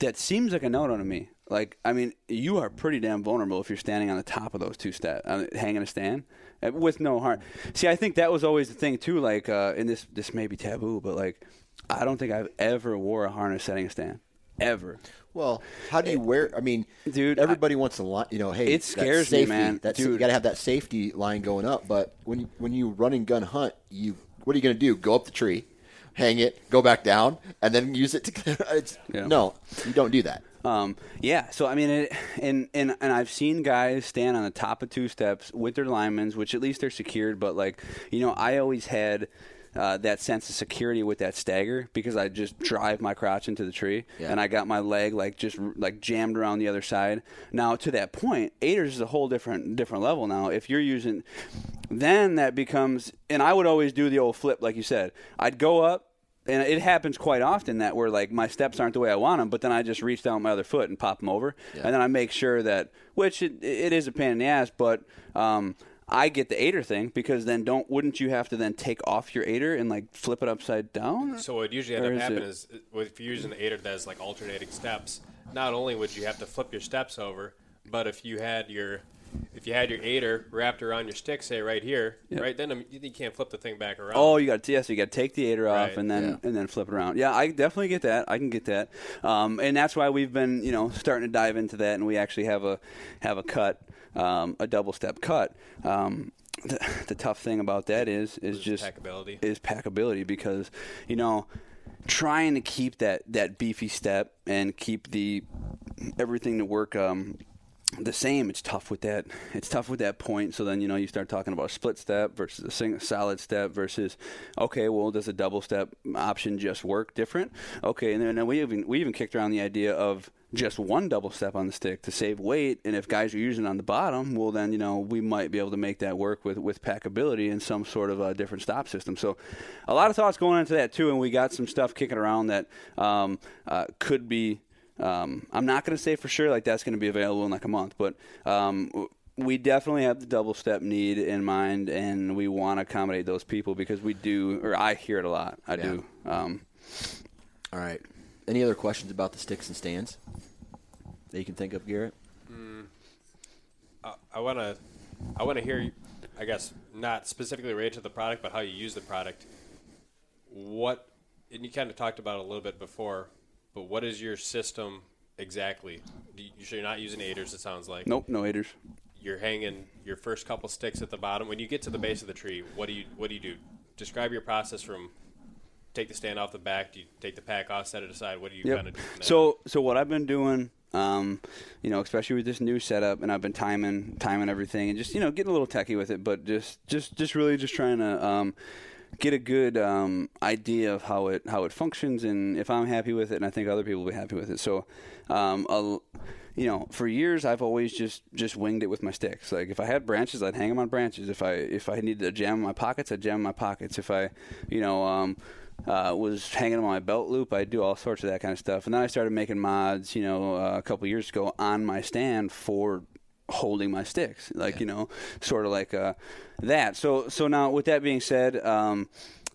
that 0.01 0.17
seems 0.17 0.53
like 0.53 0.63
a 0.63 0.69
no-no 0.71 0.97
to 0.97 1.05
me. 1.05 1.31
Like, 1.51 1.79
I 1.85 1.93
mean, 1.93 2.13
you 2.29 2.59
are 2.59 2.69
pretty 2.69 3.01
damn 3.01 3.23
vulnerable 3.23 3.61
if 3.61 3.71
you're 3.71 3.79
standing 3.79 4.11
on 4.11 4.17
the 4.17 4.23
top 4.23 4.55
of 4.55 4.61
those 4.61 4.77
two 4.77 4.93
steps, 4.93 5.27
uh, 5.27 5.47
hanging 5.55 5.83
a 5.83 5.87
stand 5.87 6.25
uh, 6.63 6.73
with 6.73 7.01
no 7.01 7.21
harm. 7.21 7.41
See, 7.73 7.89
I 7.89 7.97
think 7.97 8.17
that 8.17 8.31
was 8.31 8.45
always 8.45 8.69
the 8.69 8.75
thing 8.75 8.99
too. 8.99 9.19
Like, 9.19 9.49
uh, 9.49 9.73
and 9.77 9.89
this 9.89 10.07
this 10.13 10.35
may 10.35 10.47
be 10.47 10.57
taboo, 10.57 11.01
but 11.01 11.17
like, 11.17 11.41
I 11.89 12.05
don't 12.05 12.19
think 12.19 12.33
I've 12.33 12.49
ever 12.59 12.99
wore 12.99 13.25
a 13.25 13.31
harness 13.31 13.65
setting 13.65 13.87
a 13.87 13.91
stand. 13.91 14.21
ever. 14.61 14.99
Well, 15.35 15.63
how 15.91 16.01
do 16.01 16.11
you 16.11 16.21
wear? 16.21 16.51
I 16.57 16.61
mean, 16.61 16.85
Dude, 17.11 17.39
everybody 17.39 17.77
wants 17.77 17.97
to 17.97 18.03
line. 18.03 18.27
You 18.31 18.39
know, 18.41 18.51
hey, 18.51 18.73
It 18.73 18.83
scares 18.83 19.31
me, 19.31 19.47
man. 19.47 19.79
That's, 19.83 19.99
you 19.99 20.19
got 20.19 20.27
to 20.27 20.33
have 20.33 20.43
that 20.43 20.59
safety 20.59 21.13
line 21.13 21.43
going 21.43 21.65
up. 21.65 21.87
But 21.87 22.17
when 22.25 22.41
you, 22.41 22.49
when 22.59 22.73
you 22.73 22.89
run 22.89 23.13
and 23.13 23.25
gun 23.25 23.43
hunt, 23.43 23.73
you 23.89 24.17
what 24.45 24.55
are 24.55 24.59
you 24.59 24.63
going 24.63 24.75
to 24.75 24.79
do? 24.81 24.97
Go 24.97 25.15
up 25.15 25.27
the 25.27 25.31
tree, 25.31 25.65
hang 26.15 26.39
it, 26.39 26.69
go 26.71 26.83
back 26.83 27.05
down, 27.05 27.39
and 27.63 27.75
then 27.75 27.95
use 27.95 28.15
it 28.15 28.25
to. 28.25 28.67
It's, 28.77 28.99
Yeah. 29.13 29.27
No, 29.27 29.55
you 29.87 29.93
don't 29.93 30.11
do 30.11 30.23
that. 30.23 30.43
Um, 30.65 30.97
yeah, 31.21 31.51
so 31.51 31.67
I 31.67 31.75
mean, 31.75 31.91
it, 31.91 32.13
and 32.41 32.69
and 32.75 32.97
and 33.01 33.13
I've 33.13 33.31
seen 33.31 33.63
guys 33.63 34.05
stand 34.05 34.37
on 34.37 34.43
the 34.43 34.51
top 34.51 34.83
of 34.83 34.91
two 34.91 35.09
steps 35.09 35.53
with 35.53 35.75
their 35.75 35.87
linemen, 35.87 36.31
which 36.33 36.55
at 36.55 36.61
least 36.61 36.81
they're 36.81 36.91
secured. 36.91 37.39
But 37.39 37.57
like, 37.57 37.83
you 38.11 38.21
know, 38.21 38.33
I 38.33 38.59
always 38.59 38.87
had. 38.87 39.29
Uh, 39.77 39.97
that 39.99 40.19
sense 40.21 40.49
of 40.49 40.55
security 40.57 41.03
with 41.03 41.19
that 41.19 41.37
stagger 41.37 41.89
because 41.93 42.17
I 42.17 42.29
just 42.29 42.59
drive 42.59 43.01
my 43.01 43.15
crotch 43.15 43.49
into 43.49 43.65
the 43.65 43.71
tree 43.71 44.05
Yeah. 44.19 44.31
and 44.31 44.41
I 44.41 44.49
got 44.49 44.67
my 44.67 44.81
leg 44.81 45.13
like 45.15 45.37
just 45.37 45.59
like 45.77 46.01
jammed 46.01 46.37
around 46.39 46.59
the 46.59 46.69
other 46.69 46.83
side. 46.83 47.23
Now 47.53 47.77
to 47.77 47.91
that 47.93 48.11
point, 48.13 48.53
aiders 48.63 48.95
is 48.95 49.01
a 49.01 49.07
whole 49.07 49.29
different 49.29 49.77
different 49.77 50.03
level. 50.03 50.27
Now 50.27 50.49
if 50.49 50.69
you're 50.71 50.81
using, 50.81 51.23
then 51.91 52.35
that 52.37 52.55
becomes 52.55 53.13
and 53.31 53.43
I 53.43 53.53
would 53.53 53.67
always 53.67 53.93
do 53.93 54.09
the 54.11 54.19
old 54.19 54.37
flip 54.37 54.59
like 54.61 54.75
you 54.77 54.83
said. 54.83 55.13
I'd 55.39 55.59
go 55.59 55.81
up 55.83 56.07
and 56.47 56.63
it 56.63 56.81
happens 56.81 57.19
quite 57.19 57.43
often 57.43 57.79
that 57.79 57.95
where 57.95 58.09
like 58.11 58.31
my 58.33 58.49
steps 58.49 58.81
aren't 58.81 58.95
the 58.95 59.01
way 59.01 59.11
I 59.11 59.17
want 59.17 59.39
them, 59.39 59.49
but 59.51 59.61
then 59.61 59.71
I 59.71 59.83
just 59.83 60.03
reach 60.03 60.23
down 60.23 60.35
with 60.37 60.43
my 60.45 60.53
other 60.53 60.65
foot 60.65 60.89
and 60.89 60.99
pop 60.99 61.21
them 61.21 61.29
over, 61.29 61.55
Yeah. 61.75 61.83
and 61.85 61.93
then 61.95 62.01
I 62.01 62.07
make 62.07 62.31
sure 62.31 62.63
that 62.63 62.91
which 63.15 63.43
it, 63.43 63.63
it 63.63 63.93
is 63.93 64.07
a 64.07 64.13
pain 64.13 64.31
in 64.31 64.39
the 64.39 64.47
ass, 64.47 64.73
but 64.75 65.03
um, 65.35 65.77
I 66.09 66.29
get 66.31 66.49
the 66.49 66.63
aider 66.63 66.83
thing 66.83 67.09
because 67.09 67.45
then 67.45 67.65
don't 67.65 67.89
wouldn't 67.91 68.19
you 68.21 68.31
have 68.31 68.49
to 68.49 68.57
then 68.57 68.75
take 68.75 69.01
off 69.07 69.35
your 69.35 69.45
aider 69.45 69.75
and 69.77 69.91
like 69.91 70.13
flip 70.13 70.43
it 70.43 70.49
upside 70.49 70.93
down? 70.93 71.39
So 71.39 71.55
what 71.57 71.73
usually 71.73 71.97
end 71.97 72.07
up 72.07 72.21
happening 72.23 72.43
it- 72.45 72.49
is, 72.49 72.67
uh, 72.95 72.99
if 73.01 73.21
you're 73.21 73.35
using 73.35 73.51
the 73.51 73.63
aider 73.65 73.77
that 73.77 73.89
has 73.89 74.07
like 74.07 74.21
alternating 74.21 74.71
steps, 74.71 75.21
not 75.53 75.75
only 75.75 75.95
would 75.95 76.17
you 76.17 76.25
have 76.27 76.39
to 76.39 76.47
flip 76.47 76.73
your 76.73 76.81
steps 76.81 77.19
over, 77.19 77.55
but 77.91 78.07
if 78.07 78.25
you 78.25 78.39
had 78.39 78.71
your 78.71 79.01
if 79.55 79.67
you 79.67 79.75
had 79.75 79.91
your 79.91 80.01
aider 80.03 80.47
wrapped 80.51 80.83
around 80.83 81.05
your 81.05 81.15
stick, 81.15 81.43
say 81.43 81.61
right 81.61 81.83
here, 81.83 82.17
Yep. 82.31 82.41
right 82.41 82.57
then 82.57 82.73
um, 82.73 82.85
you 82.91 82.99
you 83.03 83.11
can't 83.11 83.35
flip 83.35 83.51
the 83.51 83.59
thing 83.59 83.77
back 83.77 83.99
around. 83.99 84.15
Oh, 84.17 84.39
you 84.39 84.47
got 84.47 84.63
to 84.63 84.73
yes, 84.73 84.89
you 84.89 84.97
got 84.97 85.11
to 85.13 85.21
take 85.21 85.35
the 85.35 85.45
aider 85.53 85.69
off 85.69 85.89
Right, 85.91 85.99
and 85.99 86.11
then 86.11 86.23
yeah. 86.43 86.49
and 86.49 86.57
then 86.57 86.67
flip 86.67 86.89
it 86.89 86.95
around. 86.95 87.19
Yeah, 87.19 87.35
I 87.35 87.49
definitely 87.49 87.89
get 87.89 88.01
that. 88.03 88.25
I 88.29 88.39
can 88.39 88.49
get 88.49 88.65
that, 88.65 88.89
um, 89.23 89.61
and 89.61 89.77
that's 89.77 89.95
why 89.95 90.09
we've 90.09 90.33
been 90.33 90.65
you 90.65 90.73
know 90.73 90.89
starting 90.91 91.29
to 91.29 91.33
dive 91.33 91.59
into 91.59 91.77
that, 91.77 91.95
and 91.97 92.07
we 92.07 92.17
actually 92.17 92.45
have 92.45 92.65
a 92.65 92.81
have 93.21 93.37
a 93.37 93.43
cut, 93.43 93.83
um, 94.15 94.57
a 94.59 94.67
double 94.67 94.93
step 94.93 95.21
cut. 95.21 95.55
Um, 95.85 96.33
the, 96.65 96.79
the 97.09 97.15
tough 97.15 97.39
thing 97.39 97.61
about 97.61 97.87
that 97.87 98.09
is 98.09 98.39
is 98.39 98.59
just 98.61 98.85
packability. 98.85 99.43
is 99.43 99.59
packability 99.59 100.27
because 100.27 100.71
you 101.07 101.17
know 101.17 101.47
trying 102.07 102.55
to 102.55 102.61
keep 102.61 102.99
that 102.99 103.23
that 103.29 103.59
beefy 103.59 103.89
step 103.89 104.33
and 104.47 104.77
keep 104.77 105.11
the 105.11 105.45
everything 106.19 106.59
to 106.59 106.65
work 106.65 106.97
um 106.97 107.39
the 107.99 108.13
same 108.13 108.51
it's 108.51 108.61
tough 108.61 108.91
with 108.91 109.01
that 109.01 109.25
it's 109.55 109.69
tough 109.69 109.89
with 109.89 109.99
that 109.99 110.19
point 110.19 110.55
so 110.55 110.63
then 110.65 110.81
you 110.81 110.87
know 110.89 110.97
you 110.97 111.07
start 111.07 111.29
talking 111.29 111.53
about 111.55 111.67
a 111.67 111.73
split 111.73 111.97
step 111.97 112.37
versus 112.37 112.65
a 112.65 112.71
single 112.71 113.01
solid 113.01 113.41
step 113.41 113.71
versus 113.71 114.19
okay 114.59 114.89
well 114.91 115.11
does 115.11 115.27
a 115.27 115.33
double 115.33 115.63
step 115.63 115.95
option 116.15 116.59
just 116.59 116.85
work 116.85 117.15
different 117.15 117.51
okay 117.83 118.13
and 118.13 118.23
then 118.23 118.47
we 118.47 118.61
even 118.61 118.87
we 118.87 119.01
even 119.01 119.13
kicked 119.13 119.35
around 119.35 119.53
the 119.53 119.61
idea 119.61 119.93
of 119.95 120.31
just 120.55 120.79
one 120.79 121.09
double 121.09 121.31
step 121.31 121.55
on 121.55 121.67
the 121.67 121.73
stick 121.73 122.01
to 122.03 122.11
save 122.11 122.41
weight 122.41 122.81
and 122.85 122.97
if 122.97 123.07
guys 123.07 123.35
are 123.35 123.39
using 123.39 123.67
it 123.67 123.69
on 123.69 123.77
the 123.77 123.83
bottom 123.83 124.35
well 124.35 124.51
then 124.51 124.73
you 124.73 124.79
know 124.79 124.99
we 124.99 125.21
might 125.21 125.51
be 125.51 125.59
able 125.59 125.71
to 125.71 125.77
make 125.77 125.99
that 125.99 126.17
work 126.17 126.45
with 126.45 126.57
with 126.57 126.81
packability 126.81 127.51
and 127.53 127.63
some 127.63 127.85
sort 127.85 128.11
of 128.11 128.21
a 128.21 128.33
different 128.33 128.63
stop 128.63 128.89
system 128.89 129.17
so 129.17 129.37
a 129.89 129.95
lot 129.95 130.09
of 130.09 130.17
thoughts 130.17 130.39
going 130.39 130.59
into 130.59 130.73
that 130.73 130.93
too 130.93 131.11
and 131.11 131.19
we 131.19 131.29
got 131.29 131.53
some 131.53 131.67
stuff 131.67 131.95
kicking 131.95 132.17
around 132.17 132.47
that 132.47 132.67
um, 132.97 133.39
uh, 133.67 133.85
could 133.99 134.29
be 134.29 134.61
um, 135.01 135.47
I'm 135.53 135.67
not 135.67 135.85
going 135.85 135.97
to 135.97 136.03
say 136.03 136.17
for 136.17 136.29
sure 136.29 136.51
like 136.51 136.65
that's 136.65 136.83
going 136.83 136.95
to 136.95 136.99
be 136.99 137.09
available 137.09 137.45
in 137.45 137.51
like 137.51 137.65
a 137.65 137.69
month, 137.69 137.95
but 137.99 138.15
um, 138.45 139.09
we 139.37 139.57
definitely 139.57 140.03
have 140.05 140.19
the 140.21 140.27
double 140.27 140.55
step 140.55 140.83
need 140.83 141.19
in 141.19 141.45
mind, 141.45 141.89
and 141.89 142.37
we 142.37 142.49
want 142.49 142.79
to 142.79 142.83
accommodate 142.83 143.25
those 143.25 143.45
people 143.45 143.75
because 143.75 144.01
we 144.01 144.15
do, 144.15 144.61
or 144.63 144.77
I 144.77 144.95
hear 144.95 145.19
it 145.19 145.25
a 145.25 145.31
lot. 145.31 145.61
I 145.67 145.77
do. 145.77 146.05
Um, 146.27 146.61
All 147.73 147.79
right. 147.79 148.01
Any 148.49 148.63
other 148.65 148.75
questions 148.75 149.11
about 149.11 149.33
the 149.33 149.39
sticks 149.39 149.69
and 149.69 149.77
stands 149.77 150.17
that 151.31 151.39
you 151.39 151.45
can 151.45 151.55
think 151.55 151.75
of, 151.75 151.87
Garrett? 151.87 152.15
Mm. 152.51 152.87
I 154.33 154.41
want 154.41 154.59
to 154.59 154.77
I 155.37 155.43
want 155.43 155.59
to 155.59 155.65
hear 155.65 155.79
you- 155.79 155.93
I 156.39 156.45
guess 156.47 156.73
not 156.95 157.27
specifically 157.29 157.75
related 157.75 157.95
to 157.95 158.01
the 158.01 158.09
product, 158.11 158.43
but 158.43 158.53
how 158.53 158.61
you 158.61 158.73
use 158.73 158.95
the 158.95 159.03
product. 159.03 159.45
What 160.51 161.07
and 161.53 161.63
you 161.63 161.71
kind 161.71 161.91
of 161.91 161.97
talked 161.97 162.19
about 162.19 162.37
it 162.39 162.41
a 162.41 162.49
little 162.49 162.63
bit 162.63 162.79
before, 162.79 163.29
but 163.75 163.83
what 163.83 164.03
is 164.03 164.23
your 164.23 164.37
system 164.39 165.03
exactly? 165.37 166.01
Do 166.35 166.43
you, 166.43 166.51
so 166.65 166.77
you're 166.77 166.83
not 166.83 167.01
using 167.01 167.21
aiders. 167.21 167.53
It 167.53 167.61
sounds 167.61 167.87
like. 167.89 168.07
nope, 168.07 168.25
no 168.29 168.45
haters. 168.45 168.69
you're 169.21 169.39
hanging 169.39 169.85
your 170.07 170.17
first 170.17 170.47
couple 170.47 170.69
sticks 170.71 171.03
at 171.03 171.11
the 171.11 171.19
bottom. 171.19 171.49
When 171.49 171.59
you 171.59 171.67
get 171.67 171.83
to 171.83 171.91
the 171.91 171.99
base 171.99 172.23
of 172.23 172.29
the 172.29 172.35
tree, 172.35 172.63
what 172.77 172.87
do 172.87 172.95
you 172.95 173.05
what 173.19 173.29
do 173.29 173.35
you 173.35 173.41
do? 173.41 173.57
Describe 173.99 174.33
your 174.33 174.41
process 174.41 174.81
from 174.81 175.11
take 175.95 176.09
the 176.09 176.15
stand 176.15 176.39
off 176.39 176.53
the 176.53 176.59
back. 176.59 176.93
Do 176.93 177.01
you 177.01 177.07
take 177.21 177.35
the 177.37 177.43
pack 177.43 177.71
off, 177.71 177.87
set 177.87 178.03
it 178.03 178.11
aside? 178.11 178.41
What 178.41 178.53
do 178.53 178.59
you 178.59 178.65
kind 178.75 178.89
of 178.89 178.95
do? 178.95 179.01
So 179.21 179.59
so 179.67 179.81
what 179.81 179.97
I've 179.97 180.09
been 180.09 180.27
doing, 180.27 180.71
um, 180.93 181.41
you 181.83 181.91
know, 181.91 182.01
especially 182.01 182.37
with 182.37 182.45
this 182.45 182.61
new 182.61 182.79
setup, 182.79 183.23
and 183.23 183.31
I've 183.33 183.41
been 183.41 183.53
timing 183.53 184.17
timing 184.19 184.49
everything, 184.49 184.91
and 184.91 184.99
just 184.99 185.15
you 185.15 185.21
know 185.21 185.31
getting 185.31 185.51
a 185.51 185.53
little 185.53 185.67
techie 185.67 185.97
with 185.97 186.11
it, 186.11 186.23
but 186.23 186.45
just 186.45 186.87
just 186.87 187.17
just 187.17 187.35
really 187.35 187.57
just 187.57 187.75
trying 187.75 187.99
to. 187.99 188.25
Um, 188.25 188.55
Get 189.21 189.33
a 189.33 189.39
good 189.39 189.79
um, 189.79 190.29
idea 190.43 190.95
of 190.95 191.03
how 191.03 191.29
it 191.29 191.43
how 191.49 191.65
it 191.65 191.73
functions, 191.73 192.25
and 192.25 192.59
if 192.59 192.69
I'm 192.69 192.87
happy 192.87 193.15
with 193.15 193.33
it, 193.33 193.37
and 193.37 193.45
I 193.45 193.51
think 193.51 193.67
other 193.67 193.83
people 193.83 194.05
will 194.05 194.11
be 194.11 194.15
happy 194.15 194.37
with 194.37 194.51
it. 194.51 194.61
So, 194.61 194.85
um, 195.31 195.67
you 196.59 196.67
know, 196.67 196.89
for 196.91 197.07
years 197.07 197.45
I've 197.45 197.63
always 197.63 197.93
just 197.93 198.23
just 198.35 198.57
winged 198.57 198.83
it 198.83 198.89
with 198.89 199.03
my 199.03 199.13
sticks. 199.13 199.53
Like 199.53 199.71
if 199.71 199.79
I 199.79 199.87
had 199.87 200.05
branches, 200.05 200.43
I'd 200.43 200.57
hang 200.57 200.69
them 200.71 200.79
on 200.81 200.89
branches. 200.89 201.29
If 201.29 201.41
I 201.41 201.53
if 201.53 201.89
I 201.89 202.01
needed 202.01 202.19
to 202.21 202.33
jam 202.33 202.55
in 202.55 202.61
my 202.61 202.73
pockets, 202.73 203.13
I'd 203.13 203.21
jam 203.21 203.37
in 203.37 203.43
my 203.43 203.53
pockets. 203.53 203.97
If 203.97 204.11
I, 204.11 204.31
you 204.69 204.81
know, 204.81 205.05
um, 205.05 205.37
uh, 205.87 206.15
was 206.17 206.53
hanging 206.53 206.79
on 206.79 206.85
my 206.85 206.99
belt 206.99 207.29
loop, 207.29 207.53
I'd 207.53 207.71
do 207.71 207.83
all 207.83 207.97
sorts 207.97 208.25
of 208.25 208.31
that 208.31 208.41
kind 208.41 208.53
of 208.53 208.59
stuff. 208.59 208.87
And 208.87 208.95
then 208.95 209.03
I 209.03 209.07
started 209.07 209.31
making 209.31 209.59
mods, 209.59 210.15
you 210.15 210.23
know, 210.23 210.57
uh, 210.57 210.77
a 210.77 210.83
couple 210.83 211.07
years 211.07 211.31
ago 211.31 211.55
on 211.59 211.85
my 211.85 212.01
stand 212.01 212.53
for 212.53 213.03
holding 213.51 213.91
my 213.91 214.05
sticks, 214.05 214.53
like 214.55 214.79
you 214.81 214.87
know, 214.87 215.09
sort 215.41 215.65
of 215.65 215.73
like 215.73 215.95
uh, 215.95 216.15
that. 216.61 216.97
So 216.97 217.29
so 217.29 217.49
now 217.49 217.71
with 217.71 217.87
that 217.87 218.03
being 218.03 218.21
said, 218.21 218.65
um, 218.65 219.09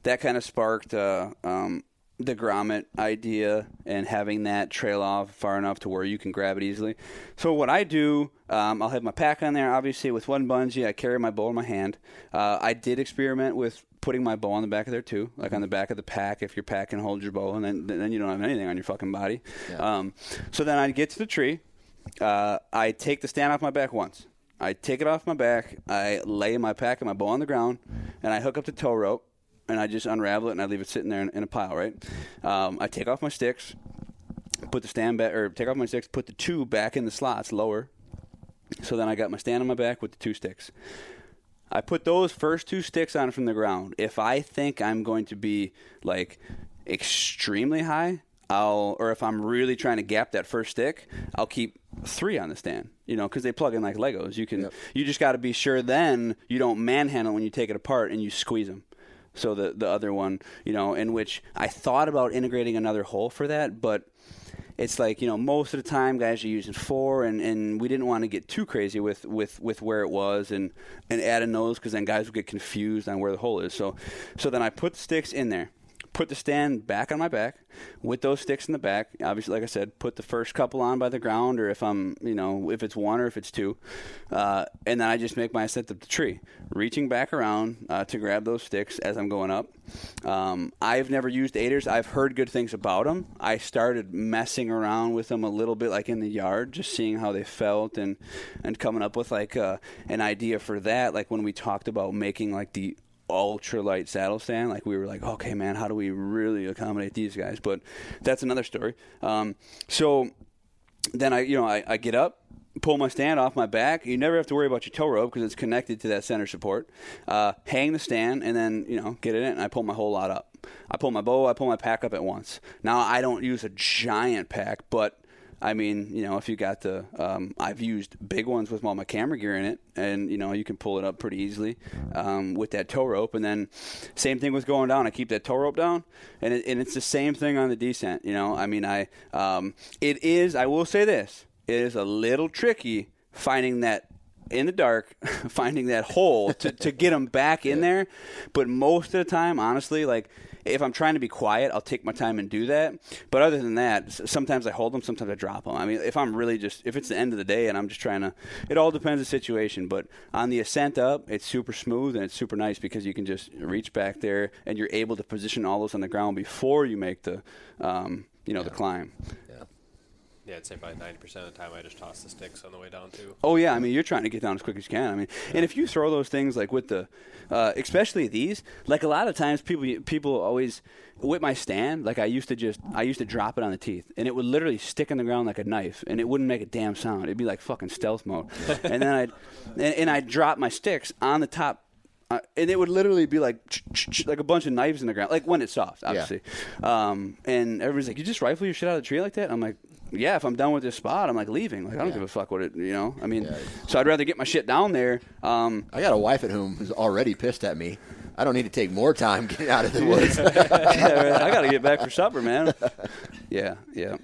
that 0.04 0.20
kind 0.20 0.38
of 0.38 0.44
sparked. 0.44 0.94
Uh, 0.94 1.32
um, 1.44 1.84
the 2.20 2.36
grommet 2.36 2.86
idea 2.98 3.68
and 3.86 4.08
having 4.08 4.44
that 4.44 4.70
trail 4.70 5.02
off 5.02 5.34
far 5.34 5.58
enough 5.58 5.80
to 5.80 5.90
where 5.90 6.04
you 6.04 6.18
can 6.18 6.32
grab 6.32 6.58
it 6.58 6.64
easily. 6.64 6.96
So 7.36 7.54
what 7.54 7.70
I 7.70 7.84
do, 7.84 8.32
um, 8.50 8.82
I'll 8.82 8.90
have 8.90 9.04
my 9.04 9.12
pack 9.12 9.42
on 9.42 9.54
there. 9.54 9.74
Obviously, 9.74 10.12
with 10.12 10.28
one 10.28 10.48
bungee, 10.48 10.86
I 10.86 10.94
carry 10.94 11.20
my 11.20 11.32
bow 11.32 11.50
in 11.50 11.56
my 11.56 11.64
hand. 11.64 11.98
Uh, 12.32 12.60
I 12.62 12.74
did 12.74 13.00
experiment 13.00 13.56
with 13.56 13.84
putting 14.00 14.24
my 14.24 14.36
bow 14.36 14.52
on 14.52 14.62
the 14.62 14.68
back 14.68 14.86
of 14.86 14.92
there 14.92 15.02
too, 15.02 15.32
like 15.38 15.54
on 15.54 15.62
the 15.62 15.68
back 15.68 15.90
of 15.90 15.98
the 15.98 16.04
pack. 16.04 16.44
If 16.44 16.56
your 16.56 16.64
pack 16.64 16.90
can 16.90 17.00
hold 17.00 17.24
your 17.24 17.32
bow, 17.32 17.56
and 17.56 17.66
then 17.66 17.88
then 17.88 18.12
you 18.12 18.20
don't 18.20 18.30
have 18.30 18.42
anything 18.42 18.68
on 18.68 18.78
your 18.78 18.84
fucking 18.84 19.12
body. 19.12 19.42
Yeah. 19.70 19.78
Um, 19.78 20.14
so 20.52 20.64
then 20.64 20.78
I 20.78 20.92
get 20.92 21.10
to 21.12 21.20
the 21.20 21.26
tree. 21.26 21.62
Uh, 22.22 22.60
I 22.72 22.92
take 22.92 23.22
the 23.22 23.28
stand 23.28 23.54
off 23.54 23.62
my 23.62 23.72
back 23.72 23.94
once. 23.94 24.28
I 24.60 24.74
take 24.74 25.02
it 25.02 25.08
off 25.08 25.26
my 25.26 25.34
back. 25.34 25.78
I 25.90 26.22
lay 26.26 26.58
my 26.58 26.74
pack 26.74 27.02
and 27.02 27.08
my 27.08 27.14
bow 27.14 27.28
on 27.28 27.40
the 27.40 27.46
ground, 27.46 27.80
and 28.22 28.34
I 28.34 28.40
hook 28.40 28.58
up 28.58 28.66
the 28.66 28.72
tow 28.72 28.94
rope, 28.94 29.26
and 29.68 29.80
I 29.80 29.88
just 29.88 30.06
unravel 30.06 30.50
it 30.50 30.54
and 30.54 30.62
I 30.62 30.66
leave 30.66 30.82
it 30.82 30.88
sitting 30.88 31.10
there 31.10 31.22
in, 31.22 31.30
in 31.30 31.44
a 31.44 31.48
pile. 31.48 31.76
Right. 31.76 31.96
Um, 32.44 32.78
I 32.82 32.88
take 32.88 33.08
off 33.08 33.22
my 33.22 33.30
sticks, 33.30 33.76
put 34.72 34.82
the 34.82 34.88
stand 34.88 35.18
back, 35.18 35.34
or 35.34 35.50
take 35.50 35.68
off 35.68 35.78
my 35.78 35.86
sticks, 35.86 36.08
put 36.08 36.26
the 36.26 36.34
two 36.34 36.66
back 36.66 36.98
in 36.98 37.06
the 37.06 37.12
slots 37.12 37.52
lower. 37.52 37.90
So 38.82 38.98
then 38.98 39.08
I 39.08 39.16
got 39.16 39.30
my 39.32 39.38
stand 39.38 39.62
on 39.62 39.68
my 39.68 39.76
back 39.76 40.02
with 40.02 40.12
the 40.12 40.18
two 40.18 40.34
sticks. 40.34 40.72
I 41.72 41.82
put 41.82 42.06
those 42.06 42.32
first 42.32 42.68
two 42.68 42.82
sticks 42.82 43.16
on 43.16 43.32
from 43.32 43.46
the 43.46 43.54
ground. 43.54 43.96
If 43.98 44.20
I 44.20 44.42
think 44.42 44.82
I'm 44.82 45.04
going 45.04 45.26
to 45.26 45.36
be 45.36 45.74
like 46.04 46.40
extremely 46.86 47.82
high, 47.82 48.22
I'll 48.50 48.96
or 49.00 49.12
if 49.12 49.24
I'm 49.24 49.42
really 49.44 49.76
trying 49.76 49.98
to 49.98 50.04
gap 50.04 50.32
that 50.34 50.46
first 50.46 50.72
stick, 50.72 51.08
I'll 51.36 51.48
keep 51.48 51.80
three 52.06 52.38
on 52.38 52.50
the 52.50 52.56
stand. 52.56 52.90
You 53.06 53.16
know, 53.16 53.28
because 53.28 53.44
they 53.44 53.52
plug 53.52 53.74
in 53.74 53.82
like 53.82 53.96
Legos. 53.96 54.38
You 54.38 54.46
can 54.46 54.62
Yep. 54.62 54.74
you 54.94 55.06
just 55.06 55.20
got 55.20 55.32
to 55.32 55.38
be 55.38 55.52
sure 55.52 55.82
then 55.82 56.36
you 56.48 56.60
don't 56.60 56.84
manhandle 56.84 57.34
when 57.34 57.44
you 57.44 57.50
take 57.50 57.70
it 57.70 57.76
apart 57.76 58.12
and 58.12 58.22
you 58.22 58.30
squeeze 58.30 58.68
them. 58.68 58.84
So 59.34 59.56
the 59.56 59.74
the 59.76 59.88
other 59.88 60.14
one, 60.14 60.40
you 60.66 60.74
know, 60.74 60.94
in 60.94 61.14
which 61.14 61.44
I 61.56 61.68
thought 61.68 62.08
about 62.08 62.34
integrating 62.34 62.78
another 62.78 63.04
hole 63.04 63.30
for 63.30 63.48
that, 63.48 63.82
but 63.82 64.08
it's 64.78 65.00
like 65.00 65.22
you 65.22 65.28
know 65.28 65.38
most 65.38 65.74
of 65.74 65.84
the 65.84 65.90
time 65.90 66.18
guys 66.18 66.44
are 66.44 66.48
using 66.48 66.74
four 66.74 67.26
and, 67.26 67.42
and 67.42 67.80
we 67.80 67.88
didn't 67.88 68.08
want 68.08 68.24
to 68.24 68.28
get 68.28 68.48
too 68.48 68.66
crazy 68.66 69.00
with, 69.00 69.26
with, 69.26 69.60
with 69.60 69.82
where 69.82 70.02
it 70.02 70.10
was 70.10 70.52
and, 70.52 70.72
and 71.10 71.22
adding 71.22 71.52
those 71.52 71.78
because 71.78 71.92
then 71.92 72.06
guys 72.06 72.26
would 72.26 72.34
get 72.34 72.48
confused 72.48 73.08
on 73.08 73.20
where 73.20 73.32
the 73.32 73.38
hole 73.38 73.60
is. 73.60 73.74
So 73.74 73.96
so 74.38 74.50
then 74.50 74.62
I 74.62 74.70
put 74.70 74.94
the 74.94 75.00
sticks 75.00 75.32
in 75.32 75.50
there 75.50 75.70
put 76.14 76.30
the 76.30 76.36
stand 76.36 76.86
back 76.86 77.12
on 77.12 77.18
my 77.20 77.28
back 77.28 77.58
with 78.02 78.22
those 78.22 78.40
sticks 78.40 78.68
in 78.68 78.72
the 78.72 78.80
back. 78.80 79.10
Obviously, 79.24 79.54
like 79.54 79.64
I 79.64 79.68
said, 79.68 79.98
put 79.98 80.16
the 80.16 80.24
first 80.24 80.54
couple 80.54 80.80
on 80.80 81.00
by 81.00 81.10
the 81.10 81.20
ground, 81.20 81.60
or 81.60 81.70
if 81.70 81.82
I'm, 81.82 82.16
you 82.22 82.36
know, 82.36 82.70
if 82.70 82.84
it's 82.84 82.96
one 82.96 83.20
or 83.20 83.26
if 83.26 83.36
it's 83.36 83.52
two, 83.52 83.78
uh, 84.32 84.66
and 84.86 85.02
then 85.02 85.10
I 85.10 85.18
just 85.18 85.36
make 85.36 85.54
my 85.54 85.64
ascent 85.64 85.90
up 85.92 86.00
the 86.00 86.06
tree, 86.06 86.40
reaching 86.70 87.10
back 87.10 87.34
around 87.34 87.88
uh, 87.90 88.06
to 88.06 88.20
grab 88.20 88.46
those 88.46 88.64
sticks 88.64 89.00
as 89.00 89.18
I'm 89.18 89.28
going 89.28 89.52
up. 89.52 89.68
Um, 90.24 90.72
I've 90.82 91.10
never 91.10 91.28
used 91.28 91.58
aiders. 91.58 91.88
I've 91.88 92.06
heard 92.06 92.36
good 92.36 92.50
things 92.50 92.74
about 92.74 93.06
them. 93.06 93.26
I 93.40 93.58
started 93.58 94.14
messing 94.14 94.70
around 94.70 95.14
with 95.14 95.28
them 95.28 95.44
a 95.44 95.50
little 95.50 95.76
bit, 95.76 95.90
like 95.90 96.10
in 96.10 96.20
the 96.20 96.30
yard, 96.30 96.72
just 96.72 96.94
seeing 96.94 97.18
how 97.18 97.32
they 97.32 97.44
felt 97.44 97.98
and 97.98 98.18
and 98.64 98.78
coming 98.78 99.02
up 99.02 99.16
with 99.16 99.32
like 99.32 99.58
uh, 99.58 99.78
an 100.08 100.22
idea 100.22 100.60
for 100.60 100.80
that. 100.82 101.14
Like 101.14 101.32
when 101.32 101.44
we 101.44 101.54
talked 101.54 101.88
about 101.88 102.14
making 102.14 102.54
like 102.54 102.74
the 102.74 102.96
ultralight 103.34 104.08
saddle 104.08 104.40
stand. 104.40 104.70
Like 104.70 104.86
we 104.86 104.98
were 104.98 105.08
like, 105.08 105.24
okay, 105.24 105.54
man, 105.54 105.76
how 105.76 105.88
do 105.88 105.96
we 105.96 106.10
really 106.12 106.66
accommodate 106.66 107.14
these 107.14 107.36
guys? 107.36 107.60
But 107.60 107.82
that's 108.22 108.44
another 108.44 108.64
story. 108.64 108.94
Um, 109.22 109.56
so 109.88 110.30
then 111.14 111.34
I, 111.34 111.42
you 111.42 111.58
know, 111.58 111.68
I, 111.68 111.84
I 111.86 111.98
get 111.98 112.16
up, 112.16 112.40
pull 112.82 112.98
my 112.98 113.08
stand 113.08 113.40
off 113.40 113.56
my 113.56 113.66
back. 113.66 114.06
You 114.06 114.18
never 114.18 114.38
have 114.38 114.48
to 114.48 114.56
worry 114.56 114.68
about 114.68 114.86
your 114.86 114.92
tow 114.92 115.08
rope 115.08 115.34
because 115.34 115.46
it's 115.46 115.56
connected 115.56 116.00
to 116.02 116.08
that 116.10 116.24
center 116.24 116.48
support. 116.48 116.90
Uh, 117.28 117.54
hang 117.66 117.94
the 117.94 118.00
stand 118.00 118.44
and 118.44 118.56
then 118.56 118.86
you 118.88 119.00
know 119.00 119.18
get 119.22 119.36
it 119.36 119.44
in 119.44 119.54
and 119.54 119.62
I 119.62 119.68
pull 119.68 119.84
my 119.84 119.94
whole 119.94 120.12
lot 120.12 120.32
up. 120.32 120.58
I 120.90 120.98
pull 120.98 121.12
my 121.12 121.22
bow, 121.22 121.48
I 121.48 121.54
pull 121.54 121.68
my 121.68 121.76
pack 121.76 122.04
up 122.04 122.14
at 122.14 122.24
once. 122.24 122.62
Now 122.84 123.00
I 123.00 123.22
don't 123.22 123.44
use 123.44 123.64
a 123.64 123.70
giant 123.70 124.50
pack, 124.50 124.84
but 124.90 125.20
I 125.64 125.74
mean, 125.74 126.10
you 126.14 126.24
know, 126.24 126.38
if 126.38 126.50
you 126.50 126.58
got 126.58 126.82
the, 126.82 127.06
um, 127.18 127.54
I've 127.58 127.80
used 127.80 128.18
big 128.28 128.48
ones 128.48 128.70
with 128.70 128.84
all 128.84 128.96
my 128.96 129.06
camera 129.06 129.40
gear 129.40 129.56
in 129.56 129.64
it, 129.64 129.80
and 129.96 130.30
you 130.30 130.38
know, 130.38 130.52
you 130.52 130.66
can 130.66 130.76
pull 130.76 131.00
it 131.00 131.06
up 131.06 131.20
pretty 131.20 131.38
easily 131.38 131.78
um, 132.14 132.54
with 132.54 132.72
that 132.72 132.90
tow 132.90 133.06
rope. 133.06 133.34
And 133.34 133.46
then, 133.46 133.70
same 134.14 134.40
thing 134.40 134.52
with 134.52 134.66
going 134.66 134.90
down. 134.90 135.08
I 135.08 135.10
keep 135.10 135.30
that 135.30 135.46
tow 135.46 135.56
rope 135.56 135.78
down, 135.78 136.04
and 136.42 136.54
it, 136.54 136.66
and 136.68 136.82
it's 136.82 136.94
the 136.94 137.02
same 137.02 137.34
thing 137.34 137.58
on 137.58 137.70
the 137.70 137.78
descent. 137.78 138.26
You 138.26 138.34
know, 138.34 138.54
I 138.56 138.68
mean, 138.68 138.84
I, 138.84 139.08
um, 139.32 139.74
it 140.02 140.22
is. 140.22 140.54
I 140.54 140.66
will 140.66 140.86
say 140.86 141.06
this: 141.06 141.46
it 141.66 141.76
is 141.76 141.96
a 141.96 142.04
little 142.04 142.50
tricky 142.50 143.08
finding 143.32 143.80
that 143.80 144.08
in 144.52 144.66
the 144.66 144.74
dark, 144.74 145.16
finding 145.48 145.88
that 145.88 146.04
hole 146.04 146.54
to, 146.56 146.74
to 146.74 146.92
get 146.92 147.12
them 147.12 147.26
back 147.26 147.66
in 147.66 147.80
there. 147.80 148.08
But 148.52 148.68
most 148.68 149.08
of 149.08 149.14
the 149.14 149.26
time, 149.26 149.60
honestly, 149.60 150.06
like 150.06 150.30
if 150.66 150.82
I'm 150.82 150.92
trying 150.92 151.14
to 151.16 151.20
be 151.20 151.28
quiet, 151.28 151.72
I'll 151.74 151.82
take 151.82 152.04
my 152.04 152.12
time 152.12 152.40
and 152.40 152.50
do 152.50 152.66
that. 152.68 152.96
But 153.32 153.42
other 153.42 153.58
than 153.58 153.76
that, 153.76 154.12
sometimes 154.12 154.68
I 154.68 154.72
hold 154.72 154.94
them, 154.94 155.02
sometimes 155.02 155.30
I 155.30 155.36
drop 155.36 155.66
them. 155.66 155.76
I 155.76 155.86
mean, 155.86 156.00
if 156.02 156.16
I'm 156.18 156.36
really 156.36 156.58
just 156.58 156.82
if 156.86 156.96
it's 156.96 157.10
the 157.10 157.18
end 157.18 157.34
of 157.34 157.38
the 157.38 157.44
day 157.44 157.68
and 157.68 157.78
I'm 157.78 157.88
just 157.88 158.02
trying 158.02 158.22
to, 158.22 158.34
it 158.70 158.78
all 158.78 158.92
depends 158.92 159.22
the 159.22 159.26
situation. 159.26 159.88
But 159.88 160.08
on 160.34 160.50
the 160.50 160.60
ascent 160.60 160.98
up, 160.98 161.30
it's 161.30 161.46
super 161.46 161.74
smooth 161.74 162.16
and 162.16 162.24
it's 162.24 162.34
super 162.34 162.56
nice 162.56 162.80
because 162.80 163.06
you 163.06 163.14
can 163.14 163.26
just 163.26 163.52
reach 163.54 163.94
back 163.94 164.22
there 164.22 164.52
and 164.66 164.78
you're 164.78 164.90
able 164.92 165.16
to 165.16 165.24
position 165.24 165.66
all 165.66 165.80
those 165.80 165.96
on 165.96 166.02
the 166.02 166.08
ground 166.08 166.36
before 166.36 166.86
you 166.86 166.98
make 166.98 167.24
the, 167.24 167.42
um, 167.82 168.26
you 168.46 168.54
know, 168.54 168.62
yeah. 168.62 168.70
the 168.70 168.70
climb. 168.70 169.12
Yeah. 169.50 169.64
Yeah, 170.46 170.58
I'd 170.58 170.66
say 170.66 170.76
probably 170.76 171.00
ninety 171.00 171.20
percent 171.20 171.48
of 171.48 171.54
the 171.54 171.58
time 171.58 171.72
I 171.74 171.82
just 171.82 171.98
toss 171.98 172.22
the 172.22 172.30
sticks 172.30 172.66
on 172.66 172.74
the 172.74 172.78
way 172.78 172.90
down 172.90 173.12
too. 173.12 173.36
Oh 173.44 173.56
yeah, 173.56 173.74
I 173.74 173.80
mean 173.80 173.94
you're 173.94 174.04
trying 174.04 174.24
to 174.24 174.30
get 174.30 174.42
down 174.42 174.56
as 174.56 174.62
quick 174.62 174.76
as 174.76 174.86
you 174.86 174.90
can. 174.90 175.14
I 175.14 175.16
mean, 175.16 175.28
yeah. 175.48 175.56
and 175.56 175.64
if 175.64 175.78
you 175.78 175.88
throw 175.88 176.12
those 176.12 176.28
things 176.28 176.58
like 176.58 176.72
with 176.72 176.90
the, 176.90 177.08
uh, 177.50 177.72
especially 177.78 178.28
these, 178.28 178.62
like 178.86 179.04
a 179.04 179.08
lot 179.08 179.30
of 179.30 179.36
times 179.36 179.62
people 179.62 179.86
people 180.06 180.36
always 180.42 180.82
with 181.22 181.42
my 181.42 181.54
stand, 181.54 182.04
like 182.04 182.20
I 182.20 182.26
used 182.26 182.50
to 182.50 182.58
just 182.58 182.82
I 182.94 183.04
used 183.04 183.20
to 183.20 183.26
drop 183.26 183.58
it 183.58 183.64
on 183.64 183.72
the 183.72 183.78
teeth, 183.78 184.12
and 184.18 184.28
it 184.28 184.36
would 184.36 184.46
literally 184.46 184.78
stick 184.78 185.12
in 185.12 185.18
the 185.18 185.24
ground 185.24 185.48
like 185.48 185.60
a 185.60 185.64
knife, 185.64 186.04
and 186.08 186.20
it 186.20 186.28
wouldn't 186.28 186.48
make 186.50 186.62
a 186.62 186.66
damn 186.66 186.96
sound. 186.96 187.24
It'd 187.24 187.38
be 187.38 187.46
like 187.46 187.62
fucking 187.62 187.90
stealth 187.90 188.26
mode, 188.26 188.48
and 188.84 189.02
then 189.02 189.14
I'd 189.14 189.32
and, 189.76 189.96
and 189.96 190.10
I'd 190.10 190.28
drop 190.28 190.58
my 190.58 190.70
sticks 190.70 191.14
on 191.22 191.40
the 191.40 191.48
top 191.48 191.84
uh, 192.34 192.40
and 192.58 192.70
it 192.70 192.80
would 192.80 192.90
literally 192.90 193.28
be 193.28 193.38
like 193.38 193.58
like 194.26 194.40
a 194.40 194.44
bunch 194.44 194.66
of 194.66 194.74
knives 194.74 195.02
in 195.02 195.08
the 195.08 195.14
ground, 195.14 195.30
like 195.30 195.46
when 195.46 195.62
it's 195.62 195.74
soft, 195.74 196.04
obviously. 196.04 196.42
Yeah. 196.82 197.10
Um, 197.10 197.38
and 197.46 197.82
everybody's 197.82 198.08
like, 198.08 198.18
"You 198.18 198.24
just 198.24 198.42
rifle 198.42 198.66
your 198.66 198.74
shit 198.74 198.90
out 198.90 198.98
of 198.98 199.04
the 199.04 199.08
tree 199.08 199.22
like 199.22 199.34
that?" 199.34 199.52
I'm 199.52 199.60
like, 199.60 199.76
"Yeah, 200.14 200.36
if 200.36 200.46
I'm 200.46 200.56
done 200.56 200.72
with 200.72 200.84
this 200.84 200.96
spot, 200.96 201.30
I'm 201.30 201.36
like 201.36 201.50
leaving. 201.50 201.86
Like 201.86 201.96
I 201.96 201.98
don't 201.98 202.08
yeah. 202.08 202.14
give 202.14 202.24
a 202.24 202.28
fuck 202.28 202.52
what 202.52 202.62
it, 202.62 202.76
you 202.76 202.94
know. 202.94 203.16
I 203.22 203.28
mean, 203.28 203.44
yeah. 203.44 203.58
so 203.88 204.00
I'd 204.00 204.08
rather 204.08 204.24
get 204.24 204.38
my 204.38 204.44
shit 204.44 204.66
down 204.66 204.92
there." 204.92 205.22
Um, 205.42 205.86
I 205.92 206.02
got 206.02 206.14
a 206.14 206.18
wife 206.18 206.44
at 206.44 206.52
home 206.52 206.76
who's 206.76 206.92
already 206.92 207.36
pissed 207.36 207.64
at 207.64 207.78
me. 207.78 207.98
I 208.38 208.44
don't 208.44 208.54
need 208.54 208.64
to 208.64 208.70
take 208.70 208.92
more 208.92 209.14
time 209.14 209.48
getting 209.48 209.70
out 209.70 209.86
of 209.86 209.94
the 209.94 210.06
woods. 210.06 210.38
yeah, 210.38 211.40
I 211.42 211.52
got 211.52 211.62
to 211.62 211.70
get 211.70 211.82
back 211.82 212.02
for 212.02 212.10
supper, 212.10 212.42
man. 212.42 212.74
Yeah, 213.50 213.76
yeah. 213.94 214.18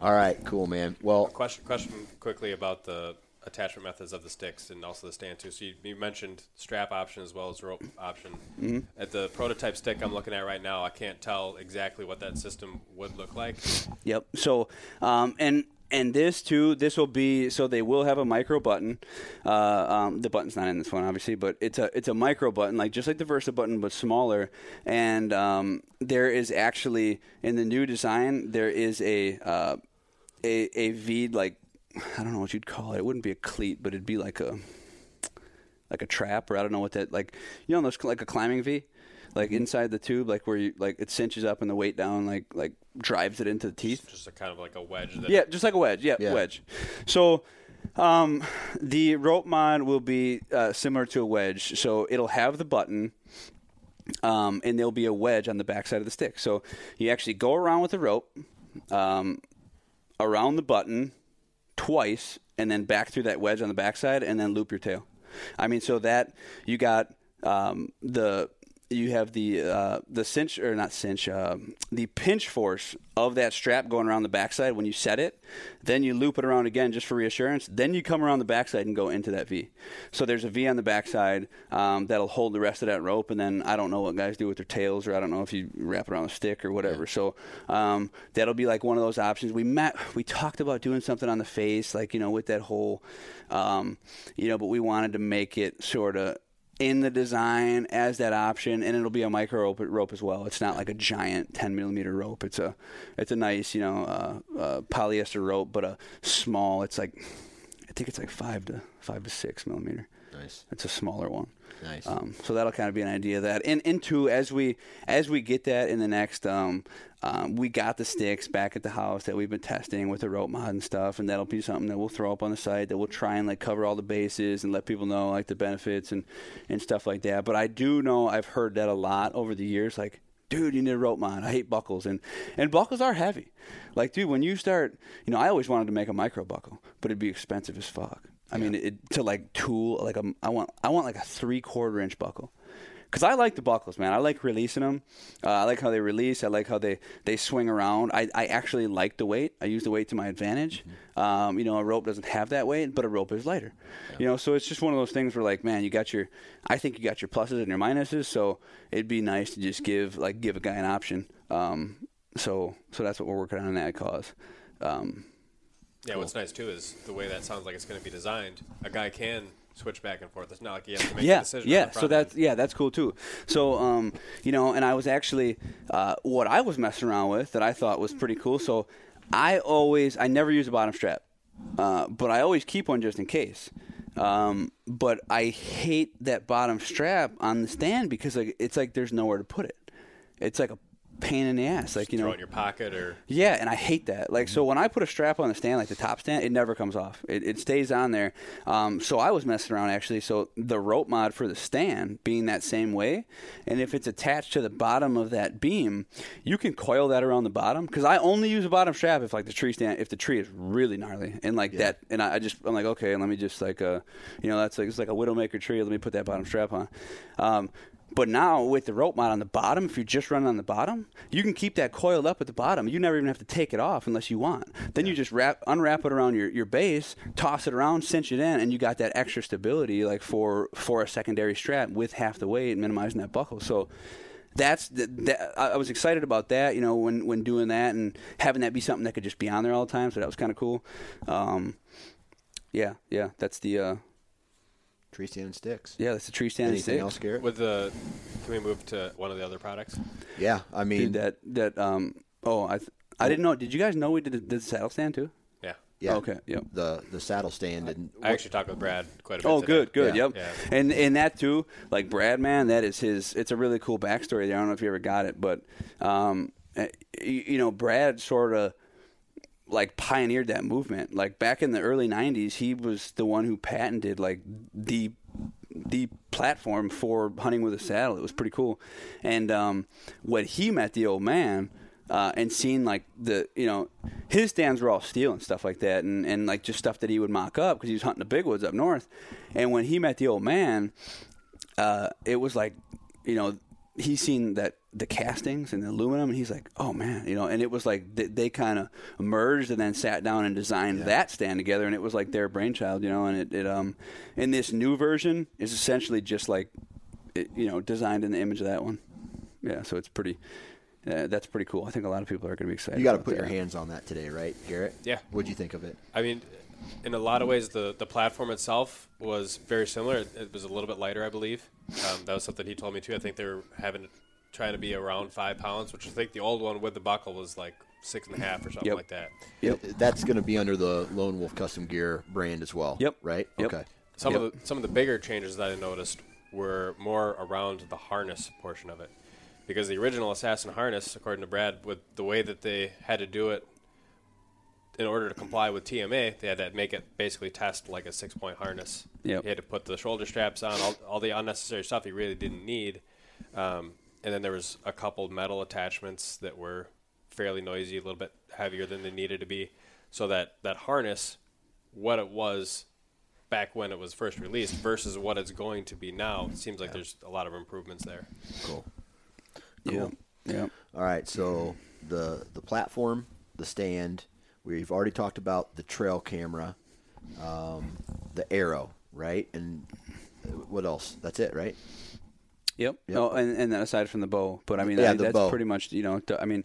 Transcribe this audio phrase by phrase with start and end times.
[0.00, 0.96] All right, cool, man.
[1.00, 5.38] Well, question, question quickly about the attachment methods of the sticks and also the stand
[5.38, 5.50] too.
[5.50, 8.32] So you, you mentioned strap option as well as rope option.
[8.60, 8.80] Mm-hmm.
[8.98, 12.38] At the prototype stick I'm looking at right now, I can't tell exactly what that
[12.38, 13.56] system would look like.
[14.04, 14.26] Yep.
[14.34, 14.68] So
[15.00, 18.98] um, and and this too, this will be so they will have a micro button.
[19.46, 22.50] Uh, um, the button's not in this one, obviously, but it's a it's a micro
[22.50, 24.50] button, like just like the Versa button, but smaller.
[24.84, 29.76] And um, there is actually in the new design there is a uh,
[30.42, 31.56] a a V like
[32.18, 32.98] I don't know what you'd call it.
[32.98, 34.58] It wouldn't be a cleat, but it'd be like a
[35.90, 37.36] like a trap, or I don't know what that like.
[37.66, 38.82] You know, those like a climbing V,
[39.34, 39.56] like mm-hmm.
[39.56, 42.46] inside the tube, like where you like it cinches up and the weight down, like
[42.54, 44.06] like drives it into the teeth.
[44.08, 45.18] Just a kind of like a wedge.
[45.28, 46.04] yeah, just like a wedge.
[46.04, 46.32] Yeah, yeah.
[46.32, 46.62] wedge.
[47.06, 47.44] So.
[47.96, 48.42] Um,
[48.80, 53.12] the rope mod will be uh, similar to a wedge, so it'll have the button,
[54.22, 56.38] um, and there'll be a wedge on the backside of the stick.
[56.38, 56.62] So
[56.96, 58.36] you actually go around with the rope,
[58.90, 59.38] um,
[60.18, 61.12] around the button,
[61.76, 65.06] twice and then back through that wedge on the backside and then loop your tail.
[65.58, 66.34] I mean, so that
[66.66, 67.12] you got
[67.42, 68.50] um, the
[68.94, 71.56] you have the uh, the cinch or not cinch uh,
[71.90, 75.40] the pinch force of that strap going around the backside when you set it.
[75.82, 77.68] Then you loop it around again just for reassurance.
[77.70, 79.70] Then you come around the backside and go into that V.
[80.10, 83.30] So there's a V on the backside um, that'll hold the rest of that rope.
[83.30, 85.42] And then I don't know what guys do with their tails, or I don't know
[85.42, 87.04] if you wrap it around a stick or whatever.
[87.04, 87.10] Yeah.
[87.10, 87.34] So
[87.68, 89.52] um, that'll be like one of those options.
[89.52, 92.62] We met we talked about doing something on the face, like you know with that
[92.62, 93.02] whole,
[93.50, 93.98] um,
[94.36, 96.36] you know, but we wanted to make it sort of
[96.78, 100.44] in the design as that option, and it'll be a micro rope, rope as well.
[100.46, 102.44] It's not like a giant 10 millimeter rope.
[102.44, 102.74] It's a
[103.16, 106.82] it's a nice you know uh, uh, polyester rope, but a small.
[106.82, 107.12] It's like
[107.88, 110.08] I think it's like five to five to six millimeter.
[110.34, 110.64] Nice.
[110.70, 111.46] It's a smaller one.
[111.82, 112.06] Nice.
[112.06, 113.62] Um, so that'll kind of be an idea of that.
[113.64, 114.76] And into as we
[115.06, 116.84] as we get that in the next, um,
[117.22, 120.30] um, we got the sticks back at the house that we've been testing with the
[120.30, 122.88] rope mod and stuff, and that'll be something that we'll throw up on the site
[122.88, 125.54] that we'll try and like cover all the bases and let people know like the
[125.54, 126.24] benefits and
[126.68, 127.44] and stuff like that.
[127.44, 130.82] But I do know I've heard that a lot over the years, like dude, you
[130.82, 131.42] need a rope mod.
[131.44, 132.20] I hate buckles, and
[132.56, 133.52] and buckles are heavy.
[133.94, 136.80] Like, dude, when you start, you know, I always wanted to make a micro buckle,
[137.00, 138.28] but it'd be expensive as fuck.
[138.54, 141.60] I mean, it, to like tool like a, I want I want like a three
[141.60, 142.52] quarter inch buckle
[143.14, 144.12] because I like the buckles, man.
[144.12, 145.00] I like releasing them.
[145.44, 146.42] Uh, I like how they release.
[146.42, 148.10] I like how they, they swing around.
[148.12, 149.52] I, I actually like the weight.
[149.62, 150.84] I use the weight to my advantage.
[150.84, 151.20] Mm-hmm.
[151.20, 153.72] Um, you know, a rope doesn't have that weight, but a rope is lighter.
[154.18, 156.28] You know, so it's just one of those things where like, man, you got your.
[156.66, 158.24] I think you got your pluses and your minuses.
[158.24, 158.58] So
[158.90, 161.28] it'd be nice to just give like give a guy an option.
[161.50, 164.32] Um, so so that's what we're working on in that cause.
[164.80, 165.24] Um,
[166.06, 168.60] Yeah, what's nice too is the way that sounds like it's going to be designed.
[168.84, 169.44] A guy can
[169.74, 170.52] switch back and forth.
[170.52, 171.70] It's not like you have to make yeah, a decision.
[171.70, 171.90] yeah.
[171.90, 173.14] So that's yeah, that's cool too.
[173.46, 175.58] So um, you know, and I was actually
[175.90, 178.58] uh, what I was messing around with that I thought was pretty cool.
[178.58, 178.86] So
[179.32, 181.22] I always I never use a bottom strap,
[181.78, 183.70] uh, but I always keep one just in case.
[184.16, 189.12] Um, but I hate that bottom strap on the stand because like it's like there's
[189.12, 189.90] nowhere to put it.
[190.40, 190.78] It's like a
[191.24, 191.96] pain in the ass.
[191.96, 194.30] Like you throw know, in your pocket or yeah, and I hate that.
[194.30, 196.52] Like, so when I put a strap on the stand, like the top stand, it
[196.52, 197.24] never comes off.
[197.28, 198.34] It, it stays on there.
[198.66, 200.20] Um, so I was messing around actually.
[200.20, 203.24] So the rope mod for the stand being that same way,
[203.66, 206.06] and if it's attached to the bottom of that beam,
[206.44, 207.86] you can coil that around the bottom.
[207.86, 210.38] Because I only use a bottom strap if like the tree stand, if the tree
[210.38, 211.98] is really gnarly and like that.
[212.10, 214.00] And I, I just I'm like, okay, let me just like uh,
[214.42, 215.82] you know, that's like it's like a widowmaker tree.
[215.82, 216.88] Let me put that bottom strap on.
[217.38, 217.70] Um,
[218.14, 220.62] but now with the rope mod on the bottom, if you're just running on the
[220.62, 222.88] bottom, you can keep that coiled up at the bottom.
[222.88, 224.72] You never even have to take it off unless you want.
[224.94, 228.40] Then you just wrap, unwrap it around your, your base, toss it around, cinch it
[228.40, 232.38] in, and you got that extra stability like for for a secondary strap with half
[232.38, 233.60] the weight, minimizing that buckle.
[233.60, 233.88] So
[234.56, 237.94] that's the, that, I I was excited about that, you know, when when doing that
[237.94, 240.10] and having that be something that could just be on there all the time.
[240.10, 240.84] So that was kind of cool.
[241.26, 241.76] Um,
[242.72, 243.96] yeah, yeah, that's the uh,
[245.14, 245.94] Tree stand and sticks.
[245.98, 246.68] yeah, that's a tree stand.
[246.68, 247.40] and Anything else, Garrett?
[247.42, 247.92] with the.
[248.44, 249.96] Can we move to one of the other products?
[250.38, 253.54] yeah, I mean, Dude, that that um oh I th- I didn't know.
[253.54, 255.30] Did you guys know we did, did the saddle stand too?
[255.62, 255.74] Yeah.
[256.00, 256.38] yeah, Okay.
[256.46, 256.64] Yep.
[256.72, 259.48] the the saddle stand and I actually talked with Brad quite a bit.
[259.48, 259.72] Oh, today.
[259.72, 260.16] good, good.
[260.16, 260.24] Yeah.
[260.24, 260.36] Yep.
[260.36, 260.76] Yeah.
[260.76, 263.32] And and that too, like Brad, man, that is his.
[263.34, 264.56] It's a really cool backstory there.
[264.56, 265.62] I don't know if you ever got it, but
[266.00, 266.88] um, eh,
[267.22, 268.74] you, you know, Brad sort of
[269.74, 271.14] like pioneered that movement.
[271.14, 274.40] Like back in the early '90s, he was the one who patented like
[274.72, 275.12] the
[275.70, 278.16] the platform for hunting with a saddle.
[278.16, 278.80] It was pretty cool.
[279.22, 279.86] And um,
[280.22, 281.70] when he met the old man.
[282.10, 283.88] Uh, and seen like the you know
[284.28, 287.08] his stands were all steel and stuff like that and, and like just stuff that
[287.08, 289.08] he would mock up because he was hunting the big woods up north
[289.54, 290.92] and when he met the old man
[291.78, 292.74] uh, it was like
[293.24, 293.56] you know
[293.96, 297.46] he's seen that the castings and the aluminum and he's like oh man you know
[297.46, 298.88] and it was like they, they kind of
[299.18, 302.48] merged and then sat down and designed that stand together and it was like their
[302.48, 303.94] brainchild you know and it, it um
[304.36, 306.70] and this new version is essentially just like
[307.34, 308.98] it, you know designed in the image of that one
[309.62, 310.38] yeah so it's pretty
[311.06, 312.98] uh, that's pretty cool i think a lot of people are going to be excited
[312.98, 314.94] you got to about put your hands on that today, right, Garrett?
[315.04, 315.18] Yeah.
[315.30, 315.96] What'd you think of it?
[316.14, 316.42] I mean,
[317.04, 320.18] in a lot of ways, the, the platform itself was very similar.
[320.18, 321.68] It, it was a little bit lighter, I believe.
[321.90, 323.14] Um, that was something he told me too.
[323.14, 324.08] I think they're having
[324.52, 327.34] trying to be around five pounds, which I think the old one with the buckle
[327.34, 328.96] was like six and a half or something Yep.
[328.96, 329.30] like that.
[329.60, 332.96] yep That's going to be under the Lone Wolf Custom Gear brand as well.
[333.00, 333.16] Yep.
[333.22, 333.48] Right.
[333.58, 333.72] Yep.
[333.74, 333.84] Okay.
[334.16, 334.42] Some Yep.
[334.42, 336.20] of the some of the bigger changes that I noticed
[336.52, 339.10] were more around the harness portion of it,
[339.66, 343.26] because the original Assassin harness, according to Brad, with the way that they had to
[343.26, 343.66] do it
[344.98, 348.12] in order to comply with TMA, they had to make it basically test like a
[348.12, 349.06] six point harness.
[349.24, 349.42] Yep.
[349.42, 352.34] He had to put the shoulder straps on, all, all the unnecessary stuff he really
[352.34, 353.00] didn't need.
[353.54, 353.92] Um,
[354.22, 356.88] and then there was a couple metal attachments that were
[357.30, 359.70] fairly noisy, a little bit heavier than they needed to be.
[360.10, 361.36] So that, that harness,
[361.92, 362.86] what it was
[363.50, 366.80] back when it was first released versus what it's going to be now, it seems
[366.80, 368.26] like there's a lot of improvements there.
[368.64, 368.84] Cool.
[369.84, 370.08] yeah
[370.44, 371.28] yeah All right.
[371.28, 371.76] So
[372.08, 373.26] the the platform,
[373.56, 374.24] the stand.
[374.64, 376.74] We've already talked about the trail camera,
[377.42, 377.98] um,
[378.34, 379.48] the arrow, right?
[379.52, 379.86] And
[380.68, 381.16] what else?
[381.22, 381.76] That's it, right?
[382.76, 382.96] Yep.
[383.08, 383.16] Yep.
[383.16, 385.48] Oh, and, and then aside from the bow, but I mean, Yeah, the that's bow.
[385.50, 386.20] pretty much you know.
[386.40, 386.64] I mean,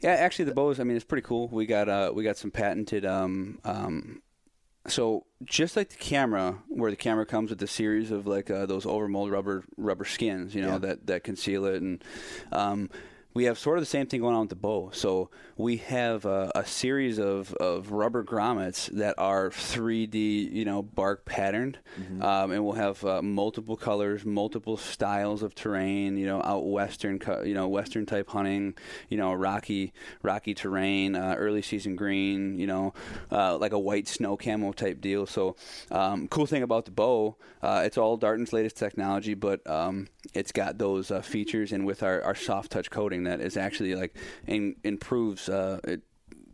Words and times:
yeah, 0.00 0.12
actually, 0.12 0.46
the 0.46 0.54
bows. 0.54 0.80
I 0.80 0.84
mean, 0.84 0.96
it's 0.96 1.04
pretty 1.04 1.24
cool. 1.26 1.48
We 1.48 1.66
got 1.66 1.88
uh, 1.88 2.10
we 2.14 2.24
got 2.24 2.36
some 2.36 2.50
patented. 2.50 3.04
Um, 3.04 3.60
um, 3.64 4.22
so 4.88 5.26
just 5.44 5.76
like 5.76 5.90
the 5.90 5.96
camera, 5.96 6.58
where 6.68 6.90
the 6.90 6.96
camera 6.96 7.26
comes 7.26 7.50
with 7.50 7.62
a 7.62 7.66
series 7.68 8.10
of 8.10 8.26
like 8.26 8.50
uh, 8.50 8.64
those 8.66 8.86
overmold 8.86 9.30
rubber 9.30 9.62
rubber 9.76 10.04
skins, 10.06 10.54
you 10.54 10.62
know, 10.62 10.72
Yeah. 10.72 10.78
that 10.78 11.06
that 11.06 11.22
conceal 11.24 11.64
it, 11.66 11.80
and 11.82 12.02
um, 12.50 12.90
we 13.32 13.44
have 13.44 13.58
sort 13.58 13.78
of 13.78 13.82
the 13.82 13.86
same 13.86 14.06
thing 14.06 14.20
going 14.20 14.34
on 14.34 14.40
with 14.40 14.50
the 14.50 14.56
bow. 14.56 14.90
So 14.92 15.30
we 15.56 15.76
have 15.76 16.24
a, 16.24 16.50
a 16.54 16.64
series 16.66 17.18
of, 17.18 17.54
of 17.54 17.92
rubber 17.92 18.24
grommets 18.24 18.86
that 18.88 19.14
are 19.18 19.50
3D, 19.50 20.52
you 20.52 20.64
know, 20.64 20.82
bark 20.82 21.24
patterned, 21.24 21.78
um, 22.22 22.50
and 22.50 22.64
we'll 22.64 22.74
have 22.74 23.04
uh, 23.04 23.22
multiple 23.22 23.76
colors, 23.76 24.24
multiple 24.24 24.76
styles 24.76 25.42
of 25.42 25.54
terrain. 25.54 26.16
You 26.16 26.26
know, 26.26 26.42
out 26.42 26.66
western, 26.66 27.20
you 27.44 27.54
know, 27.54 27.68
western 27.68 28.06
type 28.06 28.28
hunting. 28.30 28.74
You 29.08 29.18
know, 29.18 29.32
rocky, 29.32 29.92
rocky 30.22 30.54
terrain, 30.54 31.14
uh, 31.14 31.34
early 31.38 31.62
season 31.62 31.96
green. 31.96 32.58
You 32.58 32.66
know, 32.66 32.94
uh, 33.30 33.56
like 33.58 33.72
a 33.72 33.78
white 33.78 34.08
snow 34.08 34.36
camo 34.36 34.72
type 34.72 35.00
deal. 35.00 35.26
So, 35.26 35.56
um, 35.90 36.26
cool 36.28 36.46
thing 36.46 36.62
about 36.62 36.84
the 36.84 36.90
bow, 36.90 37.36
uh, 37.62 37.82
it's 37.84 37.98
all 37.98 38.16
Darton's 38.16 38.52
latest 38.52 38.76
technology, 38.76 39.34
but 39.34 39.64
um, 39.68 40.08
it's 40.34 40.52
got 40.52 40.78
those 40.78 41.10
uh, 41.10 41.20
features, 41.20 41.72
and 41.72 41.86
with 41.86 42.02
our, 42.02 42.22
our 42.22 42.34
soft 42.34 42.72
touch 42.72 42.90
coating, 42.90 43.19
that 43.24 43.40
is 43.40 43.56
actually 43.56 43.94
like 43.94 44.16
in, 44.46 44.76
improves. 44.84 45.48
Uh, 45.48 45.80
it 45.84 46.02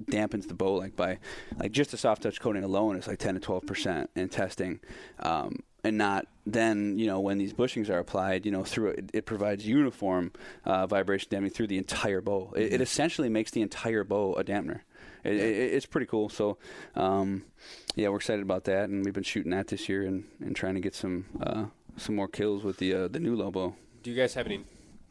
dampens 0.05 0.47
the 0.47 0.55
bow 0.55 0.75
like 0.75 0.95
by 0.95 1.19
like 1.59 1.73
just 1.73 1.91
the 1.91 1.97
soft 1.97 2.23
touch 2.23 2.41
coating 2.41 2.64
alone 2.64 2.97
is 2.97 3.07
like 3.07 3.19
10 3.19 3.35
to 3.35 3.41
12 3.41 3.67
percent 3.67 4.11
in 4.14 4.29
testing. 4.29 4.81
Um, 5.21 5.61
and 5.85 5.97
not 5.97 6.27
then 6.45 6.99
you 6.99 7.07
know 7.07 7.21
when 7.21 7.39
these 7.39 7.53
bushings 7.53 7.89
are 7.89 7.99
applied 7.99 8.45
you 8.45 8.53
know 8.53 8.64
through 8.64 8.89
it, 8.89 9.11
it 9.14 9.27
provides 9.27 9.67
uniform 9.67 10.33
uh, 10.64 10.87
vibration 10.87 11.29
damping 11.31 11.51
through 11.51 11.69
the 11.69 11.79
entire 11.79 12.21
bow. 12.21 12.53
It, 12.57 12.75
it 12.75 12.81
essentially 12.81 13.29
makes 13.29 13.53
the 13.53 13.62
entire 13.62 14.05
bow 14.05 14.35
a 14.35 14.45
dampener. 14.45 14.81
It, 15.25 15.35
it, 15.35 15.75
it's 15.75 15.87
pretty 15.87 16.07
cool. 16.07 16.29
So 16.29 16.59
um, 16.95 17.45
yeah 17.95 18.09
we're 18.09 18.17
excited 18.17 18.43
about 18.43 18.64
that 18.64 18.89
and 18.89 19.05
we've 19.05 19.14
been 19.14 19.23
shooting 19.23 19.53
that 19.53 19.69
this 19.69 19.89
year 19.89 20.03
and, 20.05 20.25
and 20.41 20.55
trying 20.55 20.75
to 20.75 20.81
get 20.81 20.95
some 20.95 21.27
uh, 21.41 21.67
some 21.97 22.17
more 22.17 22.29
kills 22.29 22.64
with 22.64 22.79
the 22.79 22.93
uh, 22.93 23.09
the 23.09 23.21
new 23.21 23.37
lobo. 23.37 23.77
Do 24.03 24.11
you 24.11 24.17
guys 24.17 24.35
have 24.35 24.47
any 24.47 24.64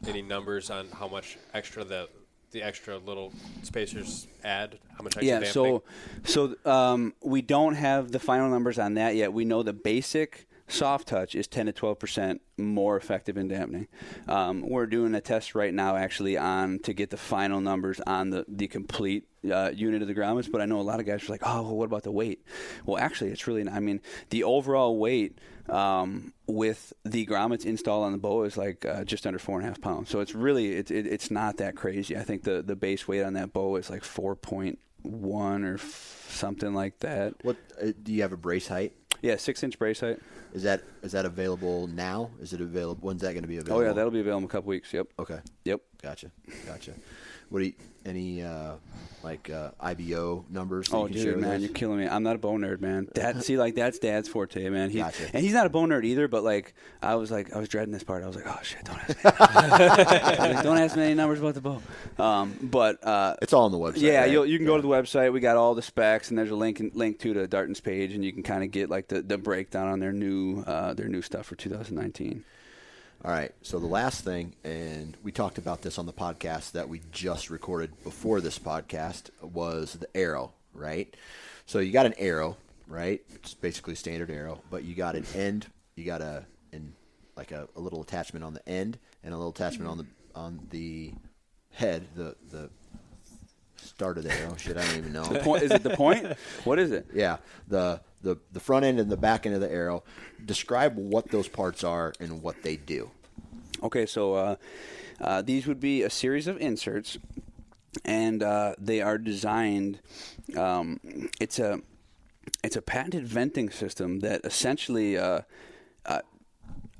any 0.06 0.22
numbers 0.22 0.70
on 0.70 0.88
how 0.90 1.08
much 1.08 1.38
extra 1.54 1.84
the 1.84 2.08
the 2.52 2.62
extra 2.62 2.96
little 2.98 3.32
spacers 3.62 4.26
add? 4.44 4.78
How 4.96 5.02
much 5.02 5.16
extra 5.16 5.40
yeah 5.40 5.44
so 5.44 5.82
so 6.24 6.54
um, 6.64 7.14
we 7.22 7.42
don't 7.42 7.74
have 7.74 8.12
the 8.12 8.18
final 8.18 8.48
numbers 8.48 8.78
on 8.78 8.94
that 8.94 9.16
yet. 9.16 9.32
We 9.32 9.44
know 9.44 9.62
the 9.62 9.72
basic 9.72 10.46
soft 10.68 11.06
touch 11.08 11.34
is 11.34 11.46
10 11.46 11.66
to 11.66 11.72
12 11.72 11.98
percent 11.98 12.42
more 12.56 12.96
effective 12.96 13.36
in 13.36 13.48
dampening. 13.48 13.88
Um, 14.26 14.62
we're 14.62 14.86
doing 14.86 15.14
a 15.14 15.20
test 15.20 15.54
right 15.54 15.72
now 15.72 15.96
actually 15.96 16.36
on 16.36 16.80
to 16.80 16.92
get 16.92 17.10
the 17.10 17.16
final 17.16 17.60
numbers 17.60 18.00
on 18.06 18.30
the, 18.30 18.44
the 18.48 18.66
complete 18.66 19.28
uh, 19.50 19.70
unit 19.72 20.02
of 20.02 20.08
the 20.08 20.14
grommets 20.14 20.50
but 20.50 20.60
i 20.60 20.66
know 20.66 20.80
a 20.80 20.82
lot 20.82 20.98
of 20.98 21.06
guys 21.06 21.28
are 21.28 21.32
like 21.32 21.42
oh 21.44 21.62
well, 21.62 21.76
what 21.76 21.84
about 21.84 22.02
the 22.02 22.10
weight? 22.10 22.44
Well 22.84 22.98
actually 22.98 23.30
it's 23.30 23.46
really 23.46 23.62
not, 23.62 23.74
i 23.74 23.80
mean 23.80 24.00
the 24.30 24.42
overall 24.42 24.98
weight 24.98 25.38
um, 25.70 26.32
with 26.46 26.92
the 27.04 27.26
grommets 27.26 27.64
installed 27.64 28.04
on 28.04 28.12
the 28.12 28.18
bow 28.18 28.44
is 28.44 28.56
like 28.56 28.84
uh, 28.84 29.04
just 29.04 29.26
under 29.26 29.38
four 29.38 29.58
and 29.58 29.64
a 29.64 29.68
half 29.68 29.80
pounds 29.80 30.08
so 30.10 30.20
it's 30.20 30.34
really 30.34 30.72
it, 30.76 30.90
it, 30.90 31.06
it's 31.06 31.30
not 31.30 31.56
that 31.56 31.74
crazy 31.76 32.16
i 32.16 32.22
think 32.22 32.44
the, 32.44 32.62
the 32.62 32.76
base 32.76 33.06
weight 33.08 33.22
on 33.22 33.32
that 33.34 33.52
bow 33.52 33.76
is 33.76 33.90
like 33.90 34.02
4.1 34.02 34.76
or 35.64 35.74
f- 35.74 36.26
something 36.30 36.72
like 36.74 36.98
that 37.00 37.34
What 37.42 37.56
uh, 37.80 37.86
do 38.02 38.12
you 38.12 38.22
have 38.22 38.32
a 38.32 38.36
brace 38.36 38.68
height? 38.68 38.92
yeah 39.22 39.36
six 39.36 39.62
inch 39.62 39.78
brace 39.78 40.00
height 40.00 40.18
Is 40.54 40.62
that 40.62 40.82
is 41.02 41.12
that 41.12 41.24
available 41.24 41.86
now? 41.86 42.30
Is 42.40 42.52
it 42.52 42.60
available? 42.60 43.00
When's 43.06 43.20
that 43.22 43.32
going 43.32 43.42
to 43.42 43.48
be 43.48 43.56
available? 43.58 43.82
Oh 43.82 43.86
yeah, 43.86 43.92
that'll 43.92 44.10
be 44.10 44.20
available 44.20 44.38
in 44.38 44.44
a 44.44 44.48
couple 44.48 44.68
weeks. 44.68 44.92
Yep. 44.92 45.08
Okay. 45.18 45.40
Yep. 45.64 45.80
Gotcha. 46.02 46.30
Gotcha. 46.66 46.92
What 47.48 47.60
do 47.60 47.66
you, 47.66 47.74
any 48.04 48.42
uh, 48.42 48.72
like 49.22 49.50
uh, 49.50 49.70
IBO 49.80 50.44
numbers? 50.50 50.88
Oh, 50.92 51.06
dude, 51.08 51.38
man, 51.38 51.60
you're 51.60 51.70
killing 51.70 51.98
me. 51.98 52.06
I'm 52.08 52.22
not 52.22 52.34
a 52.36 52.38
bone 52.38 52.60
nerd, 52.62 52.80
man. 52.80 53.08
Dad, 53.14 53.42
see, 53.42 53.56
like 53.56 53.74
that's 53.76 53.98
Dad's 54.00 54.28
forte, 54.28 54.68
man. 54.68 54.90
He, 54.90 54.98
Gotcha. 54.98 55.30
And 55.32 55.44
he's 55.44 55.52
not 55.52 55.64
a 55.66 55.70
bone 55.70 55.90
nerd 55.90 56.04
either. 56.04 56.26
But 56.28 56.42
like, 56.44 56.74
I 57.02 57.14
was 57.14 57.30
like, 57.30 57.54
I 57.54 57.58
was 57.60 57.68
dreading 57.68 57.92
this 57.92 58.02
part. 58.04 58.24
I 58.24 58.26
was 58.26 58.34
like, 58.36 58.46
oh 58.48 58.58
shit, 58.62 58.84
don't 58.84 58.98
ask 58.98 59.16
me. 59.24 59.30
Like, 59.30 60.62
don't 60.64 60.78
ask 60.78 60.96
me 60.96 61.04
any 61.04 61.14
numbers 61.14 61.38
about 61.40 61.54
the 61.54 61.60
bow. 61.60 61.82
Um, 62.18 62.56
but 62.62 63.02
uh, 63.04 63.36
It's 63.42 63.52
all 63.52 63.64
on 63.66 63.72
the 63.72 63.78
website. 63.78 64.00
yeah, 64.02 64.20
right? 64.22 64.30
you'll, 64.30 64.46
you 64.46 64.58
can 64.58 64.66
go 64.66 64.72
Yeah. 64.76 64.82
to 64.82 64.88
the 64.88 64.92
website. 64.94 65.32
We 65.32 65.40
got 65.40 65.56
all 65.56 65.74
the 65.74 65.82
specs, 65.82 66.30
and 66.30 66.38
there's 66.38 66.50
a 66.50 66.56
link 66.56 66.82
link 66.94 67.18
to 67.20 67.32
the 67.32 67.46
Darton's 67.46 67.80
page, 67.80 68.12
and 68.12 68.24
you 68.24 68.32
can 68.32 68.42
kind 68.42 68.64
of 68.64 68.70
get 68.72 68.90
like 68.90 69.08
the, 69.08 69.22
the 69.22 69.38
breakdown 69.38 69.88
on 69.88 70.00
their 70.00 70.12
new 70.12 70.62
uh, 70.66 70.94
their 70.94 71.08
new 71.08 71.22
stuff 71.22 71.46
for 71.46 71.54
2019. 71.56 72.44
All 73.26 73.32
right. 73.32 73.52
So 73.62 73.80
the 73.80 73.88
last 73.88 74.22
thing, 74.22 74.54
and 74.62 75.16
we 75.24 75.32
talked 75.32 75.58
about 75.58 75.82
this 75.82 75.98
on 75.98 76.06
the 76.06 76.12
podcast 76.12 76.70
that 76.72 76.88
we 76.88 77.00
just 77.10 77.50
recorded 77.50 77.90
before 78.04 78.40
this 78.40 78.56
podcast, 78.56 79.30
was 79.42 79.94
the 79.94 80.06
arrow, 80.16 80.52
right? 80.72 81.12
So 81.66 81.80
you 81.80 81.90
got 81.90 82.06
an 82.06 82.14
arrow, 82.18 82.56
right? 82.86 83.20
It's 83.34 83.52
basically 83.52 83.96
standard 83.96 84.30
arrow, 84.30 84.60
but 84.70 84.84
you 84.84 84.94
got 84.94 85.16
an 85.16 85.26
end, 85.34 85.66
you 85.96 86.04
got 86.04 86.20
a 86.20 86.44
in 86.70 86.92
like 87.36 87.50
a, 87.50 87.68
a 87.74 87.80
little 87.80 88.00
attachment 88.00 88.44
on 88.44 88.54
the 88.54 88.68
end 88.68 88.96
and 89.24 89.34
a 89.34 89.36
little 89.36 89.50
attachment 89.50 89.90
on 89.90 89.98
the 89.98 90.06
on 90.36 90.60
the 90.70 91.12
head, 91.72 92.06
the 92.14 92.36
the 92.52 92.70
start 93.96 94.18
of 94.18 94.24
the 94.24 94.32
arrow. 94.40 94.54
Shit, 94.56 94.76
I 94.76 94.84
don't 94.84 94.98
even 94.98 95.12
know. 95.14 95.24
Point, 95.40 95.62
is 95.62 95.70
it 95.70 95.82
the 95.82 95.96
point? 95.96 96.26
What 96.64 96.78
is 96.78 96.90
it? 96.90 97.06
Yeah, 97.14 97.38
the 97.66 98.00
the 98.20 98.36
the 98.52 98.60
front 98.60 98.84
end 98.84 99.00
and 99.00 99.10
the 99.10 99.16
back 99.16 99.46
end 99.46 99.54
of 99.54 99.62
the 99.62 99.72
arrow. 99.72 100.04
Describe 100.44 100.96
what 100.96 101.30
those 101.30 101.48
parts 101.48 101.82
are 101.82 102.12
and 102.20 102.42
what 102.42 102.62
they 102.62 102.76
do. 102.76 103.10
Okay, 103.82 104.04
so 104.04 104.34
uh, 104.34 104.56
uh, 105.18 105.40
these 105.40 105.66
would 105.66 105.80
be 105.80 106.02
a 106.02 106.10
series 106.10 106.46
of 106.46 106.58
inserts, 106.58 107.16
and 108.04 108.42
uh, 108.42 108.74
they 108.78 109.00
are 109.00 109.16
designed. 109.16 110.00
Um, 110.54 111.00
it's 111.40 111.58
a 111.58 111.80
it's 112.62 112.76
a 112.76 112.82
patented 112.82 113.26
venting 113.26 113.70
system 113.70 114.20
that 114.20 114.44
essentially 114.44 115.16
uh, 115.16 115.40
uh, 116.04 116.20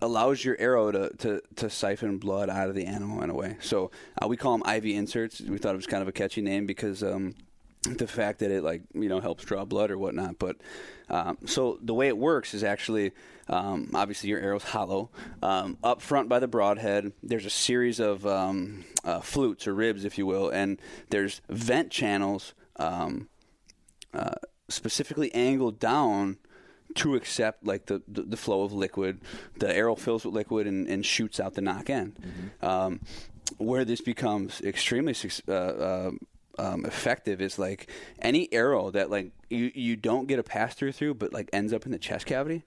allows 0.02 0.44
your 0.44 0.56
arrow 0.58 0.90
to, 0.92 1.10
to, 1.16 1.42
to 1.56 1.70
siphon 1.70 2.18
blood 2.18 2.50
out 2.50 2.68
of 2.68 2.74
the 2.74 2.84
animal 2.84 3.22
in 3.22 3.30
a 3.30 3.34
way. 3.34 3.56
So 3.60 3.90
uh, 4.20 4.28
we 4.28 4.36
call 4.36 4.58
them 4.58 4.74
IV 4.74 4.84
inserts. 4.84 5.40
We 5.40 5.58
thought 5.58 5.74
it 5.74 5.76
was 5.76 5.86
kind 5.86 6.02
of 6.02 6.08
a 6.08 6.12
catchy 6.12 6.42
name 6.42 6.66
because 6.66 7.02
um, 7.02 7.34
the 7.82 8.06
fact 8.06 8.40
that 8.40 8.50
it 8.50 8.62
like 8.62 8.82
you 8.94 9.08
know 9.08 9.20
helps 9.20 9.44
draw 9.44 9.64
blood 9.64 9.90
or 9.90 9.98
whatnot. 9.98 10.38
But 10.38 10.56
um, 11.08 11.38
so 11.46 11.78
the 11.82 11.94
way 11.94 12.08
it 12.08 12.18
works 12.18 12.52
is 12.52 12.64
actually 12.64 13.12
um, 13.48 13.90
obviously 13.94 14.28
your 14.28 14.40
arrow's 14.40 14.64
hollow. 14.64 15.10
Um, 15.42 15.78
up 15.82 16.02
front 16.02 16.28
by 16.28 16.40
the 16.40 16.48
broadhead, 16.48 17.12
there's 17.22 17.46
a 17.46 17.50
series 17.50 18.00
of 18.00 18.26
um, 18.26 18.84
uh, 19.04 19.20
flutes 19.20 19.66
or 19.66 19.74
ribs, 19.74 20.04
if 20.04 20.18
you 20.18 20.26
will, 20.26 20.50
and 20.50 20.80
there's 21.10 21.40
vent 21.48 21.90
channels. 21.90 22.54
Um, 22.78 23.28
uh, 24.12 24.34
specifically 24.68 25.32
angled 25.34 25.78
down 25.78 26.38
to 26.96 27.14
accept 27.14 27.64
like 27.64 27.86
the, 27.86 28.02
the, 28.08 28.22
the 28.22 28.36
flow 28.36 28.62
of 28.62 28.72
liquid. 28.72 29.20
The 29.58 29.74
arrow 29.74 29.94
fills 29.96 30.24
with 30.24 30.34
liquid 30.34 30.66
and, 30.66 30.86
and 30.88 31.04
shoots 31.04 31.40
out 31.40 31.54
the 31.54 31.60
nock 31.60 31.90
end. 31.90 32.18
Um, 32.62 33.00
where 33.58 33.84
this 33.84 34.00
becomes 34.00 34.60
extremely 34.60 35.14
uh, 35.48 35.52
uh, 35.52 36.10
um, 36.58 36.84
effective 36.84 37.40
is 37.40 37.58
like 37.58 37.90
any 38.20 38.52
arrow 38.52 38.90
that 38.90 39.10
like 39.10 39.30
you, 39.50 39.70
you 39.74 39.96
don't 39.96 40.26
get 40.26 40.38
a 40.38 40.42
pass 40.42 40.74
through 40.74 40.92
through, 40.92 41.14
but 41.14 41.32
like 41.32 41.50
ends 41.52 41.72
up 41.72 41.86
in 41.86 41.92
the 41.92 41.98
chest 41.98 42.26
cavity. 42.26 42.64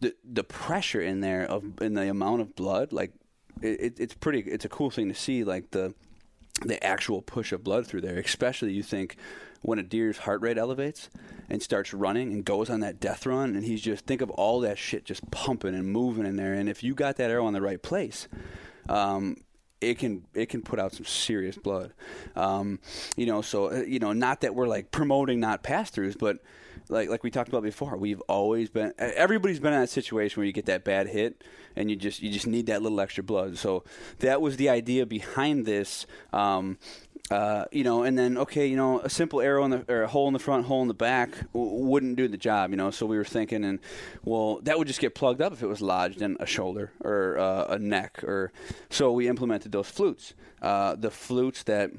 The 0.00 0.14
the 0.24 0.44
pressure 0.44 1.00
in 1.00 1.20
there 1.20 1.44
of 1.44 1.80
in 1.80 1.94
the 1.94 2.08
amount 2.08 2.42
of 2.42 2.54
blood, 2.54 2.92
like 2.92 3.12
it, 3.62 3.98
it's 3.98 4.14
pretty. 4.14 4.40
It's 4.40 4.64
a 4.64 4.68
cool 4.68 4.90
thing 4.90 5.08
to 5.08 5.14
see. 5.14 5.44
Like 5.44 5.70
the 5.70 5.94
the 6.62 6.82
actual 6.84 7.22
push 7.22 7.52
of 7.52 7.62
blood 7.62 7.86
through 7.86 8.00
there, 8.00 8.18
especially 8.18 8.72
you 8.72 8.82
think 8.82 9.16
when 9.62 9.78
a 9.78 9.82
deer's 9.82 10.18
heart 10.18 10.40
rate 10.40 10.58
elevates 10.58 11.10
and 11.48 11.62
starts 11.62 11.92
running 11.92 12.32
and 12.32 12.44
goes 12.44 12.70
on 12.70 12.80
that 12.80 13.00
death 13.00 13.26
run, 13.26 13.54
and 13.54 13.64
he's 13.64 13.80
just 13.80 14.06
think 14.06 14.20
of 14.20 14.30
all 14.30 14.60
that 14.60 14.78
shit 14.78 15.04
just 15.04 15.30
pumping 15.30 15.74
and 15.74 15.86
moving 15.86 16.26
in 16.26 16.36
there. 16.36 16.54
And 16.54 16.68
if 16.68 16.82
you 16.82 16.94
got 16.94 17.16
that 17.16 17.30
arrow 17.30 17.48
in 17.48 17.54
the 17.54 17.62
right 17.62 17.82
place, 17.82 18.28
um, 18.88 19.36
it 19.80 19.98
can 19.98 20.24
it 20.34 20.48
can 20.48 20.62
put 20.62 20.78
out 20.78 20.92
some 20.92 21.04
serious 21.04 21.56
blood. 21.56 21.92
Um, 22.34 22.80
you 23.16 23.26
know, 23.26 23.42
so 23.42 23.70
uh, 23.70 23.82
you 23.82 23.98
know, 23.98 24.12
not 24.12 24.40
that 24.40 24.54
we're 24.54 24.66
like 24.66 24.90
promoting 24.90 25.40
not 25.40 25.62
pass 25.62 25.90
throughs, 25.90 26.18
but 26.18 26.38
like 26.88 27.08
like 27.08 27.22
we 27.22 27.30
talked 27.30 27.48
about 27.48 27.62
before, 27.62 27.96
we've 27.96 28.20
always 28.22 28.70
been 28.70 28.92
everybody's 28.98 29.60
been 29.60 29.72
in 29.72 29.80
that 29.80 29.90
situation 29.90 30.40
where 30.40 30.46
you 30.46 30.52
get 30.52 30.66
that 30.66 30.84
bad 30.84 31.08
hit 31.08 31.44
and 31.76 31.90
you 31.90 31.96
just 31.96 32.22
you 32.22 32.30
just 32.30 32.46
need 32.46 32.66
that 32.66 32.82
little 32.82 33.00
extra 33.00 33.22
blood. 33.22 33.56
So 33.58 33.84
that 34.18 34.40
was 34.40 34.56
the 34.56 34.68
idea 34.68 35.06
behind 35.06 35.66
this. 35.66 36.06
Um, 36.32 36.78
uh, 37.30 37.66
you 37.70 37.84
know, 37.84 38.04
and 38.04 38.18
then 38.18 38.38
okay, 38.38 38.66
you 38.66 38.76
know, 38.76 39.00
a 39.00 39.10
simple 39.10 39.40
arrow 39.40 39.64
in 39.64 39.70
the 39.70 39.84
or 39.88 40.02
a 40.02 40.08
hole 40.08 40.28
in 40.28 40.32
the 40.32 40.38
front, 40.38 40.64
hole 40.64 40.80
in 40.82 40.88
the 40.88 40.94
back 40.94 41.30
w- 41.52 41.84
wouldn't 41.84 42.16
do 42.16 42.26
the 42.26 42.38
job. 42.38 42.70
You 42.70 42.76
know, 42.76 42.90
so 42.90 43.04
we 43.04 43.18
were 43.18 43.24
thinking, 43.24 43.64
and 43.64 43.80
well, 44.24 44.60
that 44.62 44.78
would 44.78 44.86
just 44.86 45.00
get 45.00 45.14
plugged 45.14 45.42
up 45.42 45.52
if 45.52 45.62
it 45.62 45.66
was 45.66 45.82
lodged 45.82 46.22
in 46.22 46.36
a 46.40 46.46
shoulder 46.46 46.92
or 47.00 47.38
uh, 47.38 47.66
a 47.68 47.78
neck, 47.78 48.24
or 48.24 48.52
so 48.88 49.12
we 49.12 49.28
implemented 49.28 49.72
those 49.72 49.88
flutes, 49.90 50.32
uh, 50.62 50.96
the 50.96 51.10
flutes 51.10 51.64
that 51.64 51.90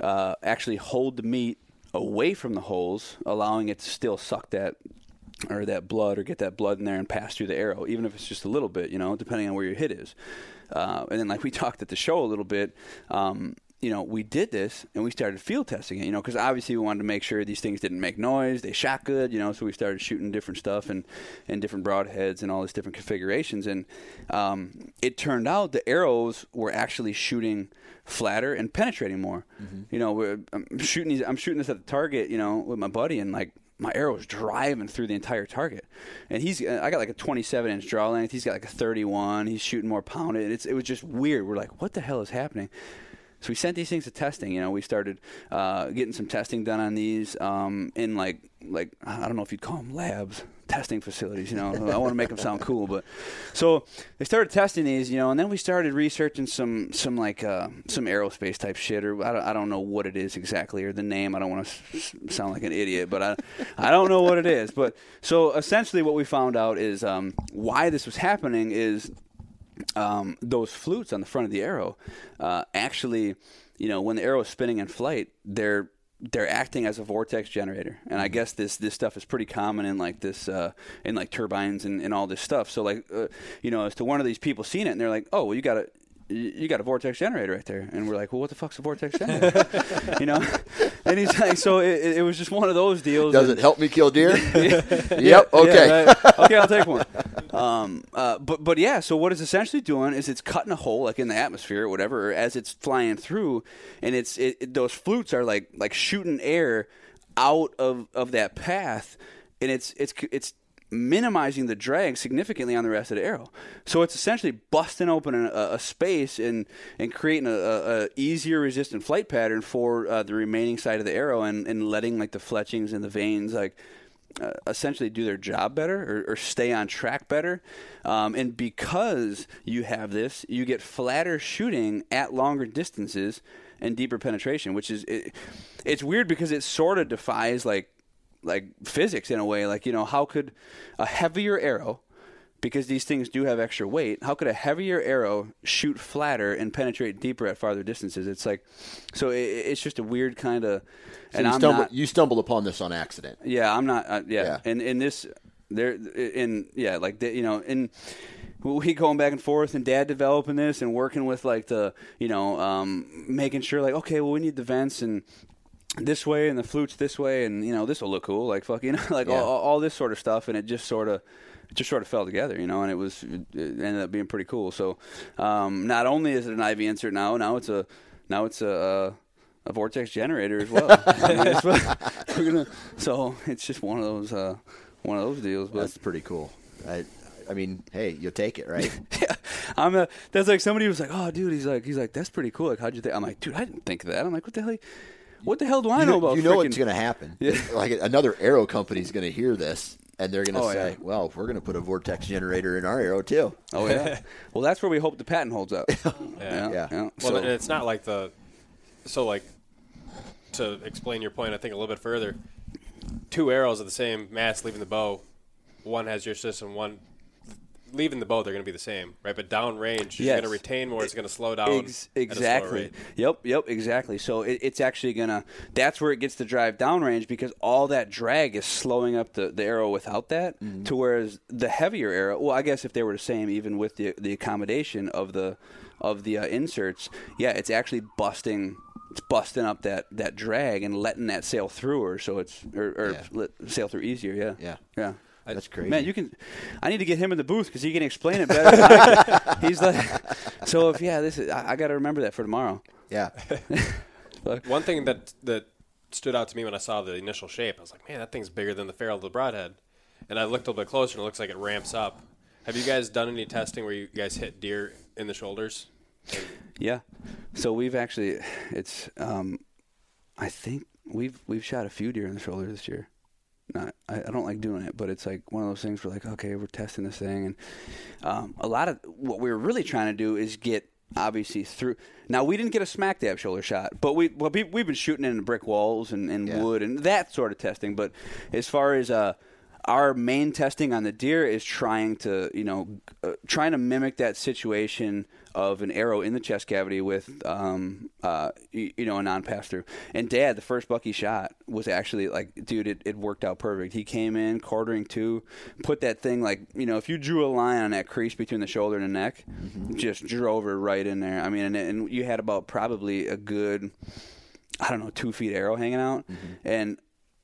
uh, 0.00 0.34
actually 0.42 0.76
hold 0.76 1.16
the 1.16 1.22
meat 1.22 1.58
away 1.94 2.34
from 2.34 2.54
the 2.54 2.62
holes, 2.62 3.18
allowing 3.24 3.68
it 3.68 3.78
to 3.78 3.88
still 3.88 4.16
suck 4.16 4.50
that 4.50 4.76
or 5.50 5.64
that 5.64 5.88
blood 5.88 6.18
or 6.18 6.22
get 6.22 6.38
that 6.38 6.56
blood 6.56 6.78
in 6.78 6.84
there 6.84 6.96
and 6.96 7.08
pass 7.08 7.34
through 7.36 7.46
the 7.46 7.56
arrow, 7.56 7.86
even 7.86 8.04
if 8.04 8.14
it's 8.14 8.26
just 8.26 8.44
a 8.44 8.48
little 8.48 8.68
bit, 8.68 8.90
you 8.90 8.98
know, 8.98 9.16
depending 9.16 9.48
on 9.48 9.54
where 9.54 9.64
your 9.64 9.74
hit 9.74 9.92
is. 9.92 10.14
Uh, 10.70 11.04
and 11.10 11.20
then, 11.20 11.28
like 11.28 11.42
we 11.42 11.50
talked 11.52 11.82
at 11.82 11.88
the 11.88 11.96
show 11.96 12.24
a 12.24 12.26
little 12.26 12.44
bit, 12.44 12.74
um, 13.10 13.54
you 13.82 13.90
know, 13.90 14.02
we 14.02 14.22
did 14.22 14.52
this 14.52 14.86
and 14.94 15.02
we 15.02 15.10
started 15.10 15.40
field 15.40 15.66
testing 15.66 15.98
it, 15.98 16.06
you 16.06 16.12
know, 16.12 16.22
because 16.22 16.36
obviously 16.36 16.76
we 16.76 16.84
wanted 16.84 16.98
to 16.98 17.04
make 17.04 17.24
sure 17.24 17.44
these 17.44 17.60
things 17.60 17.80
didn't 17.80 18.00
make 18.00 18.16
noise, 18.16 18.62
they 18.62 18.72
shot 18.72 19.04
good, 19.04 19.32
you 19.32 19.40
know, 19.40 19.52
so 19.52 19.66
we 19.66 19.72
started 19.72 20.00
shooting 20.00 20.30
different 20.30 20.56
stuff 20.56 20.88
and, 20.88 21.04
and 21.48 21.60
different 21.60 21.84
broadheads 21.84 22.42
and 22.42 22.50
all 22.50 22.62
these 22.62 22.72
different 22.72 22.94
configurations. 22.94 23.66
And 23.66 23.84
um, 24.30 24.92
it 25.02 25.18
turned 25.18 25.48
out 25.48 25.72
the 25.72 25.86
arrows 25.88 26.46
were 26.54 26.72
actually 26.72 27.12
shooting 27.12 27.68
flatter 28.04 28.54
and 28.54 28.72
penetrating 28.72 29.20
more. 29.20 29.44
You 29.90 29.98
know, 29.98 30.12
we're, 30.12 30.38
I'm 30.52 30.78
shooting 30.78 31.10
these, 31.10 31.22
I'm 31.26 31.36
shooting 31.36 31.58
this 31.58 31.68
at 31.68 31.78
the 31.78 31.90
target, 31.90 32.30
you 32.30 32.38
know, 32.38 32.58
with 32.58 32.78
my 32.78 32.88
buddy, 32.88 33.18
and 33.18 33.32
like 33.32 33.52
my 33.78 33.90
arrow 33.96 34.14
was 34.14 34.26
driving 34.26 34.86
through 34.86 35.08
the 35.08 35.14
entire 35.14 35.44
target. 35.44 35.84
And 36.30 36.40
he's, 36.40 36.64
I 36.64 36.88
got 36.90 36.98
like 36.98 37.08
a 37.08 37.14
27 37.14 37.68
inch 37.68 37.88
draw 37.88 38.10
length. 38.10 38.30
He's 38.30 38.44
got 38.44 38.52
like 38.52 38.64
a 38.64 38.68
31. 38.68 39.48
He's 39.48 39.60
shooting 39.60 39.88
more 39.88 40.02
pounded. 40.02 40.52
It's, 40.52 40.66
it 40.66 40.74
was 40.74 40.84
just 40.84 41.02
weird. 41.02 41.46
We're 41.46 41.56
like, 41.56 41.82
what 41.82 41.94
the 41.94 42.00
hell 42.00 42.20
is 42.20 42.30
happening? 42.30 42.70
So 43.42 43.48
we 43.50 43.54
sent 43.54 43.76
these 43.76 43.88
things 43.88 44.04
to 44.04 44.10
testing. 44.10 44.52
You 44.52 44.60
know, 44.62 44.70
we 44.70 44.80
started 44.80 45.18
uh, 45.50 45.88
getting 45.88 46.12
some 46.14 46.26
testing 46.26 46.64
done 46.64 46.80
on 46.80 46.94
these 46.94 47.38
um, 47.40 47.92
in 47.94 48.16
like 48.16 48.38
like 48.64 48.90
I 49.04 49.26
don't 49.26 49.36
know 49.36 49.42
if 49.42 49.52
you'd 49.52 49.60
call 49.60 49.76
them 49.78 49.94
labs 49.94 50.44
testing 50.68 51.02
facilities. 51.02 51.50
You 51.50 51.58
know, 51.58 51.74
I 51.90 51.96
want 51.98 52.12
to 52.12 52.14
make 52.14 52.28
them 52.30 52.38
sound 52.38 52.60
cool, 52.62 52.86
but 52.86 53.04
so 53.52 53.84
they 54.16 54.24
started 54.24 54.50
testing 54.50 54.84
these, 54.86 55.10
you 55.10 55.18
know, 55.18 55.30
and 55.30 55.38
then 55.38 55.50
we 55.50 55.56
started 55.58 55.92
researching 55.92 56.46
some 56.46 56.92
some 56.92 57.16
like 57.16 57.44
uh, 57.44 57.68
some 57.88 58.06
aerospace 58.06 58.56
type 58.56 58.76
shit, 58.76 59.04
or 59.04 59.22
I 59.24 59.32
don't, 59.32 59.42
I 59.42 59.52
don't 59.52 59.68
know 59.68 59.80
what 59.80 60.06
it 60.06 60.16
is 60.16 60.36
exactly, 60.36 60.84
or 60.84 60.92
the 60.92 61.02
name. 61.02 61.34
I 61.34 61.40
don't 61.40 61.50
want 61.50 61.66
to 61.66 61.96
s- 61.98 62.14
sound 62.30 62.52
like 62.54 62.62
an 62.62 62.72
idiot, 62.72 63.10
but 63.10 63.22
I 63.22 63.36
I 63.76 63.90
don't 63.90 64.08
know 64.08 64.22
what 64.22 64.38
it 64.38 64.46
is. 64.46 64.70
But 64.70 64.96
so 65.20 65.52
essentially, 65.52 66.00
what 66.02 66.14
we 66.14 66.24
found 66.24 66.56
out 66.56 66.78
is 66.78 67.02
um, 67.04 67.34
why 67.52 67.90
this 67.90 68.06
was 68.06 68.16
happening 68.16 68.70
is 68.70 69.10
um, 69.96 70.36
those 70.40 70.72
flutes 70.72 71.12
on 71.12 71.20
the 71.20 71.26
front 71.26 71.44
of 71.44 71.50
the 71.50 71.62
arrow 71.62 71.96
uh, 72.40 72.64
actually, 72.74 73.34
you 73.78 73.88
know, 73.88 74.00
when 74.00 74.16
the 74.16 74.22
arrow 74.22 74.40
is 74.40 74.48
spinning 74.48 74.78
in 74.78 74.86
flight, 74.86 75.28
they're 75.44 75.90
they're 76.30 76.48
acting 76.48 76.86
as 76.86 77.00
a 77.00 77.04
vortex 77.04 77.48
generator, 77.48 77.98
and 78.06 78.20
I 78.20 78.28
guess 78.28 78.52
this 78.52 78.76
this 78.76 78.94
stuff 78.94 79.16
is 79.16 79.24
pretty 79.24 79.46
common 79.46 79.86
in 79.86 79.98
like 79.98 80.20
this 80.20 80.48
uh, 80.48 80.72
in 81.04 81.16
like 81.16 81.30
turbines 81.30 81.84
and, 81.84 82.00
and 82.00 82.14
all 82.14 82.28
this 82.28 82.40
stuff. 82.40 82.70
So 82.70 82.82
like, 82.82 83.04
uh, 83.12 83.26
you 83.60 83.72
know, 83.72 83.86
as 83.86 83.96
to 83.96 84.04
one 84.04 84.20
of 84.20 84.26
these 84.26 84.38
people 84.38 84.62
seeing 84.62 84.86
it, 84.86 84.90
and 84.90 85.00
they're 85.00 85.10
like, 85.10 85.26
"Oh, 85.32 85.44
well, 85.44 85.54
you 85.54 85.62
got 85.62 85.78
a 85.78 85.88
you 86.28 86.68
got 86.68 86.80
a 86.80 86.82
vortex 86.82 87.18
generator 87.18 87.52
right 87.54 87.64
there," 87.64 87.88
and 87.92 88.08
we're 88.08 88.16
like, 88.16 88.32
"Well, 88.32 88.40
what 88.40 88.48
the 88.50 88.56
fuck's 88.56 88.78
a 88.78 88.82
vortex 88.82 89.18
generator?" 89.18 89.66
you 90.20 90.26
know, 90.26 90.42
and 91.04 91.18
he's 91.18 91.38
like, 91.38 91.58
"So 91.58 91.78
it, 91.80 92.16
it 92.18 92.22
was 92.22 92.38
just 92.38 92.50
one 92.50 92.68
of 92.68 92.74
those 92.74 93.02
deals." 93.02 93.32
Does 93.32 93.48
and- 93.48 93.58
it 93.58 93.60
help 93.60 93.78
me 93.78 93.88
kill 93.88 94.10
deer? 94.10 94.36
yeah, 94.54 94.82
yep. 95.18 95.52
Okay. 95.52 95.86
yeah, 95.88 96.02
right. 96.04 96.38
okay, 96.40 96.56
I'll 96.56 96.68
take 96.68 96.86
one. 96.86 97.04
Um, 97.50 98.04
uh, 98.14 98.38
but 98.38 98.62
but 98.64 98.78
yeah, 98.78 99.00
so 99.00 99.16
what 99.16 99.32
it's 99.32 99.40
essentially 99.40 99.80
doing 99.82 100.14
is 100.14 100.28
it's 100.28 100.40
cutting 100.40 100.72
a 100.72 100.76
hole 100.76 101.04
like 101.04 101.18
in 101.18 101.28
the 101.28 101.36
atmosphere 101.36 101.84
or 101.84 101.88
whatever 101.88 102.32
as 102.32 102.56
it's 102.56 102.72
flying 102.72 103.16
through, 103.16 103.62
and 104.00 104.14
it's 104.14 104.38
it, 104.38 104.56
it- 104.60 104.74
those 104.74 104.92
flutes 104.92 105.34
are 105.34 105.44
like 105.44 105.68
like 105.76 105.92
shooting 105.92 106.40
air 106.40 106.88
out 107.36 107.74
of, 107.78 108.08
of 108.14 108.32
that 108.32 108.54
path, 108.54 109.16
and 109.60 109.70
it's 109.70 109.92
it's 109.96 110.12
it's 110.30 110.54
minimizing 110.92 111.66
the 111.66 111.74
drag 111.74 112.16
significantly 112.16 112.76
on 112.76 112.84
the 112.84 112.90
rest 112.90 113.10
of 113.10 113.16
the 113.16 113.24
arrow. 113.24 113.50
So 113.86 114.02
it's 114.02 114.14
essentially 114.14 114.52
busting 114.70 115.08
open 115.08 115.34
a, 115.34 115.48
a 115.72 115.78
space 115.78 116.38
and 116.38 116.66
and 116.98 117.12
creating 117.12 117.46
a, 117.46 117.50
a, 117.52 118.08
easier 118.16 118.60
resistant 118.60 119.02
flight 119.02 119.28
pattern 119.28 119.62
for 119.62 120.06
uh, 120.06 120.22
the 120.22 120.34
remaining 120.34 120.78
side 120.78 121.00
of 121.00 121.06
the 121.06 121.12
arrow 121.12 121.42
and, 121.42 121.66
and 121.66 121.88
letting 121.88 122.18
like 122.18 122.32
the 122.32 122.38
fletchings 122.38 122.92
and 122.92 123.02
the 123.02 123.08
vanes 123.08 123.54
like 123.54 123.76
uh, 124.40 124.52
essentially 124.66 125.10
do 125.10 125.24
their 125.24 125.36
job 125.36 125.74
better 125.74 126.24
or, 126.26 126.32
or 126.32 126.36
stay 126.36 126.72
on 126.72 126.86
track 126.86 127.28
better. 127.28 127.62
Um, 128.04 128.34
and 128.34 128.56
because 128.56 129.46
you 129.64 129.84
have 129.84 130.10
this, 130.10 130.46
you 130.48 130.64
get 130.64 130.82
flatter 130.82 131.38
shooting 131.38 132.04
at 132.10 132.32
longer 132.32 132.66
distances 132.66 133.42
and 133.80 133.96
deeper 133.96 134.18
penetration, 134.18 134.74
which 134.74 134.90
is 134.90 135.04
it, 135.04 135.34
it's 135.84 136.02
weird 136.02 136.28
because 136.28 136.52
it 136.52 136.62
sort 136.62 136.98
of 136.98 137.08
defies 137.08 137.64
like 137.66 137.90
like 138.42 138.66
physics 138.84 139.30
in 139.30 139.38
a 139.38 139.44
way. 139.44 139.66
Like 139.66 139.86
you 139.86 139.92
know, 139.92 140.04
how 140.04 140.24
could 140.24 140.52
a 140.98 141.06
heavier 141.06 141.58
arrow 141.58 142.00
because 142.62 142.86
these 142.86 143.04
things 143.04 143.28
do 143.28 143.44
have 143.44 143.60
extra 143.60 143.86
weight. 143.86 144.22
How 144.22 144.34
could 144.34 144.48
a 144.48 144.52
heavier 144.52 145.02
arrow 145.02 145.48
shoot 145.64 145.98
flatter 145.98 146.54
and 146.54 146.72
penetrate 146.72 147.20
deeper 147.20 147.46
at 147.46 147.58
farther 147.58 147.82
distances? 147.82 148.26
It's 148.26 148.46
like, 148.46 148.64
so 149.12 149.30
it, 149.30 149.36
it's 149.40 149.82
just 149.82 149.98
a 149.98 150.02
weird 150.02 150.36
kind 150.36 150.64
of. 150.64 150.80
So 151.32 151.38
and 151.38 151.46
you, 151.46 151.52
I'm 151.52 151.60
stumble, 151.60 151.82
not. 151.82 151.92
you 151.92 152.06
stumbled 152.06 152.38
upon 152.38 152.64
this 152.64 152.80
on 152.80 152.92
accident. 152.92 153.40
Yeah, 153.44 153.76
I'm 153.76 153.84
not. 153.84 154.06
Uh, 154.08 154.22
yeah. 154.26 154.44
Yeah. 154.44 154.58
and 154.64 154.80
in 154.80 154.98
this, 154.98 155.26
there, 155.70 155.92
in 155.92 156.68
yeah, 156.74 156.98
like 156.98 157.18
the, 157.18 157.34
you 157.34 157.42
know, 157.42 157.58
in 157.58 157.90
we 158.62 158.94
going 158.94 159.16
back 159.16 159.32
and 159.32 159.42
forth, 159.42 159.74
and 159.74 159.84
Dad 159.84 160.06
developing 160.06 160.54
this 160.54 160.82
and 160.82 160.94
working 160.94 161.24
with 161.26 161.44
like 161.44 161.66
the, 161.66 161.94
you 162.20 162.28
know, 162.28 162.60
um, 162.60 163.24
making 163.26 163.62
sure 163.62 163.82
like, 163.82 163.94
okay, 163.94 164.20
well, 164.20 164.30
we 164.30 164.40
need 164.40 164.54
the 164.54 164.62
vents 164.62 165.02
and 165.02 165.22
this 165.96 166.26
way 166.26 166.48
and 166.48 166.58
the 166.58 166.62
flutes 166.62 166.96
this 166.96 167.18
way, 167.18 167.44
and 167.44 167.64
you 167.64 167.74
know, 167.74 167.84
this 167.86 168.00
will 168.00 168.10
look 168.10 168.22
cool, 168.24 168.46
like 168.46 168.64
fuck, 168.64 168.82
you 168.82 168.92
know, 168.92 169.02
like 169.10 169.28
Yeah. 169.28 169.40
all, 169.42 169.58
all 169.60 169.80
this 169.80 169.94
sort 169.94 170.12
of 170.12 170.18
stuff, 170.18 170.48
and 170.48 170.56
it 170.56 170.66
just 170.66 170.86
sort 170.86 171.08
of. 171.08 171.22
Just 171.74 171.88
sort 171.88 172.02
of 172.02 172.08
fell 172.08 172.26
together, 172.26 172.60
you 172.60 172.66
know, 172.66 172.82
and 172.82 172.92
it 172.92 172.96
was 172.96 173.22
it 173.22 173.46
ended 173.54 173.96
up 174.02 174.10
being 174.10 174.26
pretty 174.26 174.44
cool. 174.44 174.70
So, 174.72 174.98
um, 175.38 175.86
not 175.86 176.04
only 176.06 176.32
is 176.32 176.46
it 176.46 176.52
an 176.52 176.60
IV 176.60 176.80
insert 176.80 177.14
now, 177.14 177.38
now 177.38 177.56
it's 177.56 177.70
a 177.70 177.86
now 178.28 178.44
it's 178.44 178.60
a, 178.60 179.14
a, 179.64 179.70
a 179.70 179.72
vortex 179.72 180.10
generator 180.10 180.60
as 180.60 180.68
well. 180.68 180.88
I 181.06 181.28
mean, 181.34 181.54
we're 182.36 182.44
gonna, 182.52 182.66
so 182.98 183.36
it's 183.46 183.66
just 183.66 183.80
one 183.82 183.96
of 183.96 184.04
those 184.04 184.34
uh, 184.34 184.56
one 185.02 185.16
of 185.16 185.24
those 185.24 185.40
deals. 185.40 185.70
But 185.70 185.80
That's 185.80 185.96
pretty 185.96 186.20
cool. 186.20 186.52
I, 186.86 187.06
I 187.48 187.54
mean, 187.54 187.82
hey, 187.90 188.10
you'll 188.20 188.32
take 188.32 188.58
it, 188.58 188.68
right? 188.68 188.92
yeah, 189.22 189.34
I'm 189.74 189.94
a, 189.94 190.08
that's 190.30 190.48
like 190.48 190.60
somebody 190.60 190.88
was 190.88 191.00
like, 191.00 191.10
oh, 191.10 191.30
dude, 191.30 191.54
he's 191.54 191.64
like, 191.64 191.86
he's 191.86 191.96
like, 191.96 192.12
that's 192.12 192.28
pretty 192.28 192.50
cool. 192.50 192.68
Like, 192.68 192.80
how'd 192.80 192.94
you 192.94 193.00
think? 193.00 193.14
I'm 193.14 193.22
like, 193.22 193.40
dude, 193.40 193.54
I 193.54 193.64
didn't 193.64 193.86
think 193.86 194.04
of 194.04 194.10
that. 194.10 194.26
I'm 194.26 194.32
like, 194.32 194.44
what 194.46 194.52
the 194.52 194.60
hell? 194.60 194.76
What 195.44 195.58
the 195.58 195.66
hell 195.66 195.82
do 195.82 195.90
I 195.90 196.00
you 196.00 196.06
know, 196.06 196.12
know, 196.12 196.18
about? 196.26 196.36
you 196.36 196.42
know 196.42 196.52
frickin- 196.52 196.56
what's 196.56 196.76
going 196.78 196.88
to 196.88 196.94
happen. 196.94 197.36
Yeah. 197.40 197.58
Like 197.72 197.92
another 198.00 198.36
arrow 198.40 198.66
company's 198.66 199.10
going 199.12 199.24
to 199.24 199.30
hear 199.32 199.56
this, 199.56 199.98
and 200.18 200.32
they're 200.32 200.44
going 200.44 200.54
to 200.54 200.60
Oh, 200.62 200.72
say, 200.72 200.90
yeah. 200.92 200.96
"Well, 201.00 201.32
we're 201.34 201.46
going 201.46 201.56
to 201.56 201.60
put 201.62 201.74
a 201.76 201.80
vortex 201.80 202.26
generator 202.26 202.78
in 202.78 202.84
our 202.84 203.00
arrow 203.00 203.22
too." 203.22 203.54
Oh 203.72 203.86
yeah. 203.86 204.20
well, 204.54 204.62
that's 204.62 204.82
where 204.82 204.90
we 204.90 204.98
hope 204.98 205.18
the 205.18 205.24
patent 205.24 205.52
holds 205.52 205.72
up. 205.72 205.86
Yeah. 206.40 206.70
Yeah. 206.70 206.88
Well, 206.90 207.10
So- 207.18 207.36
and 207.36 207.46
it's 207.46 207.68
not 207.68 207.84
like 207.84 208.04
the 208.04 208.30
so 209.04 209.24
like 209.26 209.42
to 210.52 210.74
explain 210.84 211.22
your 211.22 211.30
point. 211.30 211.54
I 211.54 211.56
think 211.56 211.72
a 211.74 211.76
little 211.76 211.92
bit 211.94 212.02
further. 212.02 212.36
Two 213.30 213.50
arrows 213.50 213.80
of 213.80 213.86
the 213.86 213.92
same 213.92 214.28
mass 214.30 214.64
leaving 214.64 214.80
the 214.80 214.86
bow. 214.86 215.20
One 215.82 216.06
has 216.06 216.24
your 216.26 216.34
system. 216.34 216.74
One 216.74 216.98
leaving 217.92 218.20
the 218.20 218.26
bow. 218.26 218.42
They're 218.42 218.52
going 218.52 218.64
to 218.64 218.68
be 218.68 218.72
the 218.72 218.78
same, 218.78 219.14
right? 219.22 219.34
But 219.36 219.48
down 219.48 219.78
range, 219.78 220.18
you're 220.18 220.34
going 220.34 220.42
to 220.44 220.48
retain 220.48 220.88
more. 220.88 221.04
It's 221.04 221.14
going 221.14 221.26
to 221.26 221.32
slow 221.32 221.54
down. 221.54 221.70
Ex- 221.70 222.08
at 222.14 222.20
a 222.20 222.22
exactly. 222.22 222.80
rate. 222.82 222.94
Yep. 223.16 223.40
Yep. 223.44 223.64
Exactly. 223.68 224.18
So 224.18 224.42
it, 224.42 224.58
it's 224.62 224.80
actually 224.80 225.12
gonna. 225.14 225.44
That's 225.74 226.00
where 226.00 226.12
it 226.12 226.18
gets 226.18 226.36
to 226.36 226.44
drive 226.44 226.78
downrange 226.78 227.28
because 227.28 227.52
all 227.60 227.88
that 227.88 228.10
drag 228.10 228.56
is 228.56 228.64
slowing 228.64 229.16
up 229.16 229.34
the, 229.34 229.48
the 229.48 229.64
arrow 229.64 229.90
without 229.90 230.28
that. 230.30 230.60
Mm-hmm. 230.60 230.84
To 230.84 230.96
whereas 230.96 231.40
the 231.48 231.68
heavier 231.68 232.10
arrow. 232.10 232.40
Well, 232.40 232.56
I 232.56 232.62
guess 232.62 232.84
if 232.84 232.92
they 232.92 233.02
were 233.02 233.12
the 233.12 233.18
same, 233.18 233.48
even 233.50 233.78
with 233.78 233.96
the 233.96 234.14
the 234.18 234.32
accommodation 234.32 235.08
of 235.10 235.32
the 235.32 235.56
of 236.00 236.24
the 236.24 236.38
uh, 236.38 236.46
inserts, 236.46 237.08
yeah, 237.38 237.50
it's 237.50 237.70
actually 237.70 238.02
busting. 238.16 238.76
It's 239.10 239.20
busting 239.28 239.66
up 239.66 239.82
that, 239.82 240.06
that 240.12 240.36
drag 240.36 240.82
and 240.82 240.96
letting 240.96 241.26
that 241.26 241.44
sail 241.44 241.68
through 241.68 242.02
her, 242.02 242.18
so 242.18 242.38
it's 242.38 242.64
or, 242.74 242.94
or 242.96 243.10
Yeah. 243.12 243.22
let, 243.32 243.50
sail 243.66 243.86
through 243.86 244.00
easier. 244.00 244.32
Yeah. 244.32 244.54
Yeah. 244.58 244.76
Yeah. 244.96 245.12
That's 245.44 245.68
crazy. 245.68 245.90
Man, 245.90 246.04
you 246.04 246.12
can. 246.12 246.32
I 246.82 246.88
need 246.88 246.98
to 246.98 247.04
get 247.04 247.18
him 247.18 247.32
in 247.32 247.38
the 247.38 247.44
booth 247.44 247.66
because 247.66 247.82
he 247.82 247.92
can 247.92 248.02
explain 248.02 248.40
it 248.40 248.48
better. 248.48 248.76
Than 248.76 249.60
He's 249.68 249.82
like, 249.82 249.96
so 250.66 250.90
if 250.90 251.00
yeah, 251.00 251.20
this 251.20 251.38
is. 251.38 251.50
I, 251.50 251.72
I 251.72 251.76
got 251.76 251.88
to 251.88 251.94
remember 251.94 252.20
that 252.22 252.34
for 252.34 252.42
tomorrow. 252.42 252.82
yeah, 253.10 253.30
One 254.66 254.82
thing 254.82 255.04
that 255.04 255.32
that 255.42 255.66
stood 256.10 256.34
out 256.36 256.48
to 256.48 256.56
me 256.56 256.64
when 256.64 256.74
I 256.74 256.78
saw 256.78 257.02
the 257.02 257.14
initial 257.14 257.48
shape, 257.48 257.76
I 257.78 257.80
was 257.80 257.92
like, 257.92 258.08
man, 258.08 258.18
that 258.18 258.32
thing's 258.32 258.50
bigger 258.50 258.74
than 258.74 258.86
the 258.86 258.92
ferrule 258.92 259.16
of 259.16 259.22
the 259.22 259.30
broadhead. 259.30 259.74
And 260.28 260.38
I 260.38 260.44
looked 260.44 260.66
a 260.66 260.70
little 260.70 260.84
bit 260.84 260.88
closer, 260.88 261.16
and 261.16 261.22
it 261.22 261.24
looks 261.24 261.40
like 261.40 261.50
it 261.50 261.56
ramps 261.56 261.94
up. 261.94 262.20
Have 262.64 262.76
you 262.76 262.84
guys 262.84 263.08
done 263.08 263.28
any 263.28 263.44
testing 263.44 263.84
where 263.84 263.92
you 263.92 264.06
guys 264.14 264.36
hit 264.36 264.60
deer 264.60 264.92
in 265.16 265.26
the 265.26 265.34
shoulders? 265.34 265.86
Yeah. 266.78 267.00
So 267.54 267.72
we've 267.72 267.94
actually, 267.94 268.38
it's. 268.70 269.10
Um, 269.16 269.58
I 270.38 270.48
think 270.48 270.86
we've 271.04 271.40
we've 271.46 271.64
shot 271.64 271.86
a 271.86 271.90
few 271.90 272.12
deer 272.12 272.26
in 272.26 272.34
the 272.34 272.40
shoulder 272.40 272.66
this 272.66 272.86
year. 272.88 273.08
Not, 273.74 273.94
I, 274.08 274.20
I 274.20 274.30
don't 274.30 274.44
like 274.44 274.60
doing 274.60 274.82
it, 274.82 274.96
but 274.96 275.08
it's 275.10 275.26
like 275.26 275.50
one 275.50 275.62
of 275.64 275.68
those 275.70 275.82
things 275.82 276.04
where 276.04 276.12
like, 276.12 276.26
okay, 276.26 276.54
we're 276.56 276.66
testing 276.66 277.04
this 277.04 277.16
thing, 277.18 277.46
and 277.46 277.56
um, 278.22 278.54
a 278.60 278.66
lot 278.68 278.88
of 278.88 278.98
what 279.04 279.40
we 279.40 279.50
were 279.50 279.58
really 279.58 279.82
trying 279.82 280.06
to 280.08 280.12
do 280.12 280.36
is 280.36 280.56
get 280.56 280.88
obviously 281.16 281.64
through. 281.64 281.96
Now 282.28 282.44
we 282.44 282.56
didn't 282.56 282.72
get 282.72 282.82
a 282.82 282.86
smack 282.86 283.20
dab 283.20 283.38
shoulder 283.38 283.62
shot, 283.62 284.00
but 284.00 284.14
we 284.14 284.28
well, 284.28 284.50
we, 284.50 284.62
we've 284.62 284.86
been 284.86 284.94
shooting 284.94 285.24
in 285.24 285.40
brick 285.42 285.66
walls 285.66 286.12
and, 286.12 286.30
and 286.30 286.48
Yeah. 286.48 286.62
wood 286.62 286.82
and 286.82 286.98
that 287.00 287.32
sort 287.32 287.52
of 287.52 287.58
testing. 287.58 287.94
But 287.94 288.12
as 288.52 288.68
far 288.68 288.94
as 288.94 289.10
uh, 289.10 289.34
our 289.84 290.14
main 290.14 290.52
testing 290.52 290.92
on 290.92 291.02
the 291.02 291.12
deer 291.12 291.46
is 291.46 291.64
trying 291.64 292.16
to 292.16 292.50
you 292.54 292.64
know 292.64 293.00
uh, 293.22 293.32
trying 293.46 293.72
to 293.72 293.78
mimic 293.78 294.16
that 294.18 294.36
situation 294.36 295.26
of 295.54 295.82
an 295.82 295.90
arrow 295.90 296.20
in 296.20 296.32
the 296.32 296.40
chest 296.40 296.66
cavity 296.66 297.00
with 297.00 297.44
um 297.46 298.10
uh 298.22 298.50
you, 298.70 298.92
you 298.96 299.04
know 299.04 299.18
a 299.18 299.22
non 299.22 299.42
pass 299.42 299.68
through 299.68 299.84
and 300.14 300.28
dad 300.28 300.56
the 300.56 300.62
first 300.62 300.88
buck 300.88 301.04
he 301.04 301.12
shot 301.12 301.54
was 301.66 301.88
actually 301.88 302.28
like 302.28 302.50
dude 302.64 302.86
it, 302.86 303.02
it 303.04 303.16
worked 303.16 303.44
out 303.44 303.58
perfect. 303.58 303.92
He 303.92 304.04
came 304.04 304.36
in 304.36 304.60
quartering 304.60 305.04
to 305.06 305.42
put 305.82 306.00
that 306.00 306.20
thing 306.20 306.42
like 306.42 306.60
you 306.74 306.86
know 306.86 306.96
if 306.96 307.08
you 307.08 307.18
drew 307.18 307.44
a 307.44 307.48
line 307.48 307.82
on 307.82 307.90
that 307.92 308.06
crease 308.06 308.34
between 308.34 308.60
the 308.60 308.66
shoulder 308.66 308.96
and 308.96 309.04
the 309.04 309.08
neck 309.08 309.44
just 309.94 310.26
drove 310.26 310.64
her 310.64 310.78
right 310.78 311.06
in 311.06 311.20
there. 311.20 311.42
I 311.42 311.48
mean 311.48 311.64
and, 311.64 311.76
and 311.76 312.10
you 312.10 312.24
had 312.24 312.40
about 312.40 312.66
probably 312.66 313.28
a 313.28 313.36
good 313.36 313.90
I 314.80 314.90
don't 314.90 315.00
know, 315.00 315.10
two 315.10 315.32
feet 315.32 315.52
arrow 315.52 315.76
hanging 315.76 316.00
out, 316.00 316.24
and 316.64 316.98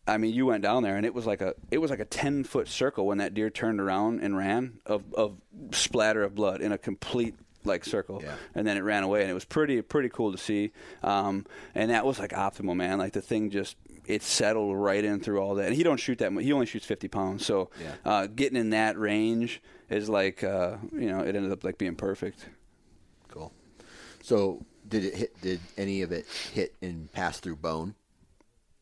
I 0.09 0.16
mean, 0.16 0.34
you 0.34 0.46
went 0.46 0.62
down 0.62 0.82
there, 0.82 0.96
and 0.96 1.04
it 1.04 1.12
was 1.14 1.26
like 1.26 1.42
a 1.42 1.54
it 1.70 1.78
was 1.78 1.90
like 1.90 2.00
a 2.00 2.04
ten 2.04 2.42
foot 2.42 2.66
circle 2.66 3.06
when 3.06 3.18
that 3.18 3.34
deer 3.34 3.50
turned 3.50 3.80
around 3.80 4.20
and 4.20 4.36
ran 4.36 4.80
of 4.86 5.04
of 5.14 5.40
splatter 5.70 6.22
of 6.22 6.34
blood 6.34 6.61
in 6.61 6.72
a 6.72 6.78
complete 6.78 7.34
like 7.68 7.84
circle, 7.84 8.20
Yeah. 8.24 8.34
and 8.54 8.66
then 8.66 8.76
it 8.76 8.80
ran 8.80 9.02
away, 9.04 9.20
and 9.22 9.30
it 9.30 9.34
was 9.34 9.44
pretty 9.44 9.80
pretty 9.82 10.08
cool 10.08 10.32
to 10.32 10.38
see, 10.38 10.72
um, 11.04 11.46
and 11.74 11.90
that 11.90 12.04
was 12.04 12.18
like 12.18 12.30
optimal, 12.32 12.74
man. 12.74 12.98
Like 12.98 13.12
the 13.12 13.22
thing 13.22 13.50
just 13.50 13.76
it 14.06 14.22
settled 14.22 14.76
right 14.76 15.04
in 15.04 15.20
through 15.20 15.38
all 15.40 15.54
that, 15.56 15.66
and 15.66 15.74
he 15.76 15.82
don't 15.82 15.98
shoot 16.00 16.18
that 16.18 16.32
much. 16.32 16.42
He 16.44 16.52
only 16.52 16.66
shoots 16.66 16.86
fifty 16.86 17.08
pounds, 17.08 17.46
so 17.46 17.70
Yeah. 17.80 17.94
uh, 18.04 18.26
getting 18.26 18.56
in 18.58 18.70
that 18.70 18.98
range 18.98 19.60
is 19.90 20.08
like 20.08 20.42
uh, 20.42 20.78
you 20.92 21.08
know 21.08 21.20
it 21.20 21.36
ended 21.36 21.52
up 21.52 21.62
like 21.62 21.78
being 21.78 21.94
perfect. 21.94 22.46
cool. 23.28 23.52
So, 24.22 24.64
did 24.88 25.04
it 25.04 25.14
hit? 25.14 25.40
Did 25.42 25.60
any 25.76 26.02
of 26.02 26.10
it 26.12 26.26
hit 26.52 26.74
and 26.82 27.10
pass 27.12 27.38
through 27.40 27.56
bone? 27.56 27.94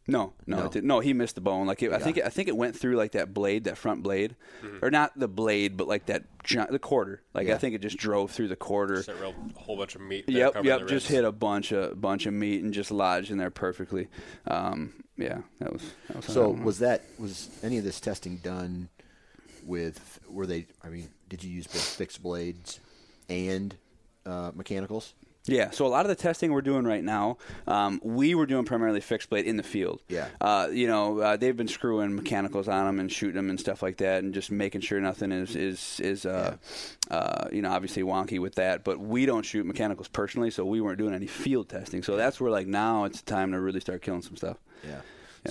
No, 0.09 0.35
no, 0.47 0.59
No. 0.59 0.71
It 0.73 0.85
no. 0.85 1.01
He 1.01 1.13
missed 1.13 1.35
the 1.35 1.41
bone. 1.41 1.67
Like 1.67 1.83
it, 1.83 1.93
I 1.93 1.99
think, 1.99 2.19
it, 2.19 2.25
I 2.25 2.29
think 2.29 2.49
it 2.49 2.57
went 2.57 2.77
through 2.77 2.97
like 2.97 3.13
that 3.13 3.35
blade, 3.35 3.65
that 3.65 3.77
front 3.77 4.03
blade, 4.03 4.37
or 4.81 4.91
not 4.91 5.19
the 5.19 5.27
blade, 5.27 5.77
but 5.77 5.89
like 5.89 6.07
that 6.07 6.25
the 6.71 6.79
quarter. 6.79 7.23
Like 7.35 7.49
Yeah. 7.49 7.55
I 7.55 7.59
think 7.59 7.75
it 7.75 7.81
just 7.81 7.97
drove 7.97 8.31
through 8.31 8.49
the 8.49 8.57
quarter. 8.57 8.97
Just 8.97 9.09
a 9.09 9.15
real 9.17 9.35
whole 9.57 9.77
bunch 9.77 9.97
of 9.97 10.03
meat. 10.03 10.27
there 10.27 10.37
Yep, 10.37 10.65
yep. 10.65 10.81
the 10.81 10.87
Just 10.87 11.09
hit 11.09 11.25
a 11.25 11.33
bunch 11.33 11.73
of 11.73 12.01
bunch 12.01 12.27
of 12.27 12.35
meat 12.35 12.63
and 12.63 12.73
just 12.73 12.91
lodged 12.91 13.31
in 13.31 13.39
there 13.39 13.51
perfectly. 13.51 14.07
Um, 14.47 14.93
yeah, 15.17 15.41
that 15.59 15.73
was. 15.73 15.83
That 16.09 16.17
was 16.19 16.27
So 16.27 16.51
was 16.51 16.79
that 16.79 17.03
was 17.19 17.49
any 17.63 17.79
of 17.79 17.85
this 17.85 17.99
testing 17.99 18.37
done 18.37 18.89
with? 19.65 20.21
Were 20.29 20.47
they? 20.47 20.67
I 20.85 20.89
mean, 20.89 21.09
did 21.29 21.43
you 21.43 21.51
use 21.51 21.67
both 21.67 21.83
fixed 21.83 22.23
blades 22.23 22.79
and 23.29 23.75
uh, 24.25 24.53
mechanicals? 24.55 25.15
Yeah, 25.49 25.71
so 25.71 25.87
a 25.87 25.89
lot 25.89 26.05
of 26.05 26.09
the 26.09 26.17
testing 26.17 26.53
we're 26.53 26.61
doing 26.61 26.85
right 26.85 27.05
now, 27.05 27.39
um, 27.69 28.01
we 28.03 28.35
were 28.35 28.47
doing 28.47 28.65
primarily 28.65 29.01
fixed 29.01 29.31
blade 29.31 29.47
in 29.47 29.57
the 29.57 29.63
field. 29.63 30.03
Yeah. 30.09 30.27
Uh, 30.41 30.69
you 30.73 30.89
know, 30.89 31.21
uh, 31.21 31.37
they've 31.37 31.57
been 31.57 31.69
screwing 31.69 32.17
mechanicals 32.17 32.67
on 32.67 32.87
them 32.87 32.99
and 32.99 33.11
shooting 33.13 33.37
them 33.37 33.51
and 33.51 33.61
stuff 33.61 33.81
like 33.83 33.99
that, 33.99 34.25
and 34.25 34.35
just 34.35 34.51
making 34.51 34.81
sure 34.81 35.01
nothing 35.01 35.31
is 35.31 35.55
is 35.55 36.01
is 36.01 36.27
uh, 36.27 36.57
uh, 37.11 37.49
you 37.53 37.63
know 37.63 37.71
obviously 37.71 38.03
wonky 38.03 38.41
with 38.41 38.57
that. 38.57 38.83
But 38.83 38.99
we 38.99 39.25
don't 39.25 39.45
shoot 39.45 39.65
mechanicals 39.65 40.09
personally, 40.09 40.51
so 40.51 40.65
we 40.65 40.81
weren't 40.81 40.99
doing 40.99 41.15
any 41.15 41.27
field 41.29 41.69
testing. 41.69 42.03
So 42.03 42.17
that's 42.17 42.41
where 42.41 42.51
like 42.51 42.67
now 42.67 43.05
it's 43.05 43.23
time 43.23 43.53
to 43.53 43.61
really 43.61 43.81
start 43.81 44.03
killing 44.03 44.23
some 44.23 44.37
stuff. 44.37 44.57
Yeah. 44.85 45.01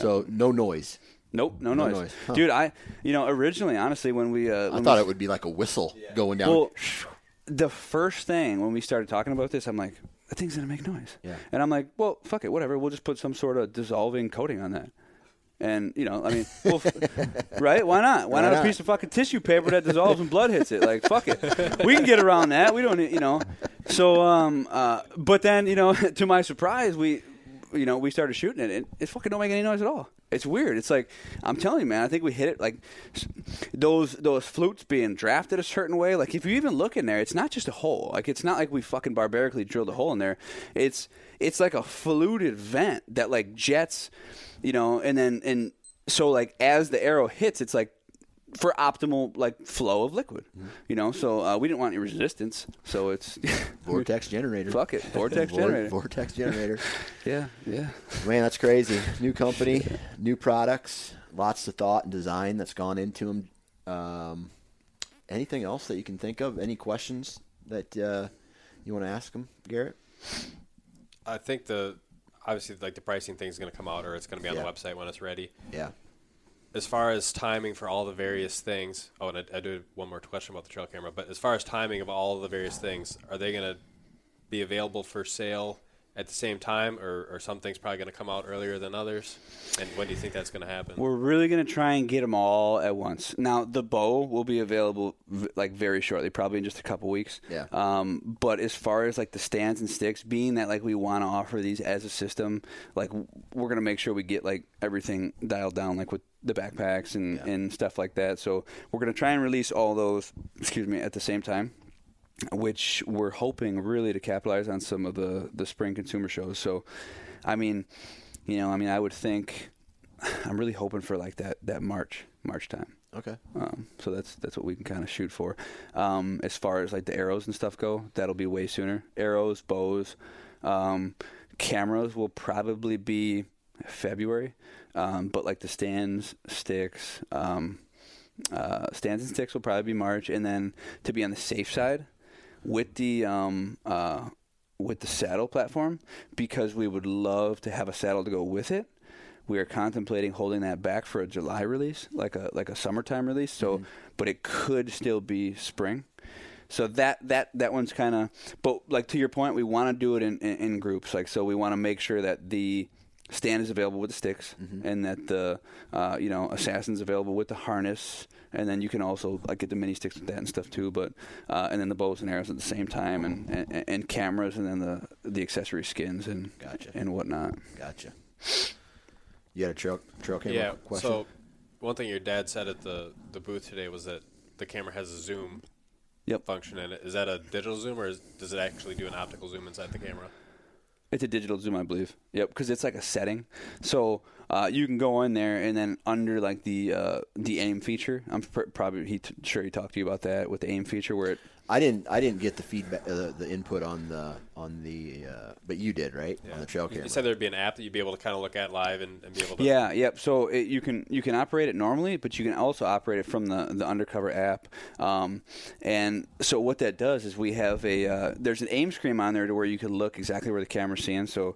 So 0.02 0.26
no 0.28 0.52
noise. 0.52 1.00
Nope, 1.32 1.58
no, 1.60 1.74
No 1.74 1.86
noise, 1.88 1.94
noise. 1.96 2.16
Huh. 2.28 2.34
dude. 2.34 2.50
I 2.50 2.72
you 3.04 3.12
know 3.12 3.28
originally, 3.28 3.76
honestly, 3.76 4.12
when 4.12 4.32
we 4.32 4.50
uh, 4.52 4.76
I 4.78 4.82
thought 4.82 4.96
we, 4.96 5.02
it 5.02 5.08
would 5.08 5.18
be 5.18 5.28
like 5.28 5.44
a 5.46 5.50
whistle 5.50 5.96
going 6.16 6.38
down. 6.38 6.50
well, 6.50 6.72
the 7.46 7.70
first 7.70 8.28
thing 8.28 8.62
when 8.62 8.74
we 8.74 8.82
started 8.82 9.08
talking 9.10 9.34
about 9.34 9.52
this, 9.52 9.68
I'm 9.68 9.78
like, 9.78 9.94
that 10.30 10.36
thing's 10.38 10.56
gonna 10.56 10.68
make 10.68 10.88
noise. 10.88 11.18
Yeah. 11.24 11.36
And 11.52 11.62
I'm 11.62 11.70
like, 11.70 11.88
well, 11.98 12.18
fuck 12.24 12.44
it, 12.46 12.52
whatever. 12.52 12.78
We'll 12.78 12.90
just 12.90 13.04
put 13.04 13.18
some 13.18 13.34
sort 13.34 13.58
of 13.58 13.74
dissolving 13.74 14.30
coating 14.30 14.62
on 14.62 14.72
that. 14.72 14.90
And 15.60 15.94
you 15.96 16.04
know, 16.06 16.26
I 16.26 16.34
mean, 16.34 16.46
well, 16.66 16.82
f- 16.84 17.44
right? 17.62 17.86
Why 17.86 18.02
not? 18.02 18.30
Why, 18.30 18.36
Why 18.36 18.42
not, 18.42 18.54
not? 18.54 18.62
a 18.62 18.68
piece 18.68 18.80
of 18.80 18.88
fucking 18.88 19.10
tissue 19.10 19.40
paper 19.40 19.70
that 19.72 19.86
dissolves 19.86 20.20
and 20.20 20.30
blood 20.30 20.50
hits 20.50 20.72
it? 20.72 20.82
Like, 20.82 21.04
fuck 21.04 21.28
it, 21.28 21.86
we 21.86 21.96
can 21.96 22.04
get 22.04 22.20
around 22.20 22.50
that. 22.50 22.74
We 22.74 22.82
don't, 22.82 22.98
need, 22.98 23.12
you 23.14 23.20
know. 23.20 23.40
So, 23.88 24.22
um, 24.22 24.68
uh, 24.70 25.04
but 25.16 25.44
then, 25.44 25.68
you 25.68 25.76
know, 25.76 25.94
to 26.16 26.26
my 26.26 26.42
surprise, 26.42 26.98
we, 26.98 27.22
you 27.72 27.86
know, 27.86 27.98
we 27.98 28.12
started 28.12 28.34
shooting 28.34 28.64
it, 28.64 28.72
and 28.72 28.86
it 29.00 29.08
fucking 29.08 29.30
don't 29.30 29.40
make 29.40 29.52
any 29.52 29.62
noise 29.62 29.82
at 29.82 29.88
all. 29.88 30.10
It's 30.36 30.46
weird. 30.46 30.78
It's 30.78 30.90
like 30.90 31.10
I'm 31.44 31.56
telling 31.56 31.80
you, 31.80 31.86
man. 31.86 32.04
I 32.04 32.08
think 32.08 32.24
we 32.24 32.34
hit 32.34 32.50
it 32.50 32.60
like 32.60 32.78
those 33.74 34.14
those 34.14 34.46
flutes 34.46 34.84
being 34.84 35.16
drafted 35.16 35.60
a 35.60 35.64
certain 35.64 35.98
way. 35.98 36.16
Like 36.16 36.36
if 36.36 36.46
you 36.46 36.56
even 36.56 36.74
look 36.74 36.98
in 36.98 37.06
there, 37.06 37.20
it's 37.20 37.34
not 37.34 37.52
just 37.52 37.68
a 37.68 37.72
hole. 37.72 38.12
Like 38.14 38.28
it's 38.28 38.44
not 38.44 38.58
like 38.58 38.72
we 38.72 38.82
fucking 38.82 39.14
barbarically 39.14 39.64
drilled 39.64 39.90
a 39.90 39.94
hole 39.94 40.12
in 40.12 40.20
there. 40.20 40.38
It's 40.76 41.08
it's 41.40 41.60
like 41.60 41.74
a 41.74 41.82
fluted 41.82 42.58
vent 42.58 43.04
that 43.16 43.32
like 43.32 43.56
jets, 43.56 44.12
you 44.62 44.74
know, 44.74 45.00
and 45.00 45.18
then 45.18 45.42
and 45.46 45.72
so 46.08 46.30
like 46.30 46.56
as 46.60 46.90
the 46.90 47.04
arrow 47.04 47.28
hits, 47.28 47.62
it's 47.62 47.74
like 47.74 47.92
for 48.58 48.74
optimal 48.78 49.36
like 49.36 49.66
flow 49.66 50.04
of 50.04 50.14
liquid, 50.14 50.46
you 50.88 50.96
know. 50.96 51.12
So 51.12 51.44
uh, 51.46 51.58
we 51.58 51.68
didn't 51.68 51.80
want 51.80 51.94
any 51.94 52.00
resistance, 52.00 52.66
so 52.84 53.10
it's 53.10 53.38
vortex 53.86 54.28
generator. 54.28 54.72
Fuck 54.72 54.94
it, 54.94 55.04
vortex 55.04 55.52
Vor- 55.52 55.62
generator. 55.62 55.90
Vortex 55.90 56.34
generator. 56.34 56.80
yeah, 57.26 57.48
yeah. 57.66 57.88
Man, 58.26 58.44
that's 58.44 58.58
crazy. 58.58 59.00
New 59.20 59.34
company, 59.34 59.86
new 60.18 60.36
products, 60.36 61.14
lots 61.36 61.68
of 61.68 61.76
thought 61.76 62.04
and 62.04 62.12
design 62.12 62.58
that's 62.58 62.74
gone 62.74 62.98
into 62.98 63.26
them. 63.26 63.50
Um, 63.88 64.50
anything 65.30 65.64
else 65.64 65.88
that 65.88 65.98
you 65.98 66.04
can 66.04 66.18
think 66.18 66.42
of? 66.42 66.58
Any 66.60 66.76
questions 66.76 67.40
that 67.68 67.96
uh, 67.98 68.30
you 68.84 68.94
want 68.94 69.06
to 69.06 69.10
ask 69.10 69.32
them, 69.32 69.48
Garrett? 69.68 69.96
I 71.26 71.38
think 71.38 71.66
the 71.66 71.98
obviously 72.46 72.78
like 72.80 72.96
the 72.96 73.02
pricing 73.02 73.36
thing 73.36 73.50
is 73.50 73.58
going 73.60 73.70
to 73.72 73.76
come 73.76 73.88
out, 73.88 74.06
or 74.06 74.16
it's 74.16 74.28
going 74.28 74.38
to 74.38 74.44
be 74.44 74.50
on 74.50 74.56
Yeah. 74.56 74.64
the 74.64 74.72
website 74.72 74.96
when 74.96 75.08
it's 75.08 75.22
ready. 75.22 75.52
Yeah. 75.74 75.90
As 76.76 76.86
far 76.86 77.12
as 77.12 77.32
timing 77.32 77.74
for 77.74 77.88
all 77.88 78.04
the 78.04 78.12
various 78.12 78.60
things, 78.60 79.10
oh, 79.22 79.30
and 79.30 79.38
I, 79.38 79.44
I 79.56 79.60
do 79.62 79.84
one 79.94 80.10
more 80.10 80.20
question 80.20 80.54
about 80.54 80.66
the 80.66 80.70
trail 80.70 80.86
camera. 80.86 81.10
But 81.10 81.30
as 81.30 81.38
far 81.38 81.56
as 81.56 81.64
timing 81.64 82.02
of 82.02 82.10
all 82.10 82.42
the 82.42 82.50
various 82.50 82.78
things, 82.78 83.18
are 83.32 83.38
they 83.38 83.54
going 83.54 83.76
to 83.76 83.80
be 84.50 84.62
available 84.62 85.02
for 85.02 85.24
sale 85.24 85.80
at 86.18 86.28
the 86.28 86.34
same 86.34 86.60
time, 86.60 86.98
or, 87.00 87.28
or 87.32 87.40
some 87.40 87.60
things 87.60 87.78
probably 87.78 87.98
going 87.98 88.08
to 88.08 88.14
come 88.14 88.30
out 88.30 88.46
earlier 88.48 88.80
than 88.80 88.96
others? 88.96 89.38
And 89.80 89.90
when 89.98 90.08
do 90.08 90.14
you 90.14 90.20
think 90.20 90.34
that's 90.34 90.50
going 90.50 90.62
to 90.62 90.68
happen? 90.72 90.96
We're 90.98 91.16
really 91.16 91.48
going 91.50 91.66
to 91.66 91.70
try 91.72 91.94
and 91.96 92.08
get 92.08 92.22
them 92.22 92.34
all 92.34 92.80
at 92.80 92.96
once. 92.96 93.36
Now, 93.38 93.66
the 93.66 93.84
bow 93.84 94.24
will 94.24 94.46
be 94.46 94.60
available 94.60 95.16
v- 95.28 95.50
like 95.56 95.74
very 95.74 96.00
shortly, 96.00 96.30
probably 96.30 96.60
in 96.60 96.64
just 96.64 96.80
a 96.80 96.84
couple 96.84 97.10
weeks. 97.10 97.42
Yeah. 97.50 97.66
Um, 97.72 98.38
but 98.40 98.60
as 98.62 98.74
far 98.76 99.04
as 99.04 99.18
like 99.18 99.32
the 99.32 99.40
stands 99.40 99.82
and 99.82 99.90
sticks, 99.90 100.24
being 100.24 100.56
that 100.56 100.70
like 100.70 100.84
we 100.84 100.96
want 100.96 101.24
to 101.24 101.28
offer 101.28 101.60
these 101.60 101.82
as 101.82 102.06
a 102.06 102.10
system, 102.10 102.62
like 102.96 103.12
we're 103.14 103.68
going 103.68 103.76
to 103.76 103.82
make 103.82 104.00
sure 104.00 104.14
we 104.14 104.24
get 104.24 104.46
like 104.46 104.64
everything 104.82 105.34
dialed 105.46 105.76
down, 105.76 105.98
like 105.98 106.12
with 106.14 106.22
the 106.44 106.54
backpacks 106.54 107.16
and, 107.16 107.38
Yeah. 107.38 107.46
and 107.54 107.74
stuff 107.74 107.98
like 107.98 108.16
that. 108.16 108.40
So 108.40 108.64
we're 108.92 109.00
going 109.02 109.12
to 109.12 109.18
try 109.18 109.32
and 109.32 109.44
release 109.44 109.72
all 109.72 109.96
those, 109.96 110.32
excuse 110.58 110.88
me, 110.88 111.00
at 111.00 111.12
the 111.14 111.20
same 111.20 111.42
time 111.42 111.74
which 112.52 113.04
we're 113.08 113.32
hoping 113.32 113.80
really 113.80 114.14
to 114.14 114.20
capitalize 114.20 114.68
on 114.68 114.80
some 114.80 115.06
of 115.06 115.16
the 115.16 115.50
the 115.54 115.66
spring 115.66 115.96
consumer 115.96 116.28
shows. 116.28 116.60
So, 116.60 116.84
I 117.44 117.56
mean, 117.56 117.86
you 118.46 118.58
know, 118.58 118.70
I 118.70 118.78
mean, 118.78 118.90
I 118.90 119.00
would 119.00 119.14
think 119.14 119.70
I'm 120.46 120.58
really 120.60 120.74
hoping 120.74 121.02
for 121.02 121.18
like 121.18 121.38
that 121.38 121.58
that 121.64 121.82
March 121.82 122.26
March 122.44 122.70
time. 122.70 122.96
Okay. 123.16 123.38
Um, 123.56 123.88
so 124.00 124.12
that's 124.12 124.36
that's 124.36 124.58
what 124.58 124.66
we 124.66 124.76
can 124.76 124.84
kind 124.84 125.04
of 125.04 125.10
shoot 125.10 125.32
for. 125.32 125.56
Um, 125.94 126.42
as 126.44 126.58
far 126.58 126.82
as 126.82 126.92
like 126.92 127.06
the 127.06 127.16
arrows 127.16 127.46
and 127.46 127.56
stuff 127.56 127.78
go, 127.78 128.06
that'll 128.14 128.36
be 128.36 128.46
way 128.46 128.68
sooner. 128.68 129.06
Arrows, 129.16 129.62
bows, 129.62 130.18
um, 130.64 131.16
cameras 131.58 132.16
will 132.16 132.30
probably 132.30 132.98
be 132.98 133.46
February, 133.86 134.54
um, 134.96 135.30
but 135.30 135.46
like 135.46 135.60
the 135.60 135.68
stands, 135.68 136.36
sticks, 136.48 137.22
um, 137.32 137.80
uh, 138.52 138.88
stands 138.92 139.24
and 139.24 139.34
sticks 139.34 139.54
will 139.54 139.62
probably 139.62 139.84
be 139.84 139.98
March, 139.98 140.30
and 140.30 140.46
then 140.46 140.74
to 141.04 141.14
be 141.14 141.24
on 141.24 141.30
the 141.30 141.38
safe 141.38 141.72
side, 141.72 142.06
with 142.66 142.96
the 142.96 143.26
um, 143.26 143.78
uh, 143.86 144.30
with 144.78 145.00
the 145.00 145.08
saddle 145.08 145.48
platform, 145.48 146.00
because 146.36 146.76
we 146.76 146.88
would 146.88 147.06
love 147.06 147.62
to 147.62 147.72
have 147.72 147.88
a 147.88 147.94
saddle 147.94 148.24
to 148.24 148.32
go 148.32 148.44
with 148.44 148.72
it. 148.72 148.88
We 149.48 149.60
are 149.60 149.66
contemplating 149.66 150.32
holding 150.32 150.62
that 150.62 150.82
back 150.82 151.06
for 151.06 151.22
a 151.22 151.28
July 151.28 151.62
release, 151.62 152.10
like 152.12 152.36
a 152.36 152.50
like 152.54 152.70
a 152.70 152.76
summertime 152.76 153.28
release. 153.28 153.52
So, 153.52 153.84
but 154.18 154.28
it 154.28 154.44
could 154.44 154.92
still 154.92 155.22
be 155.22 155.54
spring. 155.54 156.04
So 156.68 156.88
that 156.88 157.20
that 157.22 157.50
that 157.54 157.72
one's 157.72 157.94
kind 157.94 158.16
of, 158.16 158.30
but 158.64 158.80
like 158.90 159.08
to 159.10 159.20
your 159.20 159.30
point, 159.30 159.54
we 159.54 159.64
want 159.64 159.90
to 159.90 160.00
do 160.00 160.16
it 160.16 160.24
in, 160.24 160.40
in, 160.40 160.58
in 160.58 160.80
groups. 160.80 161.14
Like 161.14 161.28
so, 161.28 161.44
we 161.44 161.56
want 161.56 161.74
to 161.74 161.78
make 161.78 162.00
sure 162.00 162.22
that 162.22 162.50
the 162.50 162.90
stand 163.30 163.64
is 163.64 163.70
available 163.70 164.00
with 164.00 164.10
the 164.12 164.16
sticks, 164.16 164.56
and 164.84 165.06
that 165.06 165.28
the 165.28 165.60
uh, 165.94 166.18
you 166.20 166.30
know 166.30 166.50
assassin's 166.52 167.02
available 167.02 167.36
with 167.36 167.48
the 167.48 167.56
harness, 167.56 168.28
and 168.54 168.68
then 168.70 168.82
you 168.82 168.90
can 168.90 169.02
also 169.02 169.40
like 169.48 169.60
get 169.60 169.70
the 169.70 169.76
mini 169.76 169.94
sticks 169.94 170.16
with 170.16 170.28
that 170.28 170.38
and 170.38 170.48
stuff 170.48 170.70
too. 170.70 170.92
But 170.92 171.14
uh, 171.50 171.70
and 171.72 171.82
then 171.82 171.90
the 171.90 171.96
bows 171.96 172.22
and 172.22 172.30
arrows 172.30 172.50
at 172.50 172.56
the 172.56 172.62
same 172.62 172.88
time, 172.88 173.26
and, 173.26 173.50
and, 173.50 173.84
and 173.88 174.10
cameras, 174.10 174.58
and 174.58 174.68
then 174.68 174.80
the 174.80 175.08
the 175.24 175.42
accessory 175.42 175.84
skins 175.84 176.28
and 176.28 176.52
Gotcha. 176.60 176.92
and 176.94 177.14
whatnot. 177.14 177.56
Gotcha. 177.78 178.14
You 179.54 179.66
had 179.66 179.72
a 179.72 179.76
trail 179.76 180.00
trail 180.22 180.40
camera 180.40 180.58
yeah. 180.58 180.72
question? 180.86 181.10
So, 181.10 181.26
one 181.80 181.96
thing 181.96 182.10
your 182.10 182.20
dad 182.20 182.50
said 182.50 182.68
at 182.68 182.82
the 182.82 183.14
the 183.32 183.40
booth 183.40 183.70
today 183.70 183.88
was 183.88 184.06
that 184.06 184.22
the 184.58 184.66
camera 184.66 184.94
has 184.94 185.12
a 185.12 185.18
zoom 185.18 185.62
Yep. 186.28 186.46
function 186.46 186.80
in 186.80 186.92
it. 186.92 187.02
Is 187.04 187.14
that 187.14 187.28
a 187.28 187.38
digital 187.38 187.78
zoom, 187.78 188.00
or 188.00 188.08
is, 188.08 188.20
does 188.40 188.52
it 188.52 188.58
actually 188.58 188.96
do 188.96 189.06
an 189.06 189.14
optical 189.14 189.48
zoom 189.48 189.68
inside 189.68 189.92
the 189.92 190.00
camera? 190.00 190.28
It's 191.16 191.24
a 191.24 191.30
digital 191.30 191.58
zoom, 191.58 191.78
I 191.78 191.84
believe. 191.84 192.14
Yep, 192.34 192.50
because 192.50 192.70
it's 192.70 192.84
like 192.84 192.94
a 192.94 193.02
setting, 193.02 193.46
so 193.82 194.22
uh, 194.50 194.70
you 194.70 194.86
can 194.86 194.98
go 194.98 195.22
in 195.22 195.34
there 195.34 195.64
and 195.64 195.78
then 195.78 195.98
under 196.06 196.42
like 196.42 196.64
the 196.64 196.94
uh, 196.94 197.20
the 197.38 197.62
aim 197.62 197.80
feature. 197.80 198.22
I'm 198.30 198.42
pr- 198.42 198.64
probably 198.74 199.06
he 199.06 199.20
t- 199.20 199.34
sure 199.42 199.64
he 199.64 199.70
talked 199.70 199.94
to 199.94 200.02
you 200.02 200.06
about 200.06 200.24
that 200.24 200.50
with 200.50 200.60
the 200.60 200.70
aim 200.70 200.84
feature 200.84 201.16
where 201.16 201.32
it. 201.32 201.40
I 201.68 201.80
didn't. 201.80 202.08
I 202.10 202.20
didn't 202.20 202.40
get 202.40 202.58
the 202.58 202.64
feedback, 202.64 203.02
uh, 203.10 203.32
the 203.38 203.50
input 203.50 203.82
on 203.82 204.08
the 204.08 204.36
on 204.56 204.84
the. 204.84 205.26
Uh, 205.28 205.54
but 205.66 205.78
you 205.78 205.94
did, 205.94 206.14
right? 206.14 206.40
On 206.54 206.60
the 206.60 206.66
trail 206.66 206.84
You- 206.84 206.90
camera. 206.90 207.04
You 207.06 207.10
said 207.10 207.26
there'd 207.26 207.40
be 207.40 207.48
an 207.48 207.56
app 207.56 207.76
that 207.76 207.84
you'd 207.84 207.92
be 207.94 208.00
able 208.00 208.12
to 208.12 208.22
kind 208.22 208.36
of 208.36 208.42
look 208.42 208.56
at 208.56 208.72
live 208.72 209.02
and, 209.02 209.24
and 209.24 209.34
be 209.34 209.42
able 209.42 209.58
to. 209.58 209.64
Yeah, 209.64 209.92
yep. 209.92 210.20
So 210.20 210.48
it, 210.48 210.68
you 210.68 210.80
can 210.80 211.08
you 211.10 211.24
can 211.24 211.34
operate 211.34 211.68
it 211.68 211.76
normally, 211.76 212.18
but 212.18 212.38
you 212.38 212.46
can 212.46 212.54
also 212.54 212.86
operate 212.86 213.20
it 213.20 213.26
from 213.26 213.48
the 213.48 213.66
the 213.72 213.86
undercover 213.88 214.32
app. 214.32 214.68
Um, 215.00 215.42
and 215.82 216.28
so 216.40 216.60
what 216.60 216.78
that 216.80 216.98
does 217.00 217.26
is 217.26 217.36
we 217.36 217.54
have 217.54 217.84
a 217.84 218.08
uh, 218.08 218.36
there's 218.40 218.62
an 218.62 218.68
aim 218.70 218.92
screen 218.92 219.20
on 219.20 219.34
there 219.34 219.48
to 219.48 219.56
where 219.56 219.66
you 219.66 219.80
can 219.80 219.90
look 219.98 220.20
exactly 220.20 220.52
where 220.52 220.62
the 220.62 220.68
camera's 220.68 221.04
seeing. 221.04 221.26
So 221.26 221.56